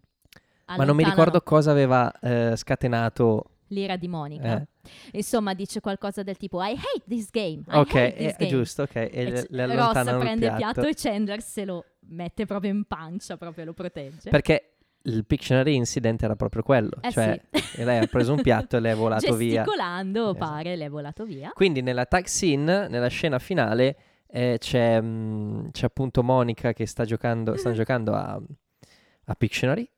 Ma 0.77 0.85
non 0.85 0.95
mi 0.95 1.03
ricordo 1.03 1.41
cosa 1.41 1.71
aveva 1.71 2.11
eh, 2.19 2.53
scatenato. 2.55 3.45
l'ira 3.67 3.95
di 3.95 4.07
Monica. 4.07 4.57
eh. 4.59 4.67
Insomma, 5.13 5.53
dice 5.53 5.79
qualcosa 5.79 6.23
del 6.23 6.37
tipo 6.37 6.61
I 6.61 6.71
hate 6.71 7.03
this 7.07 7.29
game. 7.29 7.63
I 7.67 7.77
Ok, 7.77 7.87
this 8.15 8.33
è 8.33 8.35
game. 8.37 8.49
giusto, 8.49 8.81
ok. 8.83 8.95
E, 8.95 9.09
E 9.11 9.31
c- 9.31 9.47
Ross 9.51 10.03
prende 10.03 10.31
il 10.47 10.55
piatto. 10.55 10.81
piatto 10.81 10.87
e 10.87 10.93
Chandler 10.95 11.41
se 11.41 11.65
lo 11.65 11.85
mette 12.07 12.45
proprio 12.45 12.71
in 12.71 12.83
pancia, 12.85 13.37
proprio 13.37 13.65
lo 13.65 13.73
protegge. 13.73 14.29
Perché 14.29 14.65
il 15.03 15.25
Pictionary 15.25 15.73
incident 15.75 16.21
era 16.21 16.35
proprio 16.35 16.63
quello. 16.63 16.91
Eh 17.01 17.11
cioè, 17.11 17.39
sì. 17.51 17.83
lei 17.83 17.99
ha 17.99 18.07
preso 18.07 18.33
un 18.33 18.41
piatto 18.41 18.75
e 18.77 18.79
le 18.81 18.91
è 18.91 18.95
volato 18.95 19.35
via. 19.35 19.63
Gesticolando, 19.63 20.31
Esatto. 20.31 20.37
pare, 20.37 20.75
le 20.75 20.85
è 20.85 20.89
volato 20.89 21.23
via. 21.25 21.51
Quindi 21.53 21.81
nella 21.81 22.05
tag 22.05 22.25
scene, 22.25 22.87
nella 22.87 23.07
scena 23.07 23.39
finale, 23.39 23.95
eh, 24.27 24.57
c'è, 24.59 24.99
mm, 25.01 25.69
c'è 25.71 25.85
appunto 25.85 26.21
Monica 26.23 26.73
che 26.73 26.85
sta 26.85 27.05
giocando, 27.05 27.55
stanno 27.55 27.75
giocando 27.75 28.13
a, 28.13 28.39
a 29.25 29.35
Pictionary 29.35 29.89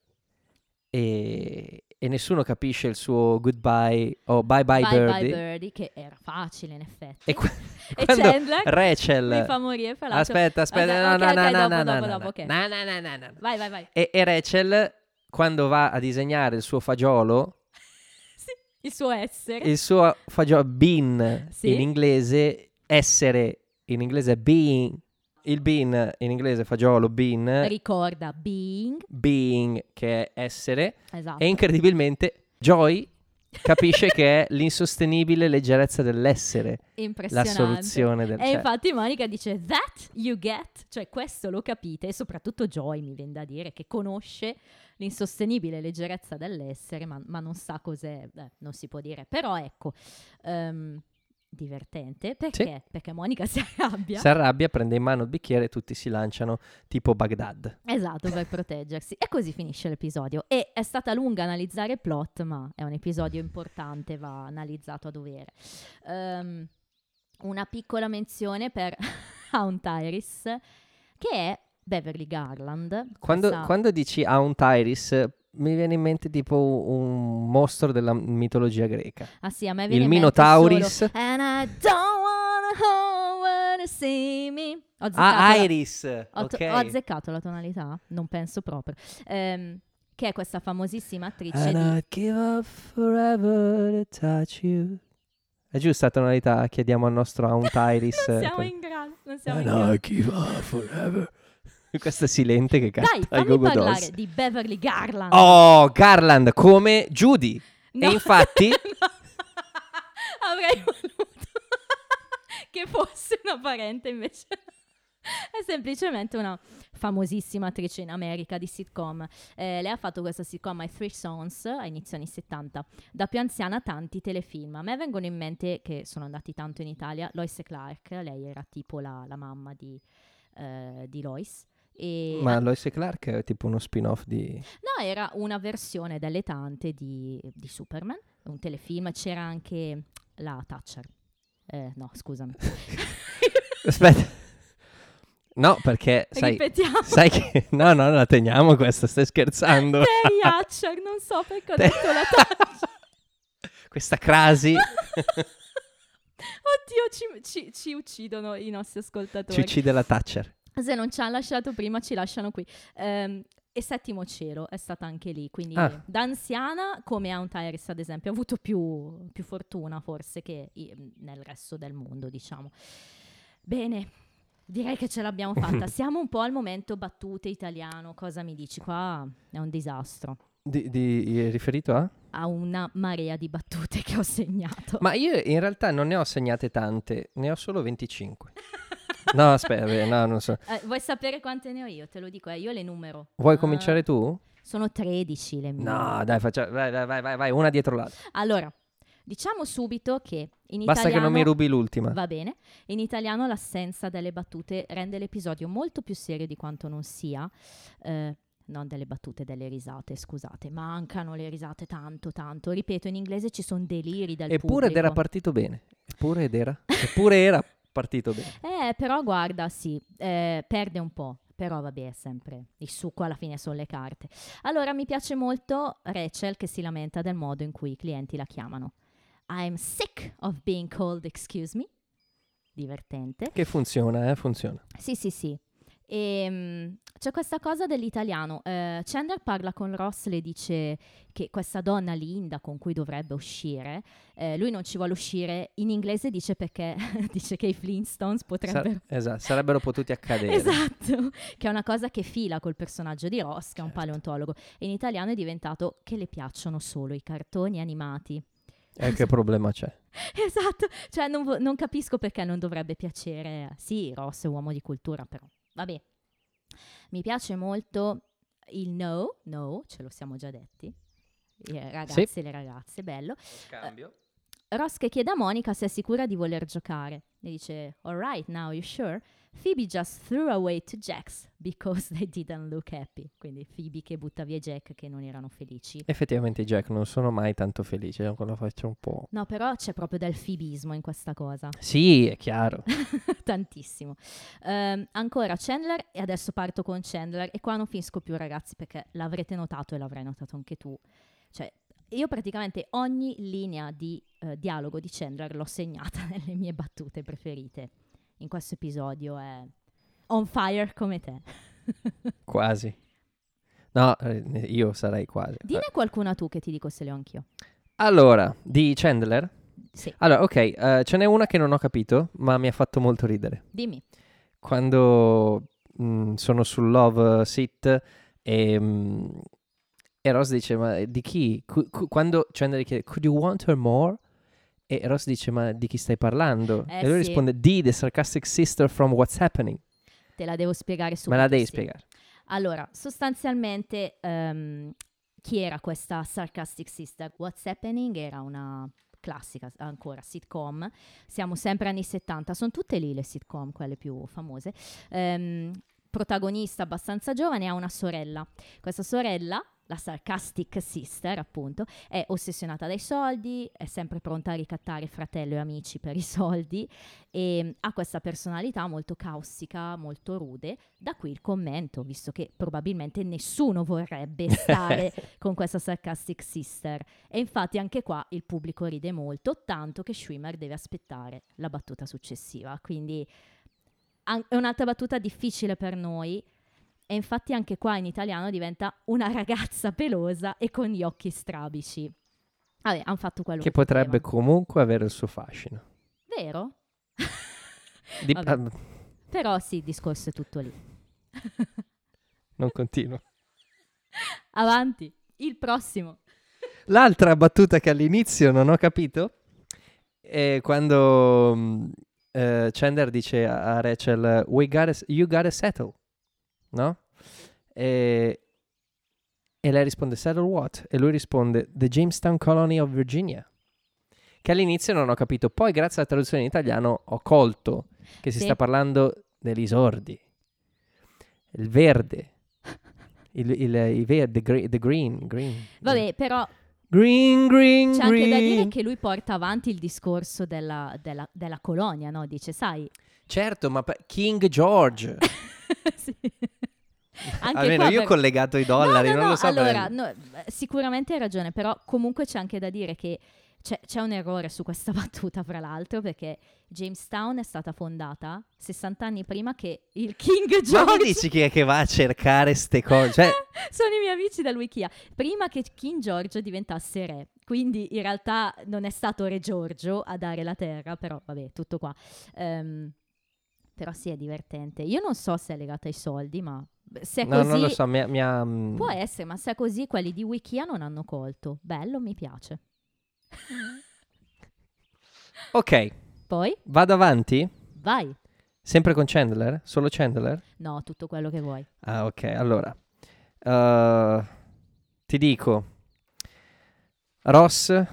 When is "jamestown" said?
421.88-422.38, 456.68-457.40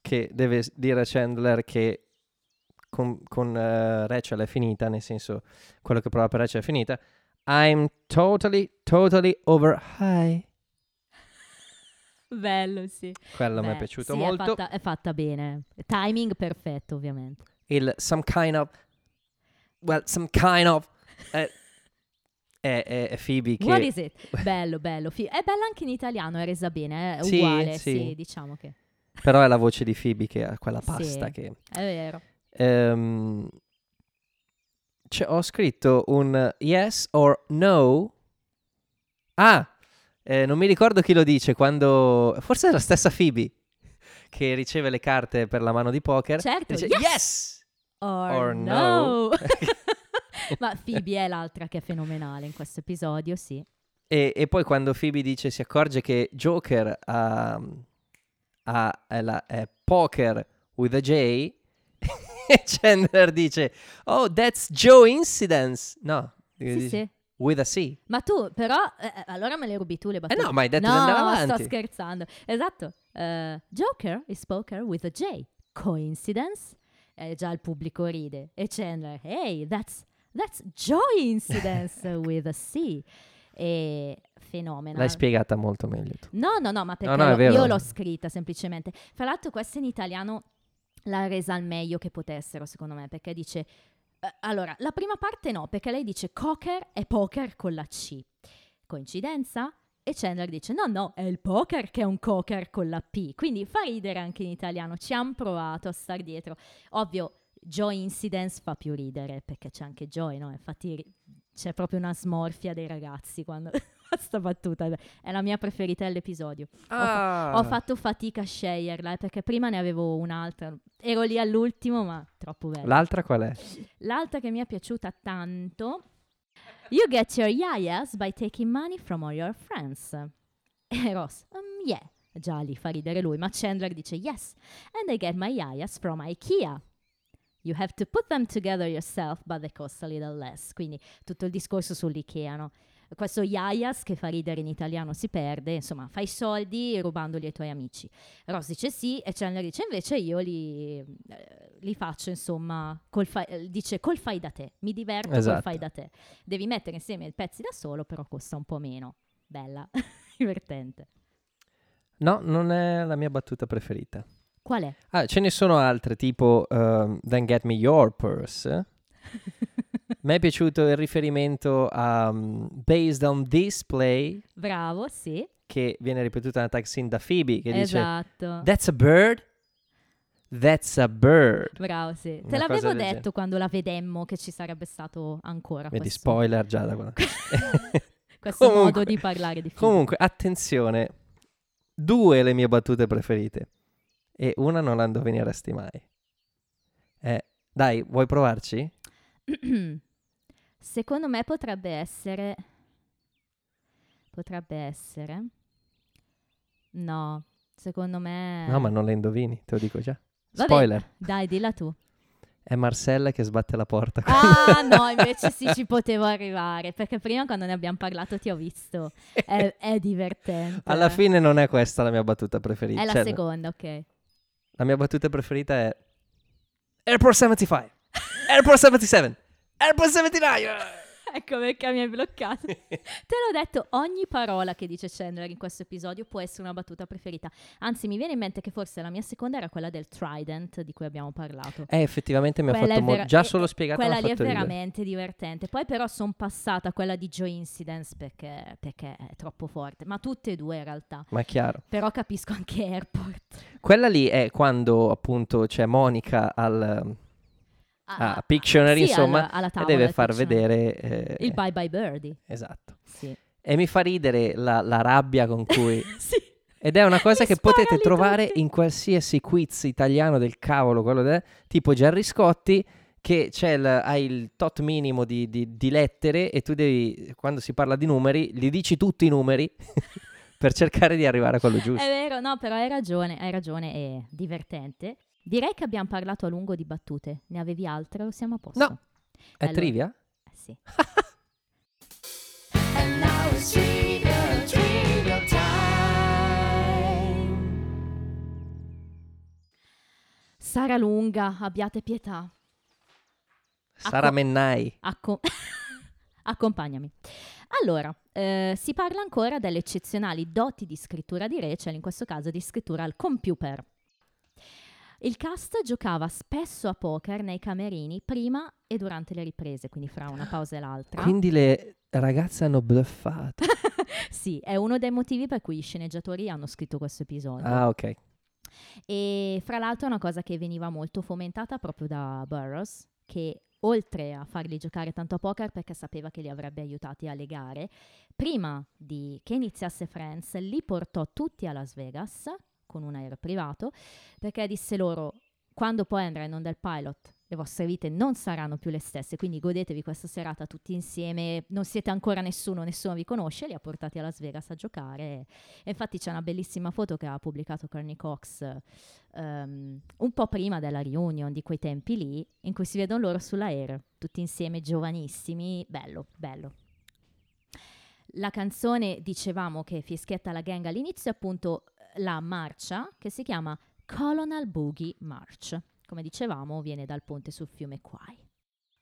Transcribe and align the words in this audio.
che 0.00 0.30
deve 0.32 0.64
dire 0.74 1.00
a 1.00 1.04
Chandler 1.06 1.64
che 1.64 2.06
con, 2.90 3.22
con 3.22 3.56
eh, 3.56 4.06
Rachel 4.08 4.40
è 4.40 4.46
finita, 4.46 4.88
nel 4.88 5.00
senso, 5.02 5.42
quello 5.80 6.00
che 6.00 6.08
prova 6.08 6.28
per 6.28 6.40
Rachel 6.40 6.60
è 6.60 6.64
finita. 6.64 6.98
I'm 7.50 7.88
totally, 8.06 8.70
totally 8.84 9.36
over 9.46 9.76
high. 9.98 10.44
Bello, 12.28 12.86
sì. 12.86 13.12
Quello 13.34 13.60
mi 13.60 13.70
è 13.70 13.76
piaciuto 13.76 14.12
sì, 14.12 14.18
molto. 14.18 14.42
È 14.44 14.46
fatta, 14.46 14.68
è 14.68 14.78
fatta 14.78 15.12
bene. 15.12 15.62
Timing 15.84 16.36
perfetto, 16.36 16.94
ovviamente. 16.94 17.42
Il 17.66 17.92
some 17.96 18.22
kind 18.22 18.54
of, 18.54 18.70
well, 19.80 20.02
some 20.04 20.28
kind 20.30 20.68
of... 20.68 20.88
eh, 21.32 21.50
è, 22.60 22.84
è, 22.84 23.08
è 23.08 23.18
Phoebe 23.18 23.56
che... 23.56 23.64
What 23.64 23.82
is 23.82 23.96
it? 23.96 24.12
Bello, 24.42 24.78
bello. 24.78 25.10
È 25.10 25.42
bella 25.44 25.64
anche 25.66 25.82
in 25.82 25.90
italiano, 25.90 26.38
è 26.38 26.44
resa 26.44 26.70
bene, 26.70 27.18
è 27.18 27.22
Sì, 27.24 27.38
uguale, 27.38 27.78
sì. 27.78 27.96
sì. 27.96 28.14
diciamo 28.14 28.54
che 28.54 28.74
Però 29.22 29.42
è 29.42 29.48
la 29.48 29.56
voce 29.56 29.82
di 29.82 29.96
Phoebe 30.00 30.28
che 30.28 30.44
ha 30.44 30.56
quella 30.56 30.80
Sì. 30.80 30.86
pasta 30.86 31.30
che... 31.30 31.52
è 31.68 31.78
vero. 31.80 32.22
Ehm, 32.50 33.48
c'è- 35.10 35.26
ho 35.28 35.42
scritto 35.42 36.04
un 36.06 36.54
yes 36.58 37.08
or 37.10 37.42
no. 37.48 38.14
Ah, 39.34 39.68
eh, 40.22 40.46
non 40.46 40.56
mi 40.56 40.66
ricordo 40.68 41.00
chi 41.00 41.12
lo 41.12 41.24
dice 41.24 41.52
quando... 41.54 42.36
Forse 42.40 42.68
è 42.68 42.70
la 42.70 42.78
stessa 42.78 43.10
Phoebe 43.10 43.50
che 44.28 44.54
riceve 44.54 44.88
le 44.90 45.00
carte 45.00 45.48
per 45.48 45.60
la 45.62 45.72
mano 45.72 45.90
di 45.90 46.00
poker. 46.00 46.40
Certo, 46.40 46.74
Dice, 46.74 46.86
yes! 46.86 47.00
yes! 47.00 47.64
Or, 47.98 48.30
Or 48.30 48.54
no. 48.54 49.28
no. 49.28 49.30
Ma 50.60 50.74
Phoebe 50.82 51.16
è 51.24 51.26
l'altra 51.28 51.66
che 51.66 51.78
è 51.78 51.80
fenomenale 51.80 52.46
in 52.46 52.52
questo 52.52 52.78
episodio, 52.80 53.34
sì. 53.34 53.62
E, 54.06 54.32
e 54.34 54.46
poi 54.46 54.62
quando 54.62 54.92
Phoebe 54.92 55.22
dice, 55.22 55.50
si 55.50 55.60
accorge 55.60 56.00
che 56.00 56.28
Joker 56.32 56.96
ha, 57.04 57.60
ha- 58.64 59.04
è 59.08 59.20
la- 59.22 59.46
è 59.46 59.68
poker 59.84 60.46
with 60.76 60.94
a 60.94 61.00
J, 61.00 61.52
Chandler 62.64 63.30
dice, 63.32 63.72
oh, 64.04 64.32
that's 64.32 64.68
Joe 64.70 65.08
Incidence. 65.08 65.98
No, 66.02 66.32
Sì, 66.56 66.64
dice, 66.74 66.88
sì. 66.88 67.10
with 67.36 67.58
a 67.58 67.64
C. 67.64 67.96
Ma 68.06 68.20
tu, 68.20 68.50
però, 68.54 68.76
eh, 69.00 69.06
eh, 69.06 69.24
allora 69.26 69.56
me 69.56 69.66
le 69.66 69.76
rubi 69.76 69.98
tu 69.98 70.10
le 70.10 70.16
Eh 70.16 70.20
battute. 70.20 70.42
no, 70.42 70.52
ma 70.52 70.60
hai 70.62 70.68
detto 70.68 70.86
no, 70.86 70.92
di 70.92 70.98
andare 70.98 71.36
sto 71.36 71.44
avanti. 71.44 71.62
scherzando. 71.64 72.24
Esatto. 72.46 72.92
Eh, 73.12 73.60
Joker 73.68 74.22
is 74.26 74.44
poker 74.46 74.82
with 74.82 75.04
a 75.04 75.10
J. 75.10 75.46
Coincidence? 75.72 76.76
Eh, 77.14 77.34
già 77.34 77.50
il 77.50 77.60
pubblico 77.60 78.04
ride. 78.06 78.50
E 78.54 78.66
Chandler, 78.68 79.18
hey, 79.22 79.66
that's, 79.66 80.04
that's 80.34 80.62
Joy 80.74 80.98
Incidence 81.30 82.06
with 82.24 82.46
a 82.46 82.52
C. 82.52 83.02
E 83.52 84.16
fenomeno. 84.38 84.96
L'hai 84.98 85.08
spiegata 85.10 85.54
molto 85.54 85.86
meglio 85.86 86.14
tu. 86.18 86.28
No, 86.32 86.58
no, 86.60 86.70
no, 86.70 86.84
ma 86.84 86.96
perché 86.96 87.14
no, 87.14 87.36
vero. 87.36 87.52
io 87.52 87.66
l'ho 87.66 87.78
scritta 87.78 88.28
semplicemente. 88.30 88.90
Fra 89.12 89.24
l'altro 89.26 89.50
questa 89.50 89.78
in 89.78 89.84
italiano 89.84 90.44
l'ha 91.04 91.26
resa 91.26 91.54
al 91.54 91.62
meglio 91.62 91.98
che 91.98 92.10
potessero, 92.10 92.66
secondo 92.66 92.94
me, 92.94 93.08
perché 93.08 93.32
dice... 93.34 93.60
eh, 94.20 94.34
allora, 94.40 94.74
la 94.78 94.92
prima 94.92 95.16
parte 95.16 95.52
no, 95.52 95.68
perché 95.68 95.90
lei 95.90 96.04
dice 96.04 96.32
cocker 96.32 96.88
è 96.92 97.06
poker 97.06 97.56
con 97.56 97.74
la 97.74 97.84
C. 97.84 98.18
Coincidenza? 98.86 99.74
E 100.02 100.14
Chandler 100.14 100.48
dice 100.48 100.72
no, 100.72 100.86
no, 100.86 101.12
è 101.14 101.22
il 101.22 101.38
poker 101.38 101.90
che 101.90 102.00
è 102.00 102.04
un 102.04 102.18
cocker 102.18 102.70
con 102.70 102.88
la 102.88 103.00
P. 103.00 103.34
Quindi 103.34 103.66
fa 103.66 103.82
ridere 103.82 104.18
anche 104.18 104.42
in 104.42 104.48
italiano, 104.50 104.96
ci 104.96 105.12
hanno 105.12 105.34
provato 105.34 105.88
a 105.88 105.92
star 105.92 106.22
dietro. 106.22 106.56
Ovvio, 106.90 107.42
Joy 107.60 108.00
Incidence 108.00 108.60
fa 108.62 108.74
più 108.74 108.94
ridere, 108.94 109.42
perché 109.44 109.70
c'è 109.70 109.84
anche 109.84 110.08
Joy, 110.08 110.38
no? 110.38 110.50
Infatti 110.50 111.04
c'è 111.54 111.74
proprio 111.74 111.98
una 111.98 112.14
smorfia 112.14 112.72
dei 112.72 112.86
ragazzi 112.86 113.44
quando... 113.44 113.70
Questa 114.10 114.40
battuta 114.40 114.88
è 115.22 115.30
la 115.30 115.40
mia 115.40 115.56
preferita 115.56 116.04
dell'episodio. 116.04 116.66
Ah. 116.88 117.52
Ho 117.54 117.62
fatto 117.62 117.94
fatica 117.94 118.40
a 118.40 118.44
sceglierla 118.44 119.12
eh, 119.12 119.16
perché 119.18 119.44
prima 119.44 119.68
ne 119.68 119.78
avevo 119.78 120.16
un'altra. 120.16 120.76
Ero 120.96 121.22
lì 121.22 121.38
all'ultimo, 121.38 122.02
ma 122.02 122.26
troppo 122.36 122.70
bella. 122.70 122.88
L'altra 122.88 123.22
qual 123.22 123.42
è? 123.42 123.52
L'altra 123.98 124.40
che 124.40 124.50
mi 124.50 124.58
è 124.58 124.66
piaciuta 124.66 125.14
tanto. 125.22 126.02
You 126.88 127.06
get 127.08 127.36
your 127.36 127.48
yayas 127.48 128.16
by 128.16 128.32
taking 128.32 128.68
money 128.68 128.98
from 128.98 129.22
all 129.22 129.32
your 129.32 129.54
friends. 129.54 130.12
E 130.92 131.12
Ross, 131.12 131.44
"Um, 131.50 131.86
yeah. 131.86 132.02
Già 132.32 132.60
lì 132.62 132.74
fa 132.74 132.88
ridere 132.88 133.20
lui, 133.20 133.38
ma 133.38 133.48
Chandler 133.48 133.92
dice 133.92 134.16
yes. 134.16 134.54
And 135.00 135.08
I 135.08 135.16
get 135.16 135.36
my 135.36 135.54
yayas 135.54 136.00
from 136.00 136.20
IKEA. 136.20 136.80
You 137.62 137.76
have 137.78 137.92
to 137.94 138.06
put 138.06 138.26
them 138.26 138.44
together 138.44 138.88
yourself, 138.88 139.40
but 139.44 139.60
they 139.60 139.70
cost 139.70 140.02
a 140.02 140.08
little 140.08 140.34
less. 140.34 140.72
Quindi 140.72 140.98
tutto 141.22 141.44
il 141.44 141.52
discorso 141.52 141.94
sull'IKEA, 141.94 142.56
no? 142.56 142.72
Questo 143.14 143.42
yayas 143.42 144.02
che 144.04 144.14
fa 144.14 144.28
ridere 144.28 144.60
in 144.60 144.68
italiano 144.68 145.12
si 145.12 145.28
perde, 145.28 145.72
insomma, 145.72 146.08
fai 146.10 146.26
soldi 146.28 147.00
rubandoli 147.00 147.46
ai 147.46 147.52
tuoi 147.52 147.68
amici. 147.68 148.08
Ross 148.46 148.68
dice 148.68 148.90
sì 148.90 149.18
e 149.18 149.32
Chandler 149.32 149.62
dice 149.64 149.82
invece 149.82 150.16
io 150.16 150.38
li, 150.38 150.98
eh, 150.98 151.76
li 151.80 151.94
faccio, 151.94 152.30
insomma, 152.30 152.98
col 153.08 153.26
fa- 153.26 153.44
eh, 153.46 153.68
dice 153.68 153.98
col 153.98 154.16
fai 154.16 154.38
da 154.38 154.50
te, 154.50 154.74
mi 154.80 154.92
diverto 154.92 155.32
Esatto. 155.32 155.54
col 155.54 155.62
fai 155.62 155.78
da 155.78 155.90
te. 155.90 156.10
Devi 156.44 156.66
mettere 156.68 156.96
insieme 156.96 157.26
i 157.26 157.32
pezzi 157.32 157.62
da 157.62 157.70
solo, 157.72 158.04
però 158.04 158.24
costa 158.26 158.56
un 158.56 158.64
po' 158.64 158.78
meno. 158.78 159.16
Bella, 159.44 159.88
divertente. 160.38 161.08
No, 162.18 162.38
non 162.42 162.70
è 162.70 163.02
la 163.04 163.16
mia 163.16 163.30
battuta 163.30 163.66
preferita. 163.66 164.24
Qual 164.62 164.82
è? 164.84 164.94
Ah, 165.10 165.26
ce 165.26 165.40
ne 165.40 165.50
sono 165.50 165.78
altre, 165.78 166.14
tipo 166.14 166.64
um, 166.68 167.18
Then 167.22 167.46
Get 167.46 167.64
Me 167.64 167.74
Your 167.74 168.14
Purse. 168.14 168.84
Mi 170.20 170.34
è 170.34 170.38
piaciuto 170.38 170.86
il 170.88 170.96
riferimento 170.96 171.86
a 171.88 172.28
um, 172.30 172.68
Based 172.70 173.22
on 173.22 173.44
Display, 173.44 174.42
Bravo, 174.54 175.06
sì. 175.08 175.46
che 175.66 175.96
viene 176.00 176.22
ripetuta 176.22 176.58
nella 176.58 176.70
tag 176.70 176.84
scene 176.84 177.08
da 177.08 177.18
Phoebe, 177.24 177.60
che 177.60 177.70
dice 177.72 177.82
esatto. 177.98 178.62
That's 178.64 178.88
a 178.88 178.92
bird? 178.92 179.42
That's 180.48 180.98
a 180.98 181.08
bird. 181.08 181.78
Bravo, 181.78 182.14
sì. 182.14 182.40
Una 182.42 182.50
Te 182.50 182.58
l'avevo 182.58 182.92
detto 182.92 183.04
genere. 183.04 183.30
quando 183.32 183.56
la 183.56 183.68
vedemmo 183.68 184.24
che 184.24 184.36
ci 184.36 184.50
sarebbe 184.50 184.84
stato 184.84 185.38
ancora 185.42 185.88
Vedi, 185.88 186.02
questo, 186.02 186.18
spoiler 186.18 186.66
già 186.66 186.84
da 186.84 186.96
qua. 186.96 187.12
questo 188.40 188.66
Comunque- 188.68 188.84
modo 188.84 189.04
di 189.04 189.18
parlare 189.18 189.62
di 189.62 189.68
film. 189.68 189.80
Comunque, 189.80 190.16
attenzione, 190.18 191.08
due 191.94 192.42
le 192.42 192.52
mie 192.52 192.66
battute 192.66 193.06
preferite 193.06 193.68
e 194.36 194.52
una 194.56 194.80
non 194.80 194.96
la 194.96 195.04
indovineresti 195.04 195.72
mai. 195.72 196.02
Eh, 197.20 197.44
dai, 197.72 198.02
vuoi 198.08 198.26
provarci? 198.26 198.90
Secondo 200.78 201.28
me 201.28 201.44
potrebbe 201.44 201.90
essere. 201.90 202.56
Potrebbe 204.30 204.76
essere. 204.76 205.44
No, 206.92 207.44
secondo 207.74 208.18
me. 208.18 208.66
No, 208.68 208.80
ma 208.80 208.88
non 208.88 209.04
le 209.04 209.12
indovini, 209.12 209.60
te 209.64 209.74
lo 209.74 209.80
dico 209.80 210.00
già. 210.00 210.18
Vabbè, 210.52 210.68
Spoiler, 210.68 211.10
Dai, 211.16 211.46
dilla 211.46 211.72
tu. 211.72 211.92
è 212.62 212.74
Marcella 212.74 213.30
che 213.30 213.42
sbatte 213.44 213.76
la 213.76 213.86
porta. 213.86 214.22
Ah, 214.24 214.82
no, 214.88 215.08
invece 215.10 215.50
sì, 215.50 215.72
ci 215.74 215.84
potevo 215.86 216.24
arrivare. 216.24 216.92
Perché 216.92 217.18
prima, 217.20 217.44
quando 217.46 217.66
ne 217.66 217.72
abbiamo 217.72 217.96
parlato, 217.98 218.38
ti 218.38 218.50
ho 218.50 218.56
visto. 218.56 219.12
È, 219.32 219.76
è 219.78 219.98
divertente. 219.98 220.82
Alla 220.84 221.08
fine 221.08 221.38
non 221.38 221.58
è 221.58 221.68
questa 221.68 222.02
la 222.02 222.10
mia 222.10 222.24
battuta 222.24 222.58
preferita. 222.58 223.02
È 223.02 223.04
la 223.04 223.12
Cioè, 223.12 223.24
seconda, 223.24 223.68
ok. 223.68 224.02
la 224.72 224.84
mia 224.84 224.96
battuta 224.96 225.28
preferita 225.28 225.74
è 225.74 225.96
Airport 227.04 227.34
75, 227.34 227.90
Airport 228.48 228.78
77, 228.78 229.36
Airport 229.82 230.10
79. 230.10 230.76
ecco 231.32 231.58
perché 231.58 231.90
mi 231.90 232.00
hai 232.00 232.08
bloccato. 232.08 232.66
Te 232.68 232.76
l'ho 232.90 233.58
detto, 233.58 233.86
ogni 233.90 234.26
parola 234.28 234.74
che 234.74 234.86
dice 234.86 235.08
Chandler 235.08 235.48
in 235.48 235.56
questo 235.56 235.84
episodio 235.84 236.26
può 236.26 236.38
essere 236.38 236.64
una 236.64 236.74
battuta 236.74 237.06
preferita. 237.06 237.50
Anzi, 237.78 238.06
mi 238.06 238.18
viene 238.18 238.34
in 238.34 238.38
mente 238.38 238.60
che 238.60 238.70
forse 238.70 239.00
la 239.00 239.08
mia 239.08 239.22
seconda 239.22 239.56
era 239.56 239.70
quella 239.70 239.88
del 239.88 240.06
Trident 240.06 240.82
di 240.82 240.92
cui 240.92 241.06
abbiamo 241.06 241.32
parlato. 241.32 241.86
Eh, 241.88 242.02
effettivamente 242.02 242.62
mi 242.62 242.70
ha 242.70 242.74
fatto 242.74 242.90
è 242.90 243.00
mo- 243.00 243.12
vera- 243.12 243.24
già 243.24 243.40
eh, 243.40 243.44
solo 243.44 243.66
spiegato 243.66 244.00
Quella 244.00 244.16
lì 244.18 244.26
è 244.26 244.28
fatto 244.28 244.42
ridere. 244.42 244.58
veramente 244.58 245.02
divertente. 245.02 245.68
Poi 245.68 245.86
però 245.86 246.06
sono 246.06 246.34
passata 246.36 246.90
a 246.90 246.92
quella 246.92 247.16
di 247.16 247.28
Joe 247.28 247.48
Incidence 247.48 248.14
perché, 248.18 248.76
perché 248.78 249.16
è 249.16 249.34
troppo 249.36 249.66
forte. 249.66 250.04
Ma 250.04 250.18
tutte 250.18 250.50
e 250.50 250.56
due 250.56 250.76
in 250.76 250.84
realtà. 250.84 251.24
Ma 251.30 251.40
è 251.40 251.44
chiaro. 251.46 251.80
Però 251.88 252.10
capisco 252.10 252.52
anche 252.52 252.84
Airport. 252.84 253.78
Quella 253.80 254.08
lì 254.08 254.26
è 254.26 254.50
quando 254.50 255.10
appunto 255.10 255.64
c'è 255.66 255.86
Monica 255.86 256.54
al 256.54 257.16
ah, 258.18 258.42
Pictionary, 258.46 259.02
sì, 259.04 259.08
insomma, 259.08 259.38
alla, 259.38 259.50
alla 259.50 259.66
e 259.66 259.70
tavola 259.70 259.92
deve 259.92 260.04
del 260.04 260.12
far 260.12 260.26
Pictionary. 260.34 260.64
vedere 260.76 261.36
eh, 261.36 261.44
Il 261.44 261.52
Bye 261.52 261.72
Bye 261.72 261.88
Birdie. 261.88 262.36
Esatto. 262.46 262.96
Sì. 263.04 263.36
E 263.62 263.76
mi 263.76 263.86
fa 263.86 264.00
ridere 264.00 264.54
la, 264.54 264.80
la 264.80 265.00
rabbia 265.02 265.46
con 265.46 265.64
cui 265.66 266.02
sì. 266.18 266.36
Ed 266.82 266.96
è 266.96 267.04
una 267.04 267.20
cosa 267.20 267.42
Li 267.42 267.48
che 267.48 267.56
potete 267.56 267.98
trovare 267.98 268.46
tutti. 268.46 268.60
in 268.60 268.68
qualsiasi 268.70 269.38
quiz 269.40 269.82
italiano 269.84 270.38
del 270.38 270.58
cavolo, 270.58 271.02
quello 271.02 271.22
de- 271.22 271.42
tipo 271.66 271.92
Gerry 271.92 272.22
Scotti, 272.22 272.82
che 273.20 273.48
c'è 273.50 273.72
il, 273.72 273.84
hai 273.84 274.24
il 274.24 274.50
tot 274.56 274.80
minimo 274.80 275.26
di, 275.26 275.50
di- 275.50 275.76
di 275.76 275.90
lettere 275.90 276.50
e 276.50 276.62
tu 276.62 276.72
devi, 276.72 277.34
quando 277.36 277.60
si 277.60 277.74
parla 277.74 277.96
di 277.96 278.06
numeri, 278.06 278.50
li 278.54 278.70
dici 278.70 278.96
tutti 278.96 279.26
i 279.26 279.28
numeri 279.28 279.70
per 280.56 280.72
cercare 280.72 281.16
di 281.16 281.26
arrivare 281.26 281.58
a 281.58 281.60
quello 281.60 281.76
giusto. 281.80 282.02
È 282.02 282.08
vero, 282.08 282.40
no, 282.40 282.56
però 282.58 282.76
hai 282.76 282.88
ragione, 282.88 283.36
hai 283.38 283.50
ragione, 283.50 283.92
è 283.92 284.22
divertente. 284.30 285.16
Direi 285.42 285.72
che 285.74 285.84
abbiamo 285.84 286.08
parlato 286.08 286.46
a 286.46 286.48
lungo 286.48 286.74
di 286.74 286.84
battute. 286.84 287.42
Ne 287.46 287.58
avevi 287.58 287.86
altre 287.86 288.24
o 288.24 288.30
siamo 288.30 288.56
a 288.56 288.58
posto? 288.58 288.78
No. 288.78 288.98
È 289.56 289.64
allora- 289.64 289.78
trivia? 289.80 290.14
Eh 290.44 290.50
sì. 290.54 290.76
And 292.94 293.18
now 293.22 293.50
it's 293.52 293.70
trivia, 293.70 294.62
trivia 294.64 295.44
time. 295.46 295.58
Sarà 300.58 300.96
lunga, 300.96 301.56
abbiate 301.58 302.02
pietà. 302.02 302.52
Sara 303.94 304.26
Acco- 304.26 304.34
Mennai. 304.34 304.96
Acco- 305.00 305.40
Accompagnami. 306.42 307.10
Allora, 307.82 308.14
eh, 308.32 308.74
si 308.76 308.92
parla 308.94 309.20
ancora 309.20 309.58
delle 309.58 309.78
eccezionali 309.78 310.50
doti 310.52 310.86
di 310.86 310.96
scrittura 310.96 311.46
di 311.48 311.60
Rachel, 311.60 311.94
in 311.94 312.00
questo 312.00 312.24
caso 312.24 312.50
di 312.50 312.60
scrittura 312.60 313.02
al 313.04 313.14
computer. 313.16 313.84
Il 315.22 315.36
cast 315.36 315.82
giocava 315.82 316.28
spesso 316.28 316.88
a 316.88 316.94
poker 316.94 317.42
nei 317.42 317.58
camerini 317.58 318.22
prima 318.24 318.72
e 318.86 318.96
durante 318.96 319.34
le 319.34 319.42
riprese, 319.42 319.90
quindi 319.90 320.08
fra 320.08 320.30
una 320.30 320.46
pausa 320.46 320.78
e 320.78 320.80
l'altra. 320.80 321.22
Quindi 321.22 321.50
le 321.50 321.96
ragazze 322.08 322.64
hanno 322.64 322.80
bluffato. 322.80 323.64
sì, 324.30 324.58
è 324.60 324.76
uno 324.76 324.96
dei 324.96 325.10
motivi 325.10 325.46
per 325.46 325.60
cui 325.60 325.76
i 325.76 325.82
sceneggiatori 325.82 326.48
hanno 326.48 326.66
scritto 326.66 326.96
questo 326.96 327.24
episodio. 327.24 327.66
Ah, 327.66 327.88
ok. 327.88 328.14
E 329.04 329.60
fra 329.62 329.78
l'altro 329.78 330.06
è 330.06 330.08
una 330.08 330.18
cosa 330.18 330.42
che 330.42 330.56
veniva 330.56 330.88
molto 330.88 331.20
fomentata 331.20 331.76
proprio 331.76 332.06
da 332.06 332.42
Burroughs, 332.48 333.06
che 333.26 333.60
oltre 333.80 334.32
a 334.32 334.46
farli 334.46 334.78
giocare 334.78 335.12
tanto 335.12 335.34
a 335.34 335.38
poker 335.38 335.70
perché 335.70 335.92
sapeva 335.92 336.30
che 336.30 336.40
li 336.40 336.48
avrebbe 336.48 336.80
aiutati 336.80 337.28
alle 337.28 337.44
gare, 337.44 337.90
prima 338.34 338.82
di 338.96 339.38
che 339.42 339.52
iniziasse 339.52 340.06
Friends 340.06 340.54
li 340.54 340.82
portò 340.82 341.28
tutti 341.30 341.66
a 341.66 341.72
Las 341.72 341.92
Vegas 341.92 342.48
con 342.90 343.04
un 343.04 343.14
aereo 343.14 343.36
privato 343.38 343.92
perché 344.38 344.66
disse 344.66 344.96
loro 344.96 345.34
quando 345.72 346.04
poi 346.04 346.26
onda 346.26 346.68
il 346.68 346.76
pilot 346.78 347.34
le 347.50 347.56
vostre 347.56 347.84
vite 347.84 348.08
non 348.08 348.36
saranno 348.36 348.76
più 348.76 348.92
le 348.92 349.00
stesse, 349.00 349.36
quindi 349.36 349.58
godetevi 349.58 350.02
questa 350.02 350.28
serata 350.28 350.66
tutti 350.68 350.92
insieme, 350.92 351.64
non 351.70 351.84
siete 351.84 352.08
ancora 352.08 352.40
nessuno, 352.42 352.84
nessuno 352.84 353.14
vi 353.14 353.24
conosce, 353.24 353.66
li 353.66 353.72
ha 353.72 353.80
portati 353.80 354.20
a 354.20 354.22
Las 354.22 354.38
Vegas 354.38 354.70
a 354.70 354.76
giocare 354.76 355.46
e 355.82 355.90
infatti 355.90 356.16
c'è 356.18 356.30
una 356.30 356.42
bellissima 356.42 356.92
foto 356.92 357.16
che 357.16 357.26
ha 357.26 357.36
pubblicato 357.40 357.88
Courtney 357.88 358.14
Cox 358.14 358.62
ehm, 359.32 360.00
un 360.18 360.32
po' 360.32 360.46
prima 360.46 360.78
della 360.78 361.02
reunion 361.02 361.52
di 361.52 361.62
quei 361.62 361.80
tempi 361.80 362.16
lì, 362.16 362.46
in 362.60 362.72
cui 362.72 362.84
si 362.84 362.98
vedono 362.98 363.22
loro 363.22 363.40
sull'aereo, 363.40 364.00
tutti 364.16 364.38
insieme 364.38 364.80
giovanissimi, 364.80 365.84
bello, 365.88 366.26
bello. 366.36 366.74
La 368.34 368.50
canzone, 368.50 369.22
dicevamo 369.22 369.82
che 369.82 370.02
fischietta 370.02 370.52
la 370.52 370.60
gang 370.60 370.86
all'inizio, 370.86 371.32
appunto 371.32 371.82
la 372.16 372.40
marcia 372.40 373.08
che 373.18 373.30
si 373.30 373.42
chiama 373.42 373.78
Colonel 374.06 374.66
Boogie 374.66 375.14
March. 375.20 375.78
Come 376.06 376.22
dicevamo, 376.22 376.80
viene 376.82 377.06
dal 377.06 377.22
ponte 377.22 377.50
sul 377.50 377.68
fiume 377.68 378.00
Kwai. 378.00 378.38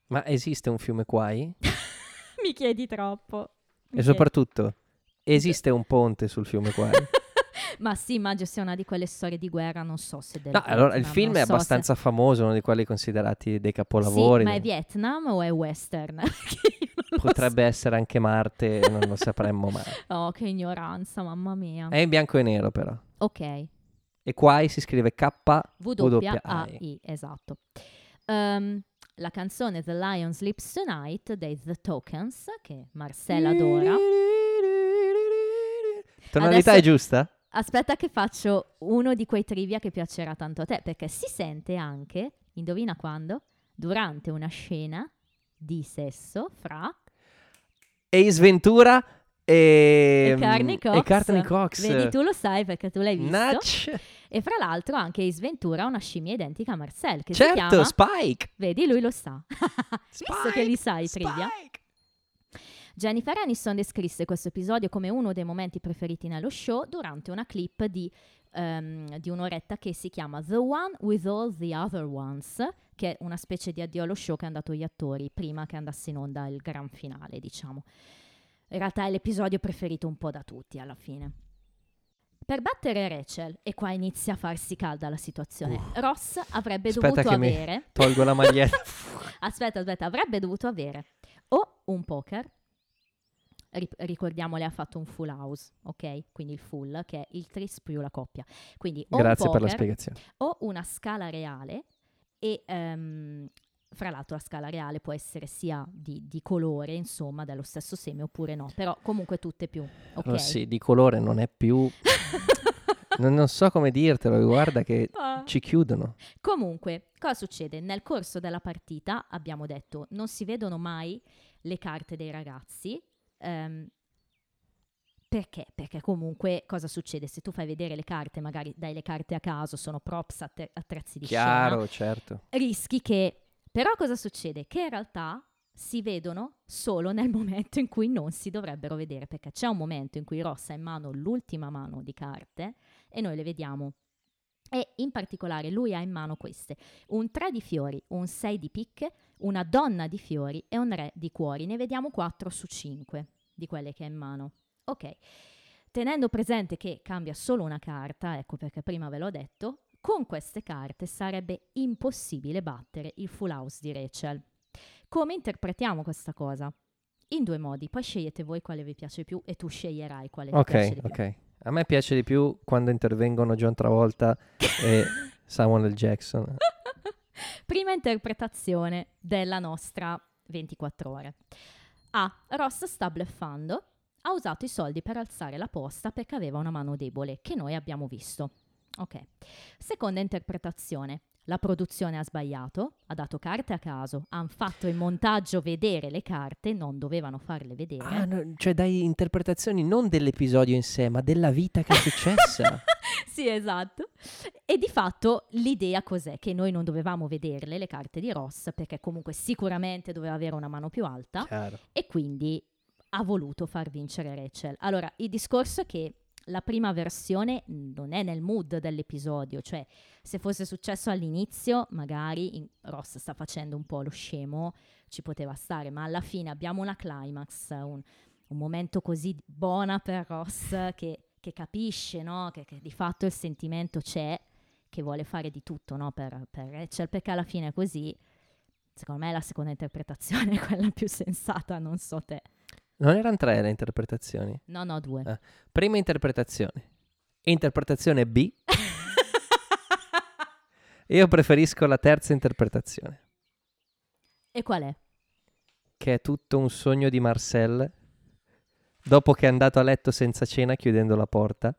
Ma 0.08 0.24
esiste 0.26 0.70
un 0.70 0.78
fiume 0.78 1.04
Quai? 1.04 1.52
Mi 2.42 2.52
chiedi 2.52 2.86
troppo. 2.86 3.50
Mi 3.90 4.00
E 4.00 4.02
soprattutto, 4.02 4.74
esiste 5.22 5.70
un 5.70 5.84
ponte 5.84 6.28
sul 6.28 6.46
fiume 6.46 6.72
Quai? 6.72 6.90
chiedi- 6.90 7.06
Ma 7.80 7.94
sì, 7.94 8.14
immagino 8.14 8.46
sia 8.46 8.62
una 8.62 8.74
di 8.74 8.84
quelle 8.84 9.06
storie 9.06 9.38
di 9.38 9.48
guerra, 9.48 9.82
non 9.82 9.98
so 9.98 10.20
se 10.20 10.40
del 10.42 10.52
No, 10.52 10.62
allora 10.64 10.96
il 10.96 11.02
Vietnam, 11.02 11.12
film 11.12 11.36
è 11.36 11.44
so 11.44 11.52
abbastanza 11.52 11.94
famoso, 11.94 12.44
uno 12.44 12.52
di 12.52 12.60
quelli 12.60 12.84
considerati 12.84 13.60
dei 13.60 13.72
capolavori. 13.72 14.42
Sì, 14.42 14.48
ma 14.48 14.54
è 14.54 14.60
Vietnam 14.60 15.26
o 15.26 15.42
è 15.42 15.50
western? 15.50 16.20
Potrebbe 17.20 17.62
essere 17.64 17.96
anche 17.96 18.18
Marte, 18.18 18.80
non 18.90 19.00
lo 19.06 19.16
sapremmo 19.16 19.70
mai. 19.70 19.82
Oh, 20.08 20.30
che 20.30 20.46
ignoranza, 20.48 21.22
mamma 21.22 21.54
mia. 21.54 21.88
È 21.88 21.96
in 21.98 22.08
bianco 22.08 22.38
e 22.38 22.42
nero 22.42 22.70
però. 22.70 22.96
Ok, 23.18 23.40
E 24.22 24.34
Quai 24.34 24.68
si 24.68 24.80
scrive 24.80 25.14
K 25.14 25.28
W-A-I, 25.78 27.00
esatto. 27.02 27.56
Ehm, 28.26 28.80
la 29.16 29.30
canzone 29.30 29.82
The 29.82 29.94
Lion 29.94 30.32
Sleeps 30.32 30.72
Tonight 30.74 31.32
dei 31.34 31.58
The 31.58 31.74
Tokens, 31.80 32.46
che 32.62 32.88
Marcella 32.92 33.50
adora. 33.50 33.96
Tonalità 36.30 36.72
Adesso- 36.72 36.78
è 36.78 36.80
giusta? 36.82 37.32
Aspetta 37.50 37.96
che 37.96 38.08
faccio 38.08 38.74
uno 38.80 39.14
di 39.14 39.24
quei 39.24 39.44
trivia 39.44 39.78
che 39.78 39.90
piacerà 39.90 40.34
tanto 40.34 40.60
a 40.62 40.64
te, 40.66 40.80
perché 40.84 41.08
si 41.08 41.26
sente 41.26 41.76
anche, 41.76 42.32
indovina 42.54 42.94
quando, 42.94 43.40
durante 43.74 44.30
una 44.30 44.48
scena 44.48 45.10
di 45.58 45.82
sesso 45.82 46.48
fra 46.60 46.94
Ace 48.10 48.40
Ventura 48.40 49.04
e... 49.44 50.34
e 50.36 50.40
Carney 50.40 50.78
Cox. 50.78 50.96
E 50.96 51.02
Courtney 51.02 51.42
Cox. 51.42 51.80
Vedi, 51.86 52.10
tu 52.10 52.22
lo 52.22 52.32
sai 52.32 52.64
perché 52.64 52.90
tu 52.90 53.00
l'hai 53.00 53.16
visto. 53.16 53.36
Natch. 53.36 53.92
E 54.28 54.42
fra 54.42 54.54
l'altro 54.58 54.94
anche 54.96 55.22
Ace 55.22 55.40
Ventura 55.40 55.84
ha 55.84 55.86
una 55.86 55.98
scimmia 55.98 56.34
identica 56.34 56.72
a 56.72 56.76
Marcel, 56.76 57.22
che 57.22 57.32
si 57.32 57.42
Certo, 57.42 57.66
chiama... 57.66 57.84
Spike. 57.84 58.50
Vedi, 58.56 58.86
lui 58.86 59.00
lo 59.00 59.10
sa. 59.10 59.42
Visto 59.48 60.34
che 60.42 60.50
Spike, 60.50 60.64
li 60.64 60.76
sai 60.76 61.08
trivia. 61.08 61.48
Jennifer 62.98 63.38
Aniston 63.38 63.76
descrisse 63.76 64.24
questo 64.24 64.48
episodio 64.48 64.88
come 64.88 65.08
uno 65.08 65.32
dei 65.32 65.44
momenti 65.44 65.78
preferiti 65.78 66.26
nello 66.26 66.50
show 66.50 66.84
durante 66.84 67.30
una 67.30 67.46
clip 67.46 67.84
di, 67.84 68.10
ehm, 68.50 69.18
di 69.18 69.30
un'oretta 69.30 69.78
che 69.78 69.94
si 69.94 70.08
chiama 70.08 70.42
The 70.42 70.56
One 70.56 70.96
with 70.98 71.24
All 71.24 71.56
the 71.56 71.76
Other 71.76 72.02
Ones, 72.02 72.66
che 72.96 73.12
è 73.12 73.16
una 73.20 73.36
specie 73.36 73.70
di 73.70 73.80
addio 73.82 74.02
allo 74.02 74.16
show 74.16 74.34
che 74.34 74.46
hanno 74.46 74.54
dato 74.54 74.74
gli 74.74 74.82
attori 74.82 75.30
prima 75.32 75.64
che 75.64 75.76
andasse 75.76 76.10
in 76.10 76.16
onda 76.16 76.48
il 76.48 76.56
gran 76.56 76.88
finale, 76.88 77.38
diciamo. 77.38 77.84
In 78.70 78.78
realtà 78.78 79.06
è 79.06 79.10
l'episodio 79.10 79.60
preferito 79.60 80.08
un 80.08 80.16
po' 80.16 80.32
da 80.32 80.42
tutti 80.42 80.80
alla 80.80 80.96
fine. 80.96 81.30
Per 82.44 82.60
battere 82.60 83.06
Rachel, 83.06 83.60
e 83.62 83.74
qua 83.74 83.92
inizia 83.92 84.32
a 84.32 84.36
farsi 84.36 84.74
calda 84.74 85.08
la 85.08 85.16
situazione, 85.16 85.80
Ross 85.94 86.40
avrebbe 86.50 86.90
dovuto 86.90 87.28
avere 87.28 87.84
Tolgo 87.92 88.24
la 88.24 88.34
maglietta. 88.34 88.76
aspetta, 89.38 89.78
aspetta, 89.78 90.06
avrebbe 90.06 90.40
dovuto 90.40 90.66
avere 90.66 91.04
o 91.50 91.82
un 91.84 92.02
poker, 92.04 92.44
ri- 93.70 93.88
ricordiamo 93.98 94.56
le 94.56 94.64
ha 94.64 94.70
fatto 94.70 94.98
un 94.98 95.04
full 95.04 95.28
house, 95.28 95.72
ok? 95.82 96.24
Quindi 96.32 96.52
il 96.54 96.58
full, 96.58 97.04
che 97.04 97.20
è 97.20 97.26
il 97.32 97.46
tris 97.48 97.80
più 97.80 98.00
la 98.00 98.10
coppia. 98.10 98.44
Quindi 98.76 99.06
o 99.10 99.16
Grazie 99.16 99.46
un 99.46 99.52
per 99.52 99.60
la 99.62 99.66
poker 99.68 99.70
spiegazione. 99.80 100.18
o 100.38 100.56
una 100.60 100.82
scala 100.82 101.28
reale 101.30 101.84
e 102.38 102.62
ehm, 102.66 103.48
fra 103.90 104.10
l'altro 104.10 104.36
la 104.36 104.42
scala 104.42 104.68
reale 104.68 105.00
può 105.00 105.12
essere 105.12 105.46
sia 105.46 105.86
di, 105.90 106.26
di 106.28 106.42
colore, 106.42 106.92
insomma, 106.94 107.44
dello 107.44 107.62
stesso 107.62 107.96
seme 107.96 108.22
oppure 108.22 108.54
no, 108.54 108.68
però 108.74 108.96
comunque 109.02 109.38
tutte 109.38 109.66
più, 109.68 109.82
ok? 110.14 110.26
Oh, 110.26 110.36
sì, 110.38 110.66
di 110.68 110.78
colore 110.78 111.18
non 111.20 111.38
è 111.38 111.48
più... 111.48 111.88
non, 113.18 113.34
non 113.34 113.48
so 113.48 113.70
come 113.70 113.90
dirtelo, 113.90 114.44
guarda 114.46 114.82
che 114.82 115.08
Ah. 115.14 115.42
ci 115.44 115.58
chiudono. 115.60 116.14
Comunque, 116.40 117.08
cosa 117.18 117.34
succede? 117.34 117.80
Nel 117.80 118.02
corso 118.02 118.38
della 118.40 118.60
partita 118.60 119.26
abbiamo 119.28 119.66
detto 119.66 120.06
non 120.10 120.28
si 120.28 120.44
vedono 120.44 120.78
mai 120.78 121.20
le 121.62 121.78
carte 121.78 122.14
dei 122.16 122.30
ragazzi. 122.30 123.02
Ehm, 123.38 123.88
perché? 125.28 125.66
Perché 125.74 126.00
comunque 126.00 126.64
cosa 126.66 126.88
succede? 126.88 127.26
Se 127.26 127.40
tu 127.42 127.52
fai 127.52 127.66
vedere 127.66 127.94
le 127.94 128.04
carte, 128.04 128.40
magari 128.40 128.72
dai 128.76 128.94
le 128.94 129.02
carte 129.02 129.34
a 129.34 129.40
caso, 129.40 129.76
sono 129.76 130.00
props, 130.00 130.40
att- 130.42 130.70
attrezzi 130.72 131.18
di 131.18 131.26
Chiaro, 131.26 131.86
certo. 131.86 132.40
scena, 132.50 132.64
rischi 132.64 133.00
che... 133.02 133.40
Però 133.70 133.90
cosa 133.96 134.16
succede? 134.16 134.66
Che 134.66 134.80
in 134.80 134.88
realtà 134.88 135.42
si 135.72 136.00
vedono 136.02 136.56
solo 136.64 137.12
nel 137.12 137.28
momento 137.30 137.78
in 137.78 137.88
cui 137.88 138.08
non 138.08 138.32
si 138.32 138.50
dovrebbero 138.50 138.96
vedere, 138.96 139.26
perché 139.26 139.52
c'è 139.52 139.66
un 139.66 139.76
momento 139.76 140.16
in 140.18 140.24
cui 140.24 140.40
Rossa 140.40 140.72
ha 140.72 140.76
in 140.76 140.82
mano 140.82 141.10
l'ultima 141.12 141.68
mano 141.70 142.02
di 142.02 142.14
carte 142.14 142.76
e 143.08 143.20
noi 143.20 143.36
le 143.36 143.42
vediamo 143.42 143.92
E 144.70 144.92
in 144.96 145.10
particolare 145.10 145.70
lui 145.70 145.94
ha 145.94 146.00
in 146.00 146.10
mano 146.10 146.36
queste: 146.36 146.76
un 147.08 147.30
3 147.30 147.50
di 147.50 147.60
fiori, 147.60 148.02
un 148.08 148.26
6 148.26 148.58
di 148.58 148.70
picche, 148.70 149.12
una 149.40 149.62
donna 149.64 150.06
di 150.06 150.18
fiori 150.18 150.62
e 150.68 150.78
un 150.78 150.94
re 150.94 151.10
di 151.14 151.30
cuori. 151.30 151.66
Ne 151.66 151.76
vediamo 151.76 152.10
4 152.10 152.50
su 152.50 152.66
5 152.66 153.26
di 153.54 153.66
quelle 153.66 153.92
che 153.92 154.04
ha 154.04 154.06
in 154.06 154.14
mano. 154.16 154.52
Ok. 154.84 155.10
Tenendo 155.90 156.28
presente 156.28 156.76
che 156.76 157.00
cambia 157.02 157.34
solo 157.34 157.64
una 157.64 157.78
carta, 157.78 158.38
ecco 158.38 158.56
perché 158.56 158.82
prima 158.82 159.08
ve 159.08 159.18
l'ho 159.18 159.30
detto, 159.30 159.84
con 160.00 160.26
queste 160.26 160.62
carte 160.62 161.06
sarebbe 161.06 161.68
impossibile 161.72 162.62
battere 162.62 163.12
il 163.16 163.28
full 163.28 163.50
house 163.50 163.78
di 163.80 163.92
Rachel. 163.92 164.40
Come 165.08 165.34
interpretiamo 165.34 166.02
questa 166.02 166.32
cosa? 166.34 166.72
In 167.28 167.44
due 167.44 167.58
modi, 167.58 167.88
poi 167.88 168.02
scegliete 168.02 168.42
voi 168.44 168.60
quale 168.62 168.84
vi 168.84 168.94
piace 168.94 169.24
più 169.24 169.40
e 169.44 169.54
tu 169.54 169.68
sceglierai 169.68 170.30
quale 170.30 170.50
ti 170.50 170.62
piace 170.62 170.86
Ok, 170.88 170.94
di 170.94 171.00
più. 171.00 171.10
ok. 171.10 171.34
A 171.64 171.70
me 171.70 171.84
piace 171.84 172.14
di 172.14 172.22
più 172.22 172.58
quando 172.64 172.90
intervengono 172.90 173.54
John 173.54 173.74
Travolta 173.74 174.38
e 174.82 175.02
Samuel 175.44 175.90
L. 175.90 175.94
Jackson. 175.94 176.56
Prima 177.64 177.92
interpretazione 177.92 179.08
della 179.18 179.58
nostra 179.58 180.20
24 180.48 181.10
ore. 181.10 181.34
A. 182.10 182.32
Ross 182.48 182.84
sta 182.84 183.10
bluffando. 183.10 183.84
Ha 184.22 184.32
usato 184.32 184.64
i 184.64 184.68
soldi 184.68 185.02
per 185.02 185.16
alzare 185.16 185.56
la 185.56 185.68
posta 185.68 186.10
perché 186.10 186.34
aveva 186.34 186.58
una 186.58 186.70
mano 186.70 186.96
debole, 186.96 187.38
che 187.40 187.54
noi 187.54 187.74
abbiamo 187.74 188.06
visto. 188.06 188.50
Ok. 188.98 189.20
Seconda 189.78 190.20
interpretazione. 190.20 191.20
La 191.48 191.56
produzione 191.56 192.18
ha 192.18 192.24
sbagliato, 192.24 192.96
ha 193.06 193.14
dato 193.14 193.38
carte 193.38 193.72
a 193.72 193.78
caso, 193.78 194.26
hanno 194.28 194.50
fatto 194.54 194.86
il 194.86 194.94
montaggio 194.94 195.62
vedere 195.62 196.10
le 196.10 196.20
carte, 196.20 196.74
non 196.74 196.98
dovevano 196.98 197.38
farle 197.38 197.74
vedere. 197.74 198.04
Ah, 198.04 198.26
no, 198.26 198.52
cioè 198.56 198.74
dai 198.74 199.02
interpretazioni 199.02 199.82
non 199.82 200.08
dell'episodio 200.08 200.74
in 200.74 200.82
sé, 200.82 201.08
ma 201.08 201.22
della 201.22 201.50
vita 201.50 201.82
che 201.82 201.94
è 201.94 201.96
successa. 201.96 202.82
sì, 203.26 203.48
esatto. 203.48 204.10
E 204.66 204.76
di 204.76 204.88
fatto 204.88 205.46
l'idea 205.52 206.02
cos'è? 206.02 206.38
Che 206.38 206.52
noi 206.52 206.70
non 206.70 206.84
dovevamo 206.84 207.26
vederle 207.28 207.78
le 207.78 207.86
carte 207.86 208.20
di 208.20 208.30
Ross 208.30 208.68
perché 208.74 209.00
comunque 209.00 209.32
sicuramente 209.32 210.12
doveva 210.12 210.34
avere 210.34 210.54
una 210.54 210.68
mano 210.68 210.90
più 210.90 211.06
alta 211.06 211.46
Chiaro. 211.46 211.78
e 211.92 212.06
quindi 212.06 212.62
ha 213.10 213.24
voluto 213.24 213.64
far 213.64 213.88
vincere 213.88 214.34
Rachel. 214.34 214.76
Allora, 214.80 215.10
il 215.16 215.30
discorso 215.30 215.80
è 215.80 215.86
che 215.86 216.12
la 216.48 216.60
prima 216.60 216.92
versione 216.92 217.62
non 217.66 218.12
è 218.12 218.22
nel 218.22 218.40
mood 218.40 218.78
dell'episodio, 218.78 219.60
cioè 219.60 219.86
se 220.22 220.38
fosse 220.38 220.64
successo 220.64 221.10
all'inizio, 221.10 221.86
magari 221.90 222.56
in- 222.56 222.66
Ross 222.82 223.18
sta 223.18 223.34
facendo 223.34 223.76
un 223.76 223.84
po' 223.84 224.02
lo 224.02 224.10
scemo, 224.10 224.74
ci 225.08 225.22
poteva 225.22 225.54
stare, 225.54 225.90
ma 225.90 226.04
alla 226.04 226.20
fine 226.20 226.50
abbiamo 226.50 226.82
una 226.82 226.96
climax, 226.96 227.70
un, 227.70 228.00
un 228.48 228.56
momento 228.56 229.00
così 229.00 229.36
buona 229.44 229.98
per 229.98 230.26
Ross 230.28 230.94
che, 230.94 231.30
che 231.40 231.52
capisce 231.52 232.22
no? 232.22 232.50
che, 232.52 232.64
che 232.64 232.80
di 232.80 232.90
fatto 232.90 233.26
il 233.26 233.32
sentimento 233.32 234.00
c'è, 234.00 234.38
che 234.88 235.02
vuole 235.02 235.24
fare 235.24 235.50
di 235.50 235.62
tutto 235.62 235.96
no? 235.96 236.12
per, 236.12 236.46
per 236.50 236.68
Rachel, 236.68 237.08
perché 237.08 237.30
alla 237.30 237.44
fine 237.44 237.68
è 237.68 237.72
così. 237.72 238.16
Secondo 238.94 239.24
me 239.24 239.32
la 239.32 239.40
seconda 239.40 239.70
interpretazione 239.70 240.52
è 240.52 240.66
quella 240.66 240.90
più 240.90 241.08
sensata, 241.08 241.78
non 241.78 241.98
so 241.98 242.20
te. 242.22 242.42
Non 243.00 243.16
erano 243.16 243.36
tre 243.36 243.62
le 243.62 243.70
interpretazioni. 243.70 244.60
No, 244.66 244.82
no, 244.84 244.98
due. 245.00 245.22
Eh. 245.24 245.38
Prima 245.70 245.96
interpretazione. 245.96 246.90
Interpretazione 247.42 248.26
B. 248.26 248.52
Io 251.08 251.28
preferisco 251.28 251.86
la 251.86 251.96
terza 251.98 252.32
interpretazione, 252.34 253.22
E 254.50 254.62
qual 254.62 254.82
è? 254.82 254.94
che 255.96 256.14
è 256.14 256.20
tutto 256.20 256.58
un 256.58 256.68
sogno 256.70 257.08
di 257.08 257.18
Marcel 257.18 257.90
dopo 259.02 259.32
che 259.32 259.46
è 259.46 259.48
andato 259.48 259.80
a 259.80 259.82
letto 259.82 260.10
senza 260.12 260.44
cena 260.44 260.76
chiudendo 260.76 261.16
la 261.16 261.26
porta. 261.26 261.74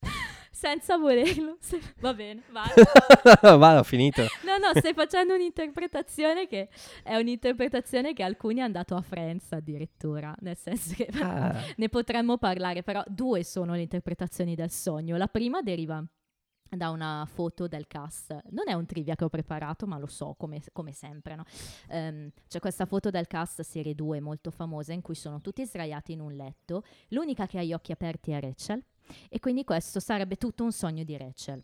Senza 0.52 0.98
volerlo. 0.98 1.56
Se- 1.60 1.80
Va 2.00 2.12
bene, 2.14 2.42
vai. 2.50 2.68
Vado, 3.58 3.80
ho 3.80 3.82
finito. 3.82 4.22
No, 4.44 4.58
no, 4.58 4.78
stai 4.78 4.92
facendo 4.92 5.34
un'interpretazione 5.34 6.46
che 6.46 6.68
è 7.02 7.16
un'interpretazione 7.16 8.12
che 8.12 8.22
alcuni 8.22 8.60
hanno 8.60 8.72
dato 8.72 8.94
a 8.94 9.00
Friends 9.00 9.50
addirittura, 9.52 10.34
nel 10.40 10.56
senso 10.56 10.94
che 10.94 11.08
Ah, 11.20 11.58
ne 11.76 11.88
potremmo 11.88 12.36
parlare, 12.36 12.82
però 12.82 13.02
due 13.06 13.42
sono 13.44 13.72
le 13.74 13.80
interpretazioni 13.82 14.54
del 14.54 14.70
sogno. 14.70 15.16
La 15.16 15.26
prima 15.28 15.62
deriva 15.62 16.04
da 16.68 16.90
una 16.90 17.26
foto 17.30 17.66
del 17.66 17.86
cast. 17.86 18.38
Non 18.50 18.64
è 18.68 18.72
un 18.74 18.86
trivia 18.86 19.14
che 19.14 19.24
ho 19.24 19.28
preparato, 19.28 19.86
ma 19.86 19.98
lo 19.98 20.06
so, 20.06 20.34
come, 20.38 20.62
come 20.72 20.92
sempre. 20.92 21.34
No? 21.34 21.44
Ehm, 21.88 22.30
c'è 22.48 22.60
questa 22.60 22.86
foto 22.86 23.10
del 23.10 23.26
cast 23.26 23.62
serie 23.62 23.94
2 23.94 24.20
molto 24.20 24.50
famosa 24.50 24.92
in 24.92 25.00
cui 25.02 25.14
sono 25.14 25.40
tutti 25.40 25.64
sdraiati 25.64 26.12
in 26.12 26.20
un 26.20 26.32
letto. 26.34 26.82
L'unica 27.08 27.46
che 27.46 27.58
ha 27.58 27.62
gli 27.62 27.72
occhi 27.72 27.92
aperti 27.92 28.32
è 28.32 28.40
Rachel. 28.40 28.82
E 29.28 29.38
quindi 29.40 29.64
questo 29.64 30.00
sarebbe 30.00 30.36
tutto 30.36 30.64
un 30.64 30.72
sogno 30.72 31.04
di 31.04 31.16
Rachel. 31.16 31.62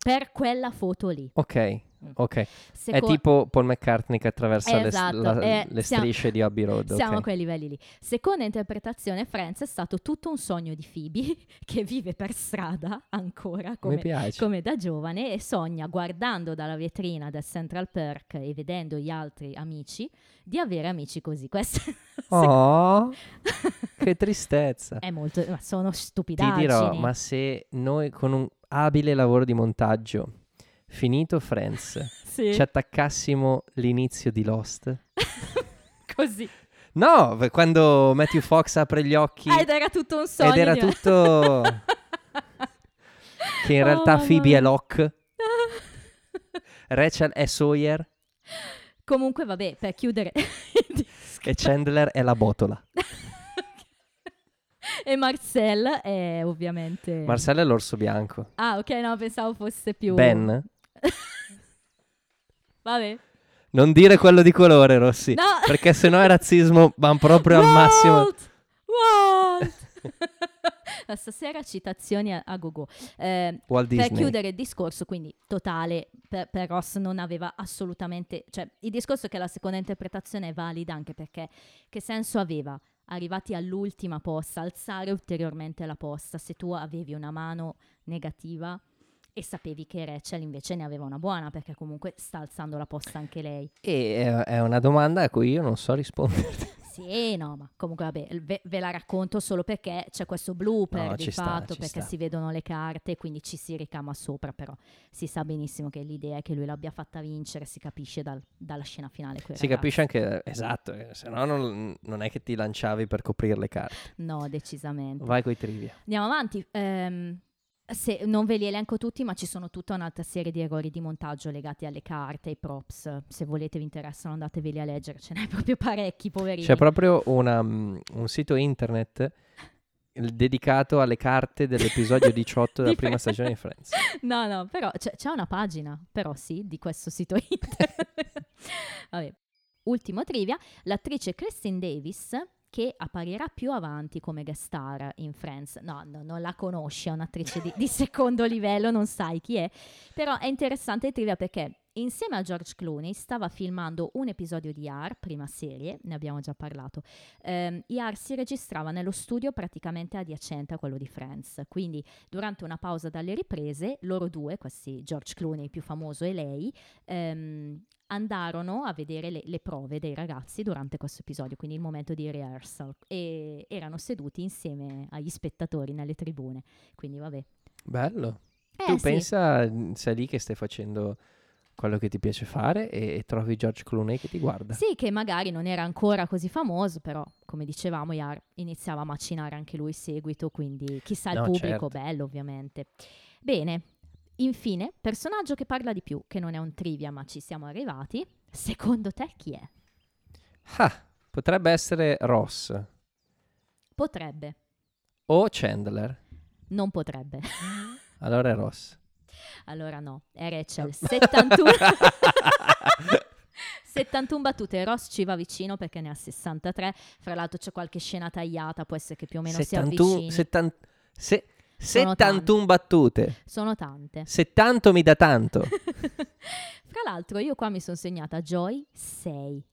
Per 0.00 0.30
quella 0.32 0.70
foto 0.70 1.08
lì. 1.08 1.28
ok, 1.32 1.80
ok. 2.14 2.36
È 2.36 2.46
Seco- 2.72 3.06
tipo 3.08 3.46
Paul 3.50 3.64
McCartney 3.66 4.18
che 4.18 4.28
attraversa 4.28 4.80
le, 4.80 4.86
Esatto, 4.86 5.20
la- 5.20 5.40
eh, 5.40 5.66
le 5.68 5.82
siamo- 5.82 6.04
strisce 6.04 6.30
di 6.30 6.40
Abbey 6.40 6.64
Road. 6.64 6.94
Siamo 6.94 7.14
ok. 7.14 7.18
a 7.18 7.22
quei 7.22 7.36
livelli 7.36 7.68
lì. 7.68 7.78
Seconda 8.00 8.44
interpretazione, 8.44 9.24
Friends 9.26 9.60
è 9.62 9.66
stato 9.66 9.98
tutto 9.98 10.30
un 10.30 10.38
sogno 10.38 10.74
di 10.74 10.86
Phoebe 10.90 11.36
che 11.66 11.82
vive 11.82 12.14
per 12.14 12.32
strada 12.32 13.06
ancora 13.10 13.76
come, 13.78 14.00
come 14.38 14.62
da 14.62 14.76
giovane 14.76 15.32
e 15.34 15.40
sogna 15.40 15.86
guardando 15.88 16.54
dalla 16.54 16.76
vetrina 16.76 17.28
del 17.30 17.44
Central 17.44 17.90
Perk 17.90 18.34
e 18.34 18.54
vedendo 18.54 18.96
gli 18.96 19.10
altri 19.10 19.54
amici 19.56 20.08
di 20.44 20.58
avere 20.58 20.86
amici 20.88 21.20
così. 21.20 21.48
Questo 21.50 21.80
Oh, 22.28 23.10
che 23.96 24.14
tristezza. 24.14 25.00
è 25.00 25.10
molto, 25.10 25.44
ma 25.48 25.58
sono 25.60 25.90
Ti 25.90 25.96
stupidaggini. 25.96 26.60
dirò, 26.60 26.92
ma 26.94 27.12
se 27.12 27.66
noi 27.70 28.10
con 28.10 28.32
un 28.32 28.48
abile 28.68 29.14
lavoro 29.14 29.44
di 29.44 29.54
montaggio, 29.54 30.32
finito 30.86 31.40
Friends, 31.40 31.98
Sì. 32.28 32.52
ci 32.54 32.62
attaccassimo 32.62 33.64
l'inizio 33.74 34.30
di 34.30 34.44
Lost? 34.44 34.94
così. 36.14 36.48
No, 36.92 37.36
quando 37.50 38.12
Matthew 38.14 38.40
Fox 38.40 38.76
apre 38.76 39.04
gli 39.04 39.14
occhi 39.14 39.48
ed 39.50 39.68
era 39.68 39.88
tutto 39.88 40.18
un 40.18 40.26
sogno. 40.26 40.52
ed 40.52 40.58
era 40.58 40.74
tutto... 40.76 41.62
che 43.66 43.72
in 43.74 43.82
Oh, 43.82 43.84
realtà 43.84 44.14
mamma 44.16 44.26
Phoebe 44.26 44.56
è. 44.56 44.60
Locke, 44.60 45.14
Rachel 46.88 47.30
è 47.32 47.46
Sawyer 47.46 48.08
Comunque, 49.04 49.44
vabbè, 49.44 49.76
per 49.78 49.94
chiudere 49.94 50.32
e 51.44 51.54
Chandler 51.54 52.08
è 52.08 52.22
la 52.22 52.34
botola. 52.34 52.82
E 55.04 55.16
Marcel 55.16 55.84
è 56.02 56.42
ovviamente... 56.44 57.24
Marcello 57.26 57.60
è 57.60 57.64
l'orso 57.64 57.96
bianco. 57.96 58.52
Ah, 58.56 58.78
ok, 58.78 58.90
no, 58.90 59.16
pensavo 59.16 59.54
fosse 59.54 59.94
più... 59.94 60.14
Ben, 60.14 60.62
Vabbè. 62.82 63.18
non 63.70 63.92
dire 63.92 64.16
quello 64.16 64.42
di 64.42 64.52
colore, 64.52 64.98
Rossi, 64.98 65.34
No! 65.34 65.42
perché 65.66 65.92
sennò 65.92 66.20
è 66.20 66.26
razzismo, 66.26 66.94
van 66.96 67.18
proprio 67.18 67.58
al 67.58 67.66
massimo. 67.66 68.14
Walt! 68.84 69.76
Stasera 71.16 71.62
citazioni 71.62 72.34
a, 72.34 72.42
a 72.44 72.56
gogo. 72.56 72.86
Eh, 73.16 73.60
per 73.66 74.12
chiudere 74.12 74.48
il 74.48 74.54
discorso, 74.54 75.04
quindi 75.04 75.34
totale, 75.46 76.08
per, 76.28 76.48
per 76.50 76.68
Ross 76.68 76.96
non 76.96 77.18
aveva 77.18 77.54
assolutamente... 77.56 78.44
Cioè, 78.50 78.68
il 78.80 78.90
discorso 78.90 79.26
è 79.26 79.28
che 79.28 79.38
la 79.38 79.48
seconda 79.48 79.76
interpretazione 79.76 80.48
è 80.48 80.52
valida 80.52 80.94
anche 80.94 81.14
perché 81.14 81.48
che 81.88 82.00
senso 82.00 82.38
aveva? 82.38 82.78
Arrivati 83.10 83.54
all'ultima 83.54 84.20
posta, 84.20 84.60
alzare 84.60 85.10
ulteriormente 85.10 85.86
la 85.86 85.96
posta 85.96 86.38
se 86.38 86.54
tu 86.54 86.72
avevi 86.72 87.14
una 87.14 87.30
mano 87.30 87.76
negativa 88.04 88.80
e 89.32 89.42
sapevi 89.42 89.86
che 89.86 90.04
Rachel 90.04 90.42
invece 90.42 90.74
ne 90.74 90.84
aveva 90.84 91.04
una 91.04 91.18
buona 91.18 91.50
perché 91.50 91.74
comunque 91.74 92.14
sta 92.16 92.38
alzando 92.38 92.76
la 92.76 92.86
posta 92.86 93.18
anche 93.18 93.40
lei. 93.40 93.70
E 93.80 94.22
è, 94.24 94.34
è 94.44 94.60
una 94.60 94.80
domanda 94.80 95.22
a 95.22 95.30
cui 95.30 95.50
io 95.50 95.62
non 95.62 95.76
so 95.76 95.94
rispondere. 95.94 96.76
Sì, 97.02 97.36
no, 97.36 97.56
ma 97.56 97.70
comunque 97.76 98.04
vabbè, 98.06 98.40
ve, 98.40 98.60
ve 98.64 98.80
la 98.80 98.90
racconto 98.90 99.40
solo 99.40 99.62
perché 99.64 100.06
c'è 100.10 100.26
questo 100.26 100.54
blooper 100.54 101.08
No, 101.10 101.14
di 101.14 101.30
sta, 101.30 101.42
fatto, 101.44 101.74
ci 101.74 101.80
perché 101.80 102.00
sta. 102.00 102.08
si 102.08 102.16
vedono 102.16 102.50
le 102.50 102.62
carte, 102.62 103.16
quindi 103.16 103.42
ci 103.42 103.56
si 103.56 103.76
ricama 103.76 104.12
sopra, 104.14 104.52
però 104.52 104.74
si 105.10 105.26
sa 105.26 105.44
benissimo 105.44 105.90
che 105.90 106.02
l'idea 106.02 106.38
è 106.38 106.42
che 106.42 106.54
lui 106.54 106.64
l'abbia 106.64 106.90
fatta 106.90 107.20
vincere, 107.20 107.64
si 107.64 107.78
capisce 107.78 108.22
dal- 108.22 108.42
dalla 108.56 108.82
scena 108.84 109.08
finale. 109.08 109.38
Si 109.38 109.44
ragazzi. 109.46 109.66
capisce 109.68 110.00
anche, 110.00 110.42
esatto, 110.44 110.92
eh, 110.92 111.08
se 111.12 111.28
no 111.28 111.44
non, 111.44 111.94
non 112.00 112.22
è 112.22 112.30
che 112.30 112.42
ti 112.42 112.54
lanciavi 112.54 113.06
per 113.06 113.22
coprire 113.22 113.56
le 113.56 113.68
carte. 113.68 113.94
No, 114.16 114.48
decisamente. 114.48 115.24
Vai 115.24 115.42
coi 115.42 115.56
trivia. 115.56 115.92
Andiamo 116.04 116.26
avanti. 116.26 116.66
ehm, 116.70 117.38
se, 117.90 118.20
non 118.24 118.44
ve 118.44 118.56
li 118.56 118.66
elenco 118.66 118.96
tutti, 118.98 119.24
ma 119.24 119.34
ci 119.34 119.46
sono 119.46 119.70
tutta 119.70 119.94
un'altra 119.94 120.22
serie 120.22 120.52
di 120.52 120.60
errori 120.60 120.90
di 120.90 121.00
montaggio 121.00 121.50
legati 121.50 121.86
alle 121.86 122.02
carte, 122.02 122.50
ai 122.50 122.56
props. 122.56 123.22
Se 123.28 123.44
volete 123.44 123.78
vi 123.78 123.84
interessano 123.84 124.34
andateveli 124.34 124.80
a 124.80 124.84
leggere, 124.84 125.18
ce 125.18 125.34
n'è 125.34 125.48
proprio 125.48 125.76
parecchi, 125.76 126.30
poverini. 126.30 126.66
C'è 126.66 126.76
proprio 126.76 127.22
una, 127.26 127.62
mm, 127.62 127.96
un 128.14 128.28
sito 128.28 128.54
internet 128.54 129.32
dedicato 130.12 131.00
alle 131.00 131.16
carte 131.16 131.66
dell'episodio 131.66 132.32
18 132.32 132.82
della 132.82 132.94
prima 132.94 133.18
stagione 133.18 133.50
di 133.50 133.54
Friends. 133.54 133.90
No, 134.22 134.46
no, 134.46 134.66
però 134.66 134.90
c'è, 134.90 135.12
c'è 135.14 135.30
una 135.30 135.46
pagina, 135.46 135.98
però 136.10 136.34
sì, 136.34 136.62
di 136.66 136.78
questo 136.78 137.10
sito 137.10 137.36
internet. 137.36 138.48
Vabbè. 139.10 139.32
Ultimo 139.84 140.22
trivia, 140.22 140.58
l'attrice 140.82 141.34
Christine 141.34 141.78
Davis 141.78 142.36
che 142.70 142.94
apparirà 142.96 143.48
più 143.48 143.72
avanti 143.72 144.20
come 144.20 144.42
guest 144.42 144.64
star 144.64 145.12
in 145.16 145.32
Friends. 145.32 145.76
No, 145.76 146.02
no, 146.04 146.22
non 146.22 146.40
la 146.40 146.54
conosci, 146.54 147.08
è 147.08 147.12
un'attrice 147.12 147.60
di, 147.60 147.72
di 147.76 147.86
secondo 147.88 148.44
livello, 148.44 148.90
non 148.90 149.06
sai 149.06 149.40
chi 149.40 149.56
è. 149.56 149.70
Però 150.14 150.38
è 150.38 150.46
interessante 150.46 151.08
il 151.08 151.12
trivia 151.12 151.36
perché 151.36 151.80
insieme 152.00 152.36
a 152.36 152.42
George 152.42 152.74
Clooney 152.74 153.12
stava 153.12 153.48
filmando 153.48 154.10
un 154.14 154.28
episodio 154.28 154.72
di 154.72 154.86
ER, 154.86 155.16
prima 155.18 155.46
serie, 155.46 155.98
ne 156.02 156.14
abbiamo 156.14 156.40
già 156.40 156.54
parlato. 156.54 157.02
Ehm, 157.42 157.82
ER 157.86 158.16
si 158.16 158.34
registrava 158.34 158.90
nello 158.90 159.10
studio 159.10 159.52
praticamente 159.52 160.16
adiacente 160.16 160.74
a 160.74 160.78
quello 160.78 160.96
di 160.96 161.06
Friends, 161.06 161.62
quindi 161.68 162.04
durante 162.28 162.64
una 162.64 162.78
pausa 162.78 163.08
dalle 163.08 163.34
riprese, 163.34 163.98
loro 164.02 164.28
due, 164.28 164.58
questi 164.58 165.02
George 165.02 165.34
Clooney 165.34 165.64
il 165.64 165.70
più 165.70 165.82
famoso 165.82 166.24
e 166.24 166.32
lei, 166.32 166.72
ehm, 167.04 167.80
andarono 168.08 168.84
a 168.84 168.92
vedere 168.92 169.30
le, 169.30 169.42
le 169.44 169.60
prove 169.60 169.98
dei 169.98 170.14
ragazzi 170.14 170.62
durante 170.62 170.96
questo 170.96 171.20
episodio, 171.20 171.56
quindi 171.56 171.76
il 171.76 171.82
momento 171.82 172.14
di 172.14 172.30
rehearsal, 172.30 172.94
e 173.06 173.66
erano 173.68 173.98
seduti 173.98 174.42
insieme 174.42 175.06
agli 175.10 175.28
spettatori 175.28 175.92
nelle 175.92 176.14
tribune. 176.14 176.62
Quindi 176.94 177.18
vabbè. 177.18 177.44
Bello. 177.84 178.40
Eh, 178.76 178.84
tu 178.86 178.96
sì. 178.96 179.02
pensa, 179.02 179.68
mm, 179.68 179.92
sei 179.92 180.14
lì 180.14 180.26
che 180.26 180.38
stai 180.38 180.54
facendo 180.54 181.16
quello 181.78 181.96
che 181.96 182.08
ti 182.08 182.18
piace 182.18 182.44
fare 182.44 182.90
e, 182.90 183.14
e 183.18 183.22
trovi 183.24 183.54
George 183.54 183.84
Clooney 183.84 184.18
che 184.18 184.26
ti 184.28 184.40
guarda. 184.40 184.74
Sì, 184.74 184.96
che 184.96 185.12
magari 185.12 185.52
non 185.52 185.64
era 185.64 185.84
ancora 185.84 186.26
così 186.26 186.48
famoso, 186.48 186.98
però 186.98 187.24
come 187.44 187.64
dicevamo, 187.64 188.12
Yar 188.12 188.36
iniziava 188.54 189.02
a 189.02 189.04
macinare 189.04 189.54
anche 189.54 189.76
lui 189.76 189.92
seguito, 189.92 190.50
quindi 190.50 191.00
chissà 191.04 191.30
il 191.30 191.36
No, 191.38 191.44
pubblico, 191.44 191.66
certo. 191.66 191.86
bello 191.88 192.24
ovviamente. 192.24 192.86
Bene, 193.40 193.82
infine, 194.36 194.92
personaggio 195.00 195.54
che 195.54 195.66
parla 195.66 195.92
di 195.92 196.02
più, 196.02 196.20
che 196.26 196.40
non 196.40 196.54
è 196.54 196.58
un 196.58 196.74
trivia, 196.74 197.12
ma 197.12 197.22
ci 197.22 197.38
siamo 197.38 197.66
arrivati. 197.66 198.26
Secondo 198.50 199.12
te 199.12 199.30
chi 199.36 199.52
è? 199.52 199.60
Ah, 200.78 200.92
potrebbe 201.30 201.70
essere 201.70 202.16
Ross 202.22 202.76
Potrebbe, 203.94 204.56
o 205.26 205.46
Chandler. 205.48 206.24
non 206.70 206.90
potrebbe. 206.90 207.40
Allora 208.18 208.50
è 208.50 208.54
Ross. 208.54 208.98
Allora 209.66 210.00
no, 210.00 210.22
è 210.32 210.48
Rachel, 210.50 210.94
71. 210.94 211.70
71 213.84 214.40
battute, 214.42 214.84
Ross 214.84 215.08
ci 215.10 215.24
va 215.24 215.36
vicino 215.36 215.76
perché 215.76 216.00
ne 216.00 216.10
ha 216.10 216.14
63. 216.14 216.94
Fra 217.20 217.34
l'altro 217.34 217.58
c'è 217.58 217.72
qualche 217.72 217.98
scena 217.98 218.30
tagliata, 218.30 218.84
può 218.84 218.96
essere 218.96 219.16
che 219.16 219.26
più 219.26 219.38
o 219.40 219.42
meno 219.42 219.56
si 219.58 219.64
71, 219.64 220.10
avvicini. 220.10 220.30
70 220.32 220.76
se- 221.12 221.44
Sono 221.76 222.08
71 222.10 222.64
battute. 222.64 223.42
Sono 223.44 223.74
tante. 223.74 224.24
70 224.26 224.92
mi 224.92 225.02
dà 225.02 225.14
tanto. 225.14 225.60
Fra 226.90 227.02
l'altro, 227.04 227.38
io 227.38 227.54
qua 227.54 227.68
mi 227.68 227.80
sono 227.80 227.96
segnata 227.96 228.40
Joy 228.40 228.86
6. 228.92 229.64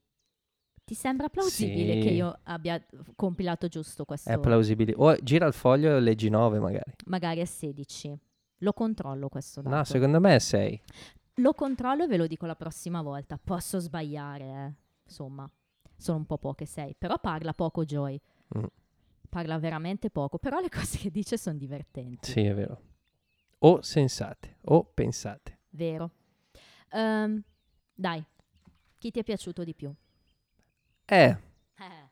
Ti 0.86 0.94
sembra 0.94 1.30
plausibile 1.30 1.94
Sì. 1.94 2.00
che 2.08 2.14
io 2.14 2.40
abbia 2.44 2.80
compilato 3.16 3.68
giusto 3.68 4.06
questo? 4.06 4.30
È 4.30 4.38
plausibile. 4.40 4.94
O 4.96 5.16
gira 5.18 5.48
il 5.48 5.54
foglio 5.54 5.96
e 5.98 6.00
leggi 6.00 6.30
9 6.30 6.60
magari. 6.60 6.92
Magari 7.06 7.40
è 7.42 7.46
16. 7.46 8.16
Lo 8.60 8.74
controllo 8.74 9.30
questo 9.30 9.62
dato. 9.62 9.76
No, 9.76 9.84
secondo 9.84 10.20
me 10.20 10.36
è 10.36 10.40
6. 10.40 10.82
Lo 11.40 11.54
controllo 11.54 12.04
e 12.04 12.08
ve 12.08 12.18
lo 12.18 12.28
dico 12.28 12.46
la 12.46 12.56
prossima 12.56 13.02
volta. 13.02 13.38
Posso 13.44 13.80
sbagliare, 13.80 14.44
eh. 14.46 14.74
Insomma, 15.06 15.50
sono 15.98 16.18
un 16.20 16.26
po' 16.26 16.38
poche 16.38 16.66
6. 16.66 16.96
Però 16.98 17.20
parla 17.20 17.54
poco 17.54 17.84
Joy. 17.84 18.20
Mm. 18.58 18.64
Parla 19.30 19.58
veramente 19.60 20.10
poco. 20.10 20.38
Però 20.38 20.60
le 20.60 20.70
cose 20.72 20.98
che 20.98 21.12
dice 21.12 21.38
sono 21.38 21.58
divertenti. 21.58 22.32
Sì, 22.32 22.42
è 22.46 22.54
vero. 22.54 22.82
O 23.60 23.82
sensate, 23.82 24.58
o 24.66 24.84
pensate. 24.86 25.60
Vero. 25.72 26.12
Ehm, 26.92 27.42
dai, 27.94 28.24
chi 28.98 29.12
ti 29.12 29.20
è 29.20 29.24
piaciuto 29.24 29.64
di 29.64 29.74
più? 29.74 29.94
Eh, 31.06 31.38
Eh. 31.78 32.10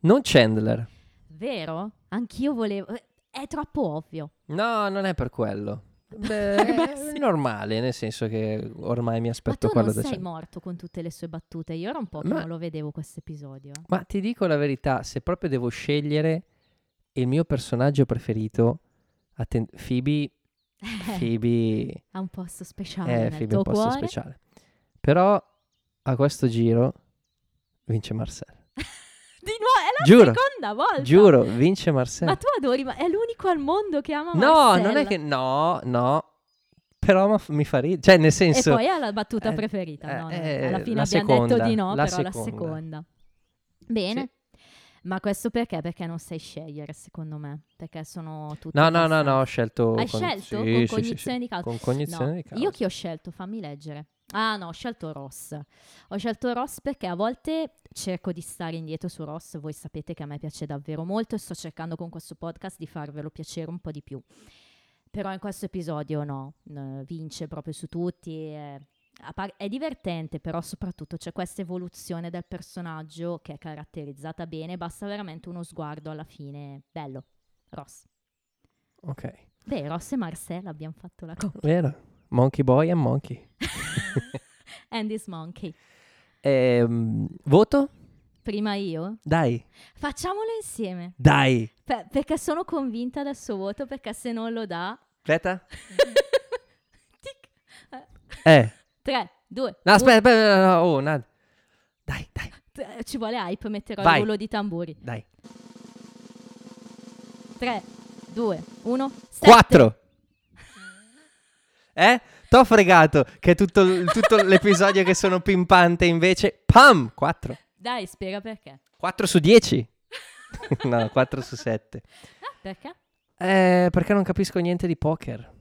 non 0.00 0.20
Chandler. 0.22 0.88
Vero? 1.28 1.90
Anch'io 2.08 2.54
volevo. 2.54 2.88
eh, 2.94 3.04
È 3.30 3.46
troppo 3.46 3.86
ovvio. 3.94 4.30
No, 4.46 4.88
non 4.88 5.04
è 5.04 5.14
per 5.14 5.30
quello. 5.30 5.84
Beh, 6.10 6.56
è 7.12 7.18
normale, 7.18 7.78
nel 7.80 7.92
senso 7.92 8.26
che 8.26 8.70
ormai 8.78 9.20
mi 9.20 9.26
Ma 9.26 9.32
aspetto 9.32 9.68
tu 9.68 9.72
quello 9.72 9.86
non 9.86 9.94
da 9.96 10.02
sei 10.02 10.10
Chandler. 10.12 10.32
morto 10.32 10.60
con 10.60 10.76
tutte 10.76 11.02
le 11.02 11.10
sue 11.12 11.28
battute. 11.28 11.72
Io 11.74 11.88
era 11.88 11.98
un 11.98 12.08
po' 12.08 12.20
che 12.22 12.28
Ma- 12.28 12.40
non 12.40 12.48
lo 12.48 12.58
vedevo 12.58 12.90
questo 12.90 13.20
episodio. 13.20 13.72
Ma 13.86 14.02
ti 14.02 14.20
dico 14.20 14.46
la 14.46 14.56
verità, 14.56 15.04
se 15.04 15.20
proprio 15.20 15.48
devo 15.48 15.68
scegliere 15.68 16.42
il 17.12 17.28
mio 17.28 17.44
personaggio 17.44 18.06
preferito, 18.06 18.80
atten- 19.34 19.66
Phoebe, 19.86 20.32
Phoebe 21.18 22.02
ha 22.10 22.20
un 22.20 22.28
posto 22.28 22.64
speciale 22.64 23.16
nel 23.16 23.28
Phoebe 23.30 23.46
tuo 23.46 23.58
un 23.58 23.62
posto 23.62 23.82
cuore. 23.82 23.96
speciale. 23.98 24.40
Però 24.98 25.42
a 26.02 26.16
questo 26.16 26.48
giro 26.48 26.92
vince 27.84 28.14
Marcel. 28.14 28.52
Di 29.42 29.52
nuovo, 29.58 29.78
è 29.80 29.92
la 29.98 30.04
Giuro, 30.04 30.32
seconda 30.34 30.74
volta. 30.74 31.02
Giuro, 31.02 31.42
vince 31.42 31.90
Marcel. 31.90 32.28
Ma 32.28 32.36
tu 32.36 32.46
adori, 32.58 32.84
ma 32.84 32.94
è 32.96 33.08
l'unico 33.08 33.48
al 33.48 33.58
mondo 33.58 34.00
che 34.00 34.12
ama 34.12 34.32
No, 34.34 34.52
Marcel. 34.52 34.82
non 34.82 34.96
è 34.96 35.06
che 35.06 35.16
no, 35.16 35.80
no. 35.84 36.24
Però 36.98 37.40
mi 37.48 37.64
fa 37.64 37.78
ridere, 37.78 38.02
cioè 38.02 38.16
nel 38.18 38.26
E 38.26 38.30
senso 38.30 38.74
poi 38.74 38.86
ha 38.86 38.98
la 38.98 39.12
battuta 39.12 39.50
eh, 39.50 39.54
preferita. 39.54 40.08
eh, 40.10 40.14
no, 40.20 40.22
no, 40.24 40.30
eh, 40.30 40.66
Alla 40.66 40.78
fine 40.80 41.00
abbiamo 41.00 41.06
seconda, 41.06 41.54
detto 41.56 41.68
di 41.68 41.74
no, 41.74 41.94
la 41.94 42.04
però 42.04 42.22
la 42.22 42.30
seconda. 42.30 42.50
seconda. 42.50 43.04
Bene. 43.88 44.30
Ma 45.04 45.18
questo 45.18 45.48
perché? 45.48 45.80
Perché 45.80 46.04
non 46.04 46.18
sai 46.18 46.38
scegliere, 46.38 46.92
secondo 46.92 47.38
me. 47.38 47.62
Perché 47.74 48.04
sono 48.04 48.54
tutti 48.60 48.76
No, 48.78 48.90
no, 48.90 49.06
no, 49.06 49.22
no, 49.22 49.40
ho 49.40 49.44
scelto 49.44 49.94
Hai 49.94 50.06
con- 50.06 50.20
scelto? 50.20 50.42
sì, 50.42 50.54
Con 50.56 50.64
sì, 50.66 50.86
sì, 50.86 50.94
cognizione 50.94 51.36
sì, 51.36 51.42
di 51.42 51.48
causa? 51.48 51.64
Con 51.64 51.78
cognizione 51.80 52.26
No, 52.26 52.32
di 52.34 52.42
causa. 52.42 52.62
io 52.64 52.70
chi 52.70 52.84
ho 52.84 52.88
scelto? 52.88 53.30
Fammi 53.30 53.60
leggere. 53.60 54.06
Ah 54.32 54.56
no, 54.56 54.68
ho 54.68 54.72
scelto 54.72 55.12
Ross. 55.12 55.58
Ho 56.08 56.16
scelto 56.16 56.52
Ross 56.52 56.80
perché 56.80 57.06
a 57.06 57.14
volte 57.14 57.72
cerco 57.92 58.32
di 58.32 58.40
stare 58.40 58.76
indietro 58.76 59.08
su 59.08 59.24
Ross, 59.24 59.58
voi 59.58 59.72
sapete 59.72 60.14
che 60.14 60.22
a 60.22 60.26
me 60.26 60.38
piace 60.38 60.66
davvero 60.66 61.04
molto 61.04 61.34
e 61.34 61.38
sto 61.38 61.54
cercando 61.54 61.96
con 61.96 62.10
questo 62.10 62.34
podcast 62.36 62.78
di 62.78 62.86
farvelo 62.86 63.30
piacere 63.30 63.70
un 63.70 63.80
po' 63.80 63.90
di 63.90 64.02
più. 64.02 64.22
Però 65.10 65.32
in 65.32 65.40
questo 65.40 65.64
episodio 65.64 66.22
no, 66.22 66.54
vince 67.04 67.48
proprio 67.48 67.72
su 67.72 67.88
tutti. 67.88 68.46
È, 68.46 68.80
è 69.56 69.68
divertente, 69.68 70.38
però 70.38 70.60
soprattutto 70.60 71.16
c'è 71.16 71.32
questa 71.32 71.62
evoluzione 71.62 72.30
del 72.30 72.44
personaggio 72.44 73.40
che 73.42 73.54
è 73.54 73.58
caratterizzata 73.58 74.46
bene, 74.46 74.76
basta 74.76 75.06
veramente 75.06 75.48
uno 75.48 75.64
sguardo 75.64 76.10
alla 76.10 76.22
fine. 76.24 76.82
Bello. 76.92 77.24
Ross. 77.70 78.04
Ok, 79.02 79.32
Beh, 79.64 79.88
Ross 79.88 80.12
e 80.12 80.16
Marcel 80.16 80.66
abbiamo 80.66 80.94
fatto 80.96 81.26
la 81.26 81.34
coppia. 81.34 81.60
vero. 81.60 82.09
Monkey 82.30 82.64
Boy 82.64 82.88
e 82.90 82.94
Monkey. 82.94 83.48
Andy's 84.90 85.26
Monkey. 85.26 85.72
Ehm, 86.40 87.26
voto? 87.44 87.88
Prima 88.42 88.74
io? 88.74 89.18
Dai, 89.22 89.62
Facciamolo 89.94 90.48
insieme. 90.60 91.12
dai. 91.16 91.70
Pe- 91.84 92.06
perché 92.10 92.38
sono 92.38 92.64
convinta 92.64 93.22
del 93.22 93.36
suo 93.36 93.56
voto, 93.56 93.84
perché 93.86 94.12
se 94.14 94.32
non 94.32 94.52
lo 94.52 94.64
dà... 94.66 94.98
Aspetta. 95.18 95.64
Tic. 97.20 97.48
Eh. 98.44 98.72
3, 99.02 99.30
2, 99.46 99.76
No, 99.84 99.92
aspetta, 99.92 100.16
aspetta, 100.16 100.56
no, 100.56 100.66
no, 100.66 100.80
oh, 100.80 101.00
Nad. 101.00 101.24
Dai, 102.04 102.28
dai, 102.32 103.04
Ci 103.04 103.18
vuole 103.18 103.36
hype, 103.36 103.68
metterò 103.68 104.02
Vai. 104.02 104.14
il 104.16 104.20
rullo 104.20 104.36
di 104.36 104.48
tamburi. 104.48 104.96
dai. 104.98 105.24
3, 107.58 107.82
2, 108.32 108.62
1, 108.82 109.12
4. 109.40 109.99
Eh? 112.00 112.18
T'ho 112.48 112.64
fregato 112.64 113.26
che 113.38 113.54
tutto, 113.54 114.04
tutto 114.06 114.36
l'episodio 114.42 115.04
che 115.04 115.14
sono 115.14 115.40
pimpante 115.40 116.06
invece. 116.06 116.62
Pam! 116.64 117.12
4. 117.14 117.58
Dai, 117.76 118.06
spiega 118.06 118.40
perché. 118.40 118.80
4 118.96 119.26
su 119.26 119.38
10. 119.38 119.86
no, 120.84 121.08
4 121.10 121.40
su 121.42 121.56
7. 121.56 122.02
Ah, 122.40 122.56
perché? 122.62 122.94
Eh, 123.36 123.88
perché 123.90 124.14
non 124.14 124.22
capisco 124.22 124.58
niente 124.60 124.86
di 124.86 124.96
poker. 124.96 125.52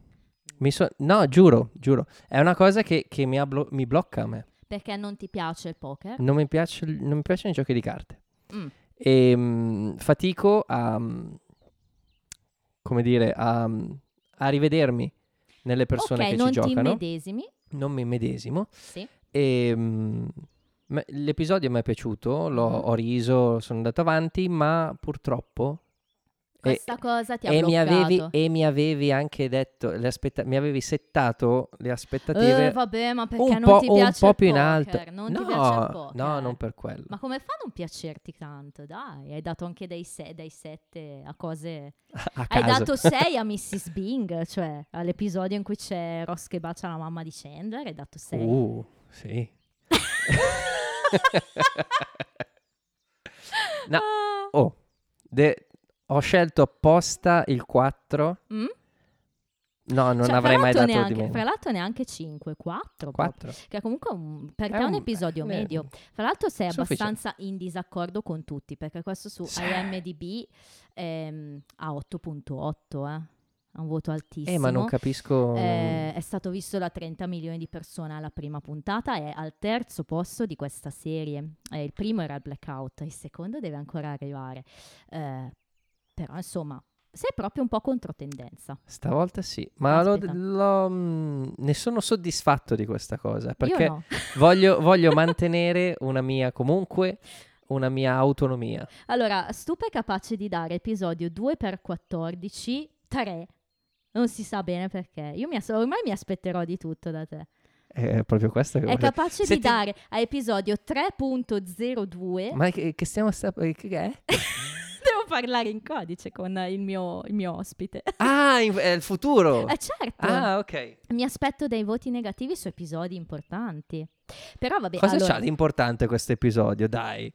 Mi 0.59 0.71
so- 0.71 0.89
no, 0.99 1.27
giuro, 1.27 1.71
giuro. 1.73 2.07
È 2.25 2.39
una 2.39 2.55
cosa 2.55 2.83
che, 2.83 3.07
che 3.09 3.25
mi, 3.25 3.45
blo- 3.45 3.67
mi 3.71 3.85
blocca 3.85 4.21
a 4.21 4.27
me. 4.27 4.47
Perché 4.65 4.95
non 4.95 5.17
ti 5.17 5.27
piace 5.27 5.67
il 5.67 5.75
poker? 5.75 6.19
Non 6.19 6.37
mi, 6.37 6.47
piace, 6.47 6.85
non 6.85 7.17
mi 7.17 7.21
piacciono 7.21 7.51
i 7.51 7.55
giochi 7.55 7.73
di 7.73 7.81
carte. 7.81 8.21
Mm. 8.55 8.67
E 8.93 9.35
mm, 9.35 9.95
fatico 9.97 10.63
a... 10.65 10.97
mm, 10.97 11.33
come 12.81 13.01
dire, 13.01 13.33
a, 13.33 13.69
a 14.37 14.47
rivedermi 14.47 15.13
nelle 15.63 15.85
persone 15.85 16.23
ok, 16.23 16.29
che 16.29 16.35
non 16.35 16.47
ci 16.51 16.59
ti 16.59 16.67
giocano. 16.67 16.89
immedesimi. 16.89 17.43
non 17.71 17.91
mi 17.91 18.05
medesimo. 18.05 18.67
Sì. 18.71 19.07
E, 19.31 19.73
mm, 19.75 20.25
me- 20.87 21.05
l'episodio 21.09 21.69
mi 21.69 21.79
è 21.79 21.83
piaciuto, 21.83 22.49
l'ho, 22.49 22.69
Mhm. 22.69 22.81
ho 22.83 22.93
riso, 22.95 23.59
sono 23.59 23.77
andato 23.79 24.01
avanti, 24.01 24.47
ma 24.49 24.95
purtroppo... 24.99 25.83
e- 26.61 26.61
Questa 26.61 26.97
cosa 26.97 27.37
ti 27.37 27.47
ha 27.47 27.53
e 27.53 27.63
mi, 27.63 27.77
avevi, 27.77 28.15
bloccato. 28.17 28.37
e 28.37 28.49
mi 28.49 28.65
avevi 28.65 29.11
anche 29.13 29.47
detto, 29.47 29.91
le 29.91 30.07
aspetta- 30.07 30.43
mi 30.43 30.57
avevi 30.57 30.81
settato 30.81 31.69
le 31.77 31.89
aspettative 31.91 32.67
Eh, 32.67 32.71
vabbè, 32.71 33.13
ma 33.13 33.27
perché 33.27 33.43
un 33.43 33.49
non 33.51 33.61
po', 33.61 33.79
ti 33.79 33.87
un 33.87 33.95
piace 33.95 34.19
po' 34.19 34.27
il 34.29 34.35
più 34.35 34.47
in 34.47 34.57
alto. 34.57 34.99
Non 35.11 35.31
no, 35.31 36.11
no, 36.13 36.39
non 36.41 36.57
per 36.57 36.73
quello. 36.73 37.05
Ma 37.07 37.17
come 37.17 37.39
fa 37.39 37.53
a 37.53 37.57
non 37.63 37.71
piacerti 37.71 38.35
tanto? 38.37 38.85
Dai, 38.85 39.31
hai 39.33 39.41
dato 39.41 39.63
anche 39.63 39.87
dei, 39.87 40.03
se- 40.03 40.33
dei 40.35 40.49
sette 40.49 41.23
a 41.25 41.33
cose... 41.35 41.93
A 42.35 42.45
Hai 42.49 42.63
dato 42.63 42.97
6 42.97 43.37
a 43.37 43.43
Mrs. 43.45 43.89
Bing, 43.91 44.45
cioè 44.45 44.85
all'episodio 44.91 45.55
in 45.55 45.63
cui 45.63 45.75
c'è 45.77 46.23
Ross 46.25 46.47
che 46.47 46.59
bacia 46.59 46.89
la 46.89 46.97
mamma 46.97 47.23
di 47.23 47.31
Chandler, 47.31 47.85
hai 47.87 47.93
dato 47.93 48.17
6. 48.17 48.45
Uh, 48.45 48.85
sì. 49.09 49.49
no, 53.87 53.99
Oh, 54.51 54.75
de- 55.29 55.67
ho 56.11 56.19
scelto 56.19 56.61
apposta 56.61 57.43
il 57.47 57.65
4. 57.65 58.37
Mm? 58.53 58.65
No, 59.91 60.13
non 60.13 60.25
Cioè, 60.25 60.35
avrei 60.35 60.57
mai 60.57 60.71
dato 60.71 60.85
neanche, 60.85 61.13
di 61.13 61.19
meno. 61.19 61.31
Fra 61.31 61.43
l'altro 61.43 61.71
neanche 61.71 62.05
5, 62.05 62.55
4. 62.55 63.11
4? 63.11 63.51
Che 63.67 63.81
comunque 63.81 64.13
un, 64.13 64.51
per 64.53 64.67
È 64.67 64.71
te 64.71 64.77
è 64.77 64.83
un 64.83 64.93
episodio 64.93 65.43
eh, 65.45 65.47
medio. 65.47 65.87
Fra 66.11 66.23
l'altro 66.23 66.49
sei 66.49 66.71
sufficiente. 66.71 67.03
abbastanza 67.03 67.33
in 67.43 67.57
disaccordo 67.57 68.21
con 68.21 68.43
tutti, 68.43 68.77
perché 68.77 69.01
questo 69.01 69.29
su 69.29 69.45
Sì. 69.45 69.61
IMDB 69.63 70.47
ehm, 70.93 71.61
ha 71.77 71.91
8.8, 71.91 73.07
eh. 73.07 73.37
Ha 73.73 73.81
un 73.81 73.87
voto 73.87 74.09
altissimo. 74.09 74.55
Eh, 74.55 74.59
ma 74.59 74.71
non 74.71 74.85
capisco... 74.85 75.55
Eh, 75.55 76.13
è 76.13 76.19
stato 76.21 76.49
visto 76.49 76.79
da 76.79 76.89
30 76.89 77.27
milioni 77.27 77.59
di 77.59 77.67
persone 77.67 78.15
alla 78.15 78.31
prima 78.31 78.59
puntata, 78.61 79.15
è 79.15 79.31
al 79.35 79.53
terzo 79.59 80.03
posto 80.03 80.47
di 80.47 80.55
questa 80.55 80.89
serie. 80.89 81.53
Eh, 81.71 81.83
il 81.83 81.93
primo 81.93 82.21
era 82.21 82.33
il 82.33 82.41
Blackout, 82.41 83.01
il 83.01 83.13
secondo 83.13 83.59
deve 83.59 83.75
ancora 83.75 84.09
arrivare. 84.09 84.63
Eh, 85.09 85.51
però 86.23 86.35
insomma, 86.35 86.81
sei 87.11 87.29
proprio 87.33 87.63
un 87.63 87.69
po' 87.69 87.79
controtendenza. 87.81 88.77
Stavolta 88.85 89.41
sì, 89.41 89.69
ma 89.77 90.03
lo- 90.03 90.17
lo- 90.21 90.89
mm, 90.89 91.43
ne 91.57 91.73
sono 91.73 91.99
soddisfatto 92.01 92.75
di 92.75 92.85
questa 92.85 93.17
cosa, 93.17 93.53
perché 93.53 93.87
no. 93.87 94.03
voglio, 94.35 94.79
voglio 94.81 95.11
mantenere 95.13 95.95
una 95.99 96.21
mia, 96.21 96.51
comunque, 96.51 97.19
una 97.67 97.87
mia 97.89 98.15
autonomia. 98.15 98.87
Allora, 99.07 99.47
Stupa 99.51 99.85
è 99.85 99.89
capace 99.89 100.35
di 100.35 100.47
dare 100.49 100.75
episodio 100.75 101.29
2x14 101.29 102.87
3. 103.07 103.47
Non 104.11 104.27
si 104.27 104.43
sa 104.43 104.61
bene 104.63 104.89
perché. 104.89 105.31
Io 105.35 105.47
mi 105.47 105.55
as- 105.55 105.69
ormai 105.69 105.99
mi 106.03 106.11
aspetterò 106.11 106.63
di 106.65 106.77
tutto 106.77 107.11
da 107.11 107.25
te. 107.25 107.47
È 107.87 108.23
proprio 108.23 108.49
questo 108.51 108.77
che 108.79 108.85
È 108.85 108.87
voglio... 108.89 108.99
capace 108.99 109.45
Se 109.45 109.55
di 109.55 109.61
ti- 109.61 109.67
dare 109.67 109.95
a 110.09 110.19
episodio 110.19 110.75
3.02. 110.85 112.53
Ma 112.53 112.69
che, 112.69 112.93
che 112.93 113.05
stiamo... 113.05 113.31
sta- 113.31 113.51
che 113.51 113.73
è? 113.89 114.11
Parlare 115.29 115.69
in 115.69 115.83
codice 115.83 116.31
con 116.31 116.57
il 116.69 116.79
mio, 116.79 117.21
il 117.25 117.33
mio 117.35 117.55
ospite. 117.55 118.01
Ah, 118.17 118.59
in- 118.61 118.73
è 118.75 118.87
il 118.89 119.01
futuro! 119.01 119.67
Eh 119.67 119.77
certo, 119.77 120.25
Ah, 120.25 120.57
ok. 120.57 120.97
mi 121.09 121.23
aspetto 121.23 121.67
dei 121.67 121.83
voti 121.83 122.09
negativi 122.09 122.55
su 122.55 122.67
episodi 122.67 123.15
importanti. 123.15 124.05
Però 124.57 124.79
vabbè, 124.79 124.97
Cosa 124.97 125.15
allora, 125.15 125.33
c'ha 125.33 125.39
di 125.39 125.47
importante 125.47 126.07
questo 126.07 126.31
episodio? 126.31 126.87
Dai, 126.89 127.31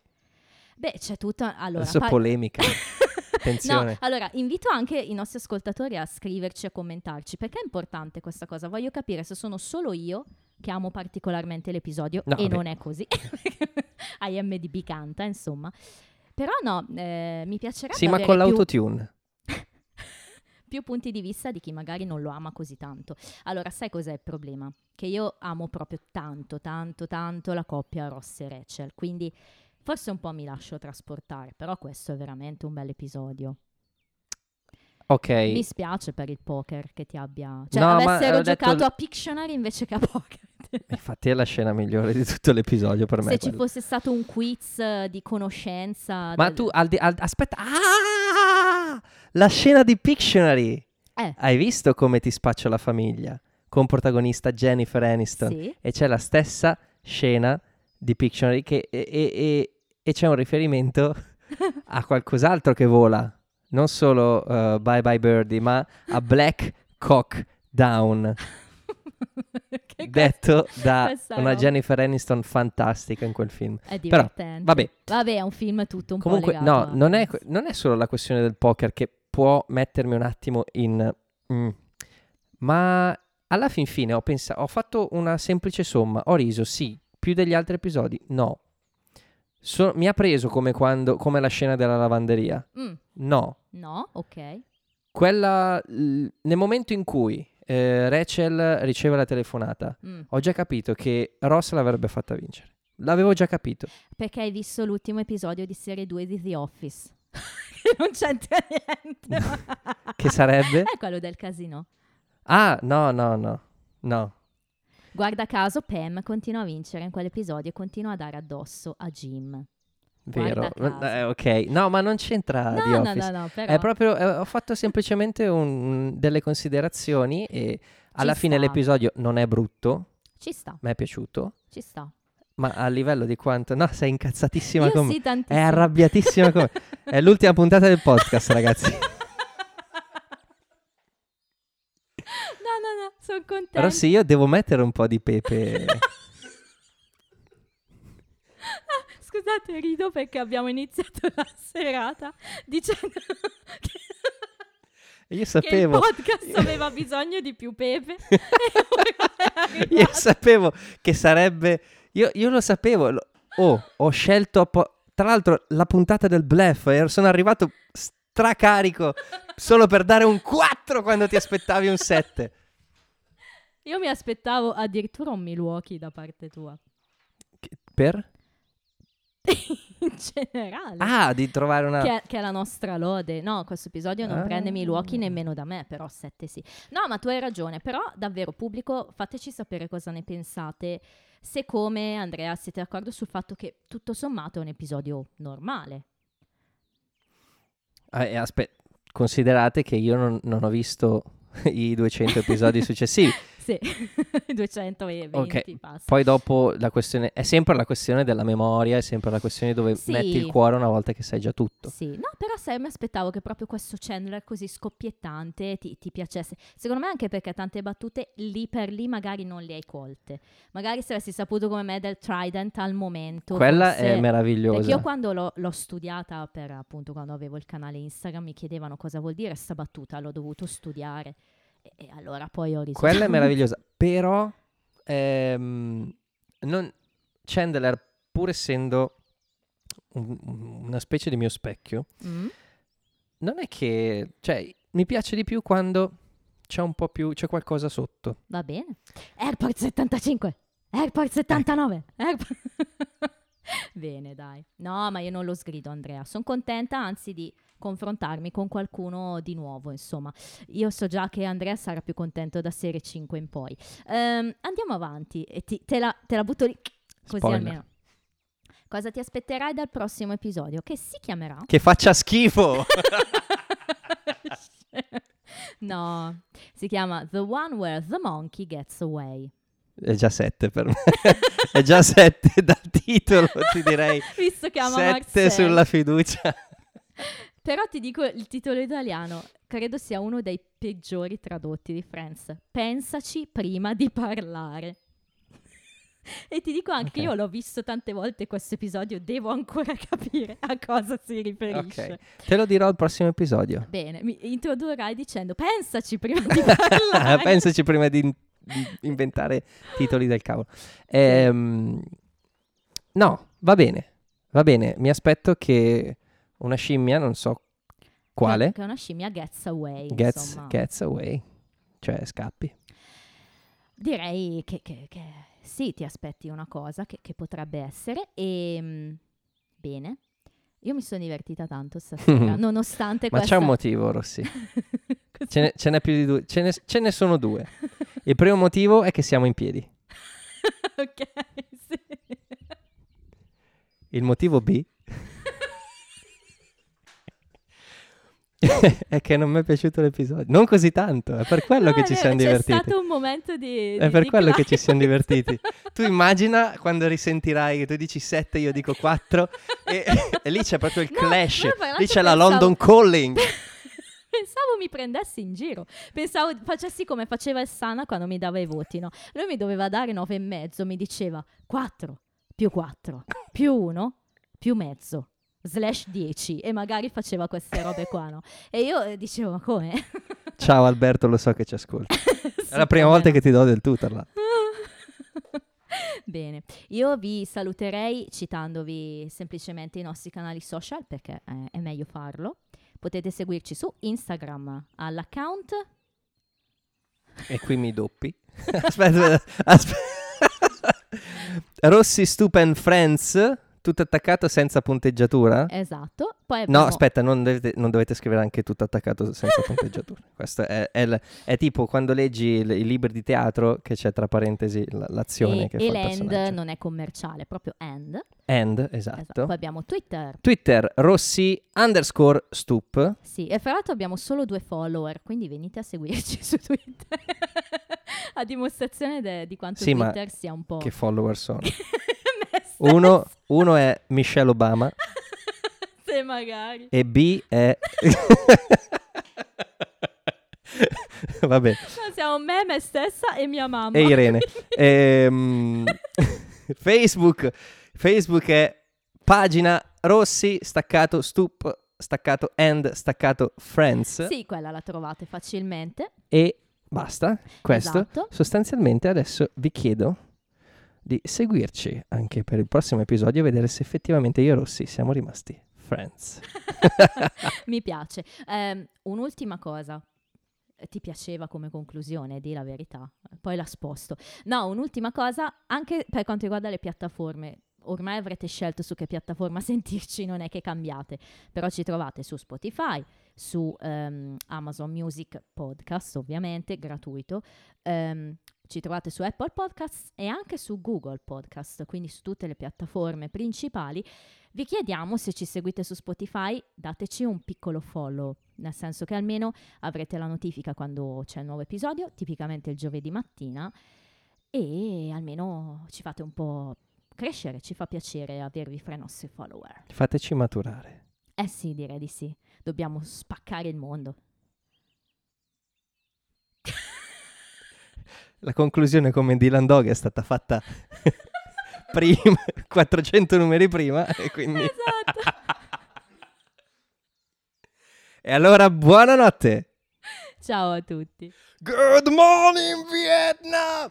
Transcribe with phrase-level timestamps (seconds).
[0.77, 2.62] beh, c'è tutta allora adesso par- polemica.
[3.45, 3.97] No, Attenzione.
[4.01, 8.47] allora invito anche i nostri ascoltatori a scriverci e a commentarci perché è importante questa
[8.47, 8.69] cosa.
[8.69, 10.25] Voglio capire se sono solo io
[10.59, 12.55] che amo particolarmente l'episodio No, e vabbè.
[12.55, 13.07] non è così.
[14.27, 15.71] IMDB canta, insomma.
[16.35, 19.15] Però no, eh, mi piacerebbe Sì, ma con più- l'autotune.
[20.69, 23.15] più punti di vista di chi magari non lo ama così tanto.
[23.44, 24.70] Allora, sai cos'è il problema?
[24.97, 29.32] Che io amo proprio tanto, tanto, tanto la coppia Ross e Rachel, quindi
[29.82, 33.56] forse un po' mi lascio trasportare, però questo è veramente un bel episodio.
[35.06, 35.28] Ok.
[35.28, 37.65] Mi spiace per il poker che ti abbia...
[37.69, 40.40] Cioè, No, avessero detto giocato l- a Pictionary invece che a poker.
[40.89, 43.32] Infatti è la scena migliore di tutto l'episodio per me.
[43.32, 46.35] Se ci fosse stato un quiz eh, di conoscenza...
[46.36, 47.57] Ma del- tu, al di- al- aspetta.
[47.59, 49.01] Ah!
[49.32, 50.85] La scena di Pictionary.
[51.15, 53.41] Eh, Hai visto come ti spaccio la famiglia?
[53.69, 55.49] Con protagonista Jennifer Aniston.
[55.51, 55.74] sì.
[55.81, 57.61] E c'è la stessa scena
[57.99, 59.70] di Pictionary che, e, e- e-
[60.03, 61.15] e c'è un riferimento
[61.86, 63.36] a qualcos'altro che vola.
[63.69, 68.32] Non solo uh, Bye Bye Birdie, ma a Black Cock Down.
[70.09, 71.60] Detto da questa una roba.
[71.60, 73.76] Jennifer Aniston fantastica in quel film.
[73.78, 74.62] È Però, divertente.
[74.64, 74.90] vabbè.
[75.05, 77.94] Vabbè, è un film tutto un Comunque, po' legato no, non è, non è solo
[77.94, 81.12] la questione del poker che può mettermi un attimo in...
[81.52, 81.68] mm,
[82.59, 83.18] ma
[83.48, 87.55] alla fin fine ho pensato, ho fatto una semplice somma, ho riso, sì, più degli
[87.55, 88.60] altri episodi, no.
[89.60, 93.56] So- mi ha preso come quando, come la scena della lavanderia, Mm, no.
[93.70, 94.60] no, ok.
[95.10, 100.20] Quella, l- nel momento in cui eh, Rachel riceve la telefonata, Mm.
[100.28, 102.70] ho già capito che Ross l'avrebbe fatta vincere.
[102.99, 103.86] L'avevo già capito.
[104.15, 107.11] Perché hai visto l'ultimo episodio di serie 2 di The Office.
[107.85, 108.57] Che non c'entra
[109.03, 109.39] niente.
[110.16, 110.82] Che sarebbe?
[110.82, 111.86] È quello del casino.
[112.45, 113.61] Ah, no, no, no.
[114.01, 114.35] No.
[115.12, 119.62] Guarda caso, Pam continua a vincere in quell'episodio e continua a dare addosso a Jim.
[120.26, 120.70] Vero.
[121.02, 121.44] Eh, ok.
[121.68, 123.30] No, ma non c'entra no, The no, Office.
[123.30, 127.78] no, no, però È proprio, eh, ho fatto semplicemente un- delle considerazioni e
[128.12, 128.64] alla fine sta.
[128.64, 130.06] l'episodio non è brutto,
[130.38, 132.09] ci sta, mi è piaciuto, ci sta.
[132.56, 133.74] ma a livello di quanto...
[133.74, 135.12] No, sei incazzatissima Io con me.
[135.12, 135.66] sì, È tantissimo.
[135.66, 136.80] arrabbiatissima con me.
[137.05, 138.90] È l'ultima puntata del podcast, ragazzi.
[142.16, 143.70] no, no, no, sono contenta.
[143.72, 145.84] Però sì, io devo mettere un po' di pepe.
[149.45, 152.33] Scusate, rido perché abbiamo iniziato la serata
[152.65, 153.21] dicendo che,
[155.29, 155.99] Io che il sapevo...
[155.99, 158.16] podcast aveva bisogno di più pepe.
[159.91, 160.73] Io sapevo
[161.03, 161.83] che sarebbe.
[162.12, 163.11] Io, io lo sapevo.
[163.11, 164.61] lo- Oh, ho scelto.
[164.61, 167.05] appo- Tra l'altro, la puntata del bluff.
[167.05, 169.12] Sono arrivato stracarico
[169.55, 172.53] solo per dare un 4 quando ti aspettavi un 7.
[173.83, 176.77] Io mi aspettavo addirittura un Milwaukee da parte tua.
[177.93, 178.33] Per?
[180.01, 180.97] In generale.
[180.99, 182.03] Ah, di trovare una.
[182.03, 183.41] Che è, che è la nostra lode.
[183.41, 184.43] No, questo episodio non Ah.
[184.43, 186.62] prende Milwaukee nemmeno da me, però 7 sì.
[186.91, 187.79] No, ma tu hai ragione.
[187.79, 191.01] Però, davvero, pubblico, fateci sapere cosa ne pensate.
[191.41, 196.05] Se come, Andrea, siete d'accordo sul fatto che tutto sommato è un episodio normale.
[198.11, 201.23] aspetta, considerate che io non, non ho visto
[201.65, 203.31] i 200 episodi successivi.
[203.65, 203.78] Sì,
[204.55, 206.05] 220 Ok, passa.
[206.05, 209.95] Poi dopo la questione è sempre la questione della memoria, è sempre la questione dove
[209.97, 210.12] Sì.
[210.12, 211.89] metti il cuore una volta che sai già tutto.
[211.89, 216.57] Sì, no, però sai, mi aspettavo che proprio questo Chandler così scoppiettante ti, ti piacesse.
[216.77, 220.41] Secondo me anche perché tante battute lì per lì magari non le hai colte.
[220.73, 223.57] Magari se avessi saputo come me del Trident al momento.
[223.57, 224.78] Quella è meravigliosa.
[224.78, 228.97] Perché io quando l'ho, l'ho studiata per appunto quando avevo il canale Instagram mi chiedevano
[228.97, 231.35] cosa vuol dire sta battuta, l'ho dovuto studiare
[231.97, 233.01] e, allora poi ho risolto.
[233.01, 234.51] Quella è meravigliosa, però
[235.05, 236.15] ehm,
[236.61, 236.93] non-
[237.44, 238.01] Chandler,
[238.32, 239.16] pur essendo
[240.15, 240.39] un-
[240.86, 242.47] una specie di mio specchio, Mm?
[243.39, 246.12] non è che, cioè, mi piace di più quando
[246.66, 248.39] c'è un po' più, c'è qualcosa sotto.
[248.47, 248.97] Va bene.
[249.36, 250.56] Airport 75,
[250.90, 252.59] Airport 79, Airport...
[253.93, 254.65] Bene, dai.
[254.77, 256.24] No, ma io non lo sgrido, Andrea.
[256.24, 260.32] Sono contenta, anzi, di confrontarmi con qualcuno di nuovo, insomma.
[260.69, 263.77] Io so già che Andrea sarà più contento da serie 5 in poi.
[264.07, 266.74] Ehm, andiamo avanti e ti- te, la, te la butto lì,
[267.27, 267.59] così Spoiler.
[267.59, 267.85] almeno.
[268.89, 270.81] Cosa ti aspetterai dal prossimo episodio?
[270.82, 271.59] Che si chiamerà...
[271.66, 272.85] Che faccia schifo!
[275.81, 276.41] no,
[276.74, 279.51] si chiama The One Where the Monkey Gets Away.
[279.95, 280.95] È già sette per me.
[281.73, 284.21] è già sette dal titolo, ti direi.
[284.37, 285.11] Visto che ama Sette
[285.43, 285.51] Marcel.
[285.51, 286.55] sulla fiducia.
[287.62, 292.55] Però ti dico il titolo italiano, credo sia uno dei peggiori tradotti di Friends.
[292.71, 294.97] Pensaci prima di parlare.
[296.49, 297.25] e ti dico anche Ok.
[297.27, 302.12] io l'ho visto tante volte questo episodio, devo ancora capire a cosa si riferisce.
[302.12, 303.87] Ok, te lo dirò al prossimo episodio.
[303.89, 307.43] Bene, mi introdurrai dicendo pensaci prima di parlare.
[307.43, 308.35] Pensaci prima di
[309.01, 309.65] inventare
[309.97, 310.66] titoli del cavolo.
[311.07, 312.03] Ehm,
[313.12, 314.12] no, va bene,
[314.51, 314.95] va bene.
[314.99, 316.16] Mi aspetto che
[316.59, 317.61] una scimmia, non so
[318.32, 321.41] quale, Che una scimmia gets away, gets, gets away,
[322.01, 322.73] cioè scappi.
[323.95, 325.23] Direi che, che- che
[325.61, 328.28] sì, ti aspetti una cosa che, che potrebbe essere.
[328.35, 329.12] E mm,
[329.77, 330.16] bene,
[330.81, 333.55] io mi sono divertita tanto stasera, nonostante Ma questa...
[333.55, 334.43] c'è un motivo, Rossi.
[335.47, 337.66] Ce ne, ce n'è più di due, ce ne, ce ne sono due.
[338.24, 339.80] Il primo motivo è che siamo in piedi.
[340.96, 341.28] ok,
[341.88, 341.98] sì.
[344.10, 344.82] Il motivo B
[349.09, 350.44] è che non mi è piaciuto l'episodio.
[350.48, 352.72] Non così tanto, è per quello No, che è ci siamo divertiti.
[352.78, 353.96] stato un momento di...
[353.96, 355.59] È di per quello che ci siamo divertiti.
[355.92, 359.48] Tu immagina quando risentirai che tu dici 7, io dico 4
[359.84, 360.05] e,
[360.42, 361.62] e lì c'è proprio il No, clash.
[361.98, 363.38] lì c'è la pensavo- London Calling.
[364.36, 368.66] Pensavo mi prendessi in giro, pensavo facessi come faceva il Sana quando mi dava i
[368.66, 369.11] voti, no?
[369.32, 372.20] Lui mi doveva dare nove e mezzo, mi diceva 4
[372.52, 374.16] più 4 più 1
[374.59, 375.28] più mezzo
[375.62, 378.40] slash 10 e magari faceva queste robe qua, no?
[378.70, 379.93] E io eh, dicevo ma come?
[380.56, 382.16] Ciao Alberto, lo so che ci ascolti.
[382.69, 384.43] È la prima volta che ti do del tu, tra l'altro.
[386.27, 392.56] Bene, io vi saluterei citandovi semplicemente i nostri canali social perché eh, è meglio farlo.
[393.05, 395.72] Potete seguirci su Instagram all'account
[397.48, 398.35] E qui mi doppi.
[398.81, 399.98] aspetta, aspetta.
[401.82, 403.52] Rossi Stupend Friends,
[403.85, 405.66] tutto attaccato senza punteggiatura.
[405.69, 406.36] esatto.
[406.47, 410.20] Poi No, abbiamo- aspetta, non dovete, non dovete scrivere anche tutto attaccato senza punteggiatura.
[410.35, 414.11] Questo è, è il- è tipo quando leggi il- i libri di teatro che c'è
[414.15, 416.51] tra parentesi l- l'azione e, che e fa il l'end personaggio.
[416.55, 418.19] non è commerciale, proprio end.
[418.47, 418.97] And, Esatto.
[419.20, 419.47] esatto.
[419.47, 420.36] Poi abbiamo Twitter.
[420.40, 423.16] Twitter Rossi underscore stup.
[423.20, 427.19] Sì, e fra l'altro abbiamo solo due follower, quindi venite a seguirci su Twitter.
[428.35, 430.78] a dimostrazione de- di quanto Sì, Twitter sia un po'...
[430.78, 431.61] Che follower sono?
[432.78, 434.90] Uno, uno è Michelle Obama
[436.05, 436.88] Se magari.
[436.90, 437.76] e B è...
[441.40, 443.96] Vabbè, No, siamo me, me stessa e mia mamma.
[443.96, 444.38] e Irene.
[444.76, 445.84] Ehm,
[446.74, 447.51] Facebook,
[447.94, 448.82] Facebook è
[449.22, 456.12] pagina Rossi staccato stup staccato and staccato friends Sì, quella la trovate facilmente.
[456.28, 457.38] e basta.
[457.62, 458.26] Questo Esatto.
[458.30, 460.16] sostanzialmente adesso vi chiedo
[461.05, 465.12] di seguirci anche per il prossimo episodio e vedere se effettivamente io e Rossi siamo
[465.12, 466.40] rimasti friends.
[467.66, 468.24] Mi piace.
[468.48, 470.02] Ehm, un'ultima cosa.
[470.89, 473.09] Ti piaceva come conclusione, di la verità.
[473.40, 474.16] Poi la sposto.
[474.44, 477.60] No, un'ultima cosa, anche per quanto riguarda le piattaforme.
[477.86, 481.18] Ormai avrete scelto su che piattaforma sentirci, non è che cambiate.
[481.52, 483.02] Però ci trovate su Spotify,
[483.35, 487.43] su ehm, Amazon Music Podcast, ovviamente, gratuito.
[487.82, 488.36] Ehm,
[488.74, 493.28] ci trovate su Apple Podcasts e anche su Google Podcast, quindi su tutte le piattaforme
[493.28, 494.05] principali.
[494.51, 498.34] Vi chiediamo se ci seguite su Spotify, dateci un piccolo follow.
[498.56, 503.12] nel senso che almeno avrete la notifica quando c'è il nuovo episodio, tipicamente il giovedì
[503.12, 503.72] mattina,
[504.51, 506.76] e almeno ci fate un po'
[507.14, 509.84] crescere, ci fa piacere avervi fra i nostri follower.
[509.86, 511.05] Fateci maturare.
[511.32, 514.16] Eh sì, direi di sì, dobbiamo spaccare il mondo.
[518.45, 520.62] La conclusione come Dylan Dog è stata fatta
[521.91, 524.61] prima, 400 numeri prima, e quindi...
[524.61, 525.43] Esatto.
[528.21, 529.77] E allora, buonanotte!
[530.43, 531.33] Ciao a tutti.
[531.59, 533.91] Good morning, Vietnam!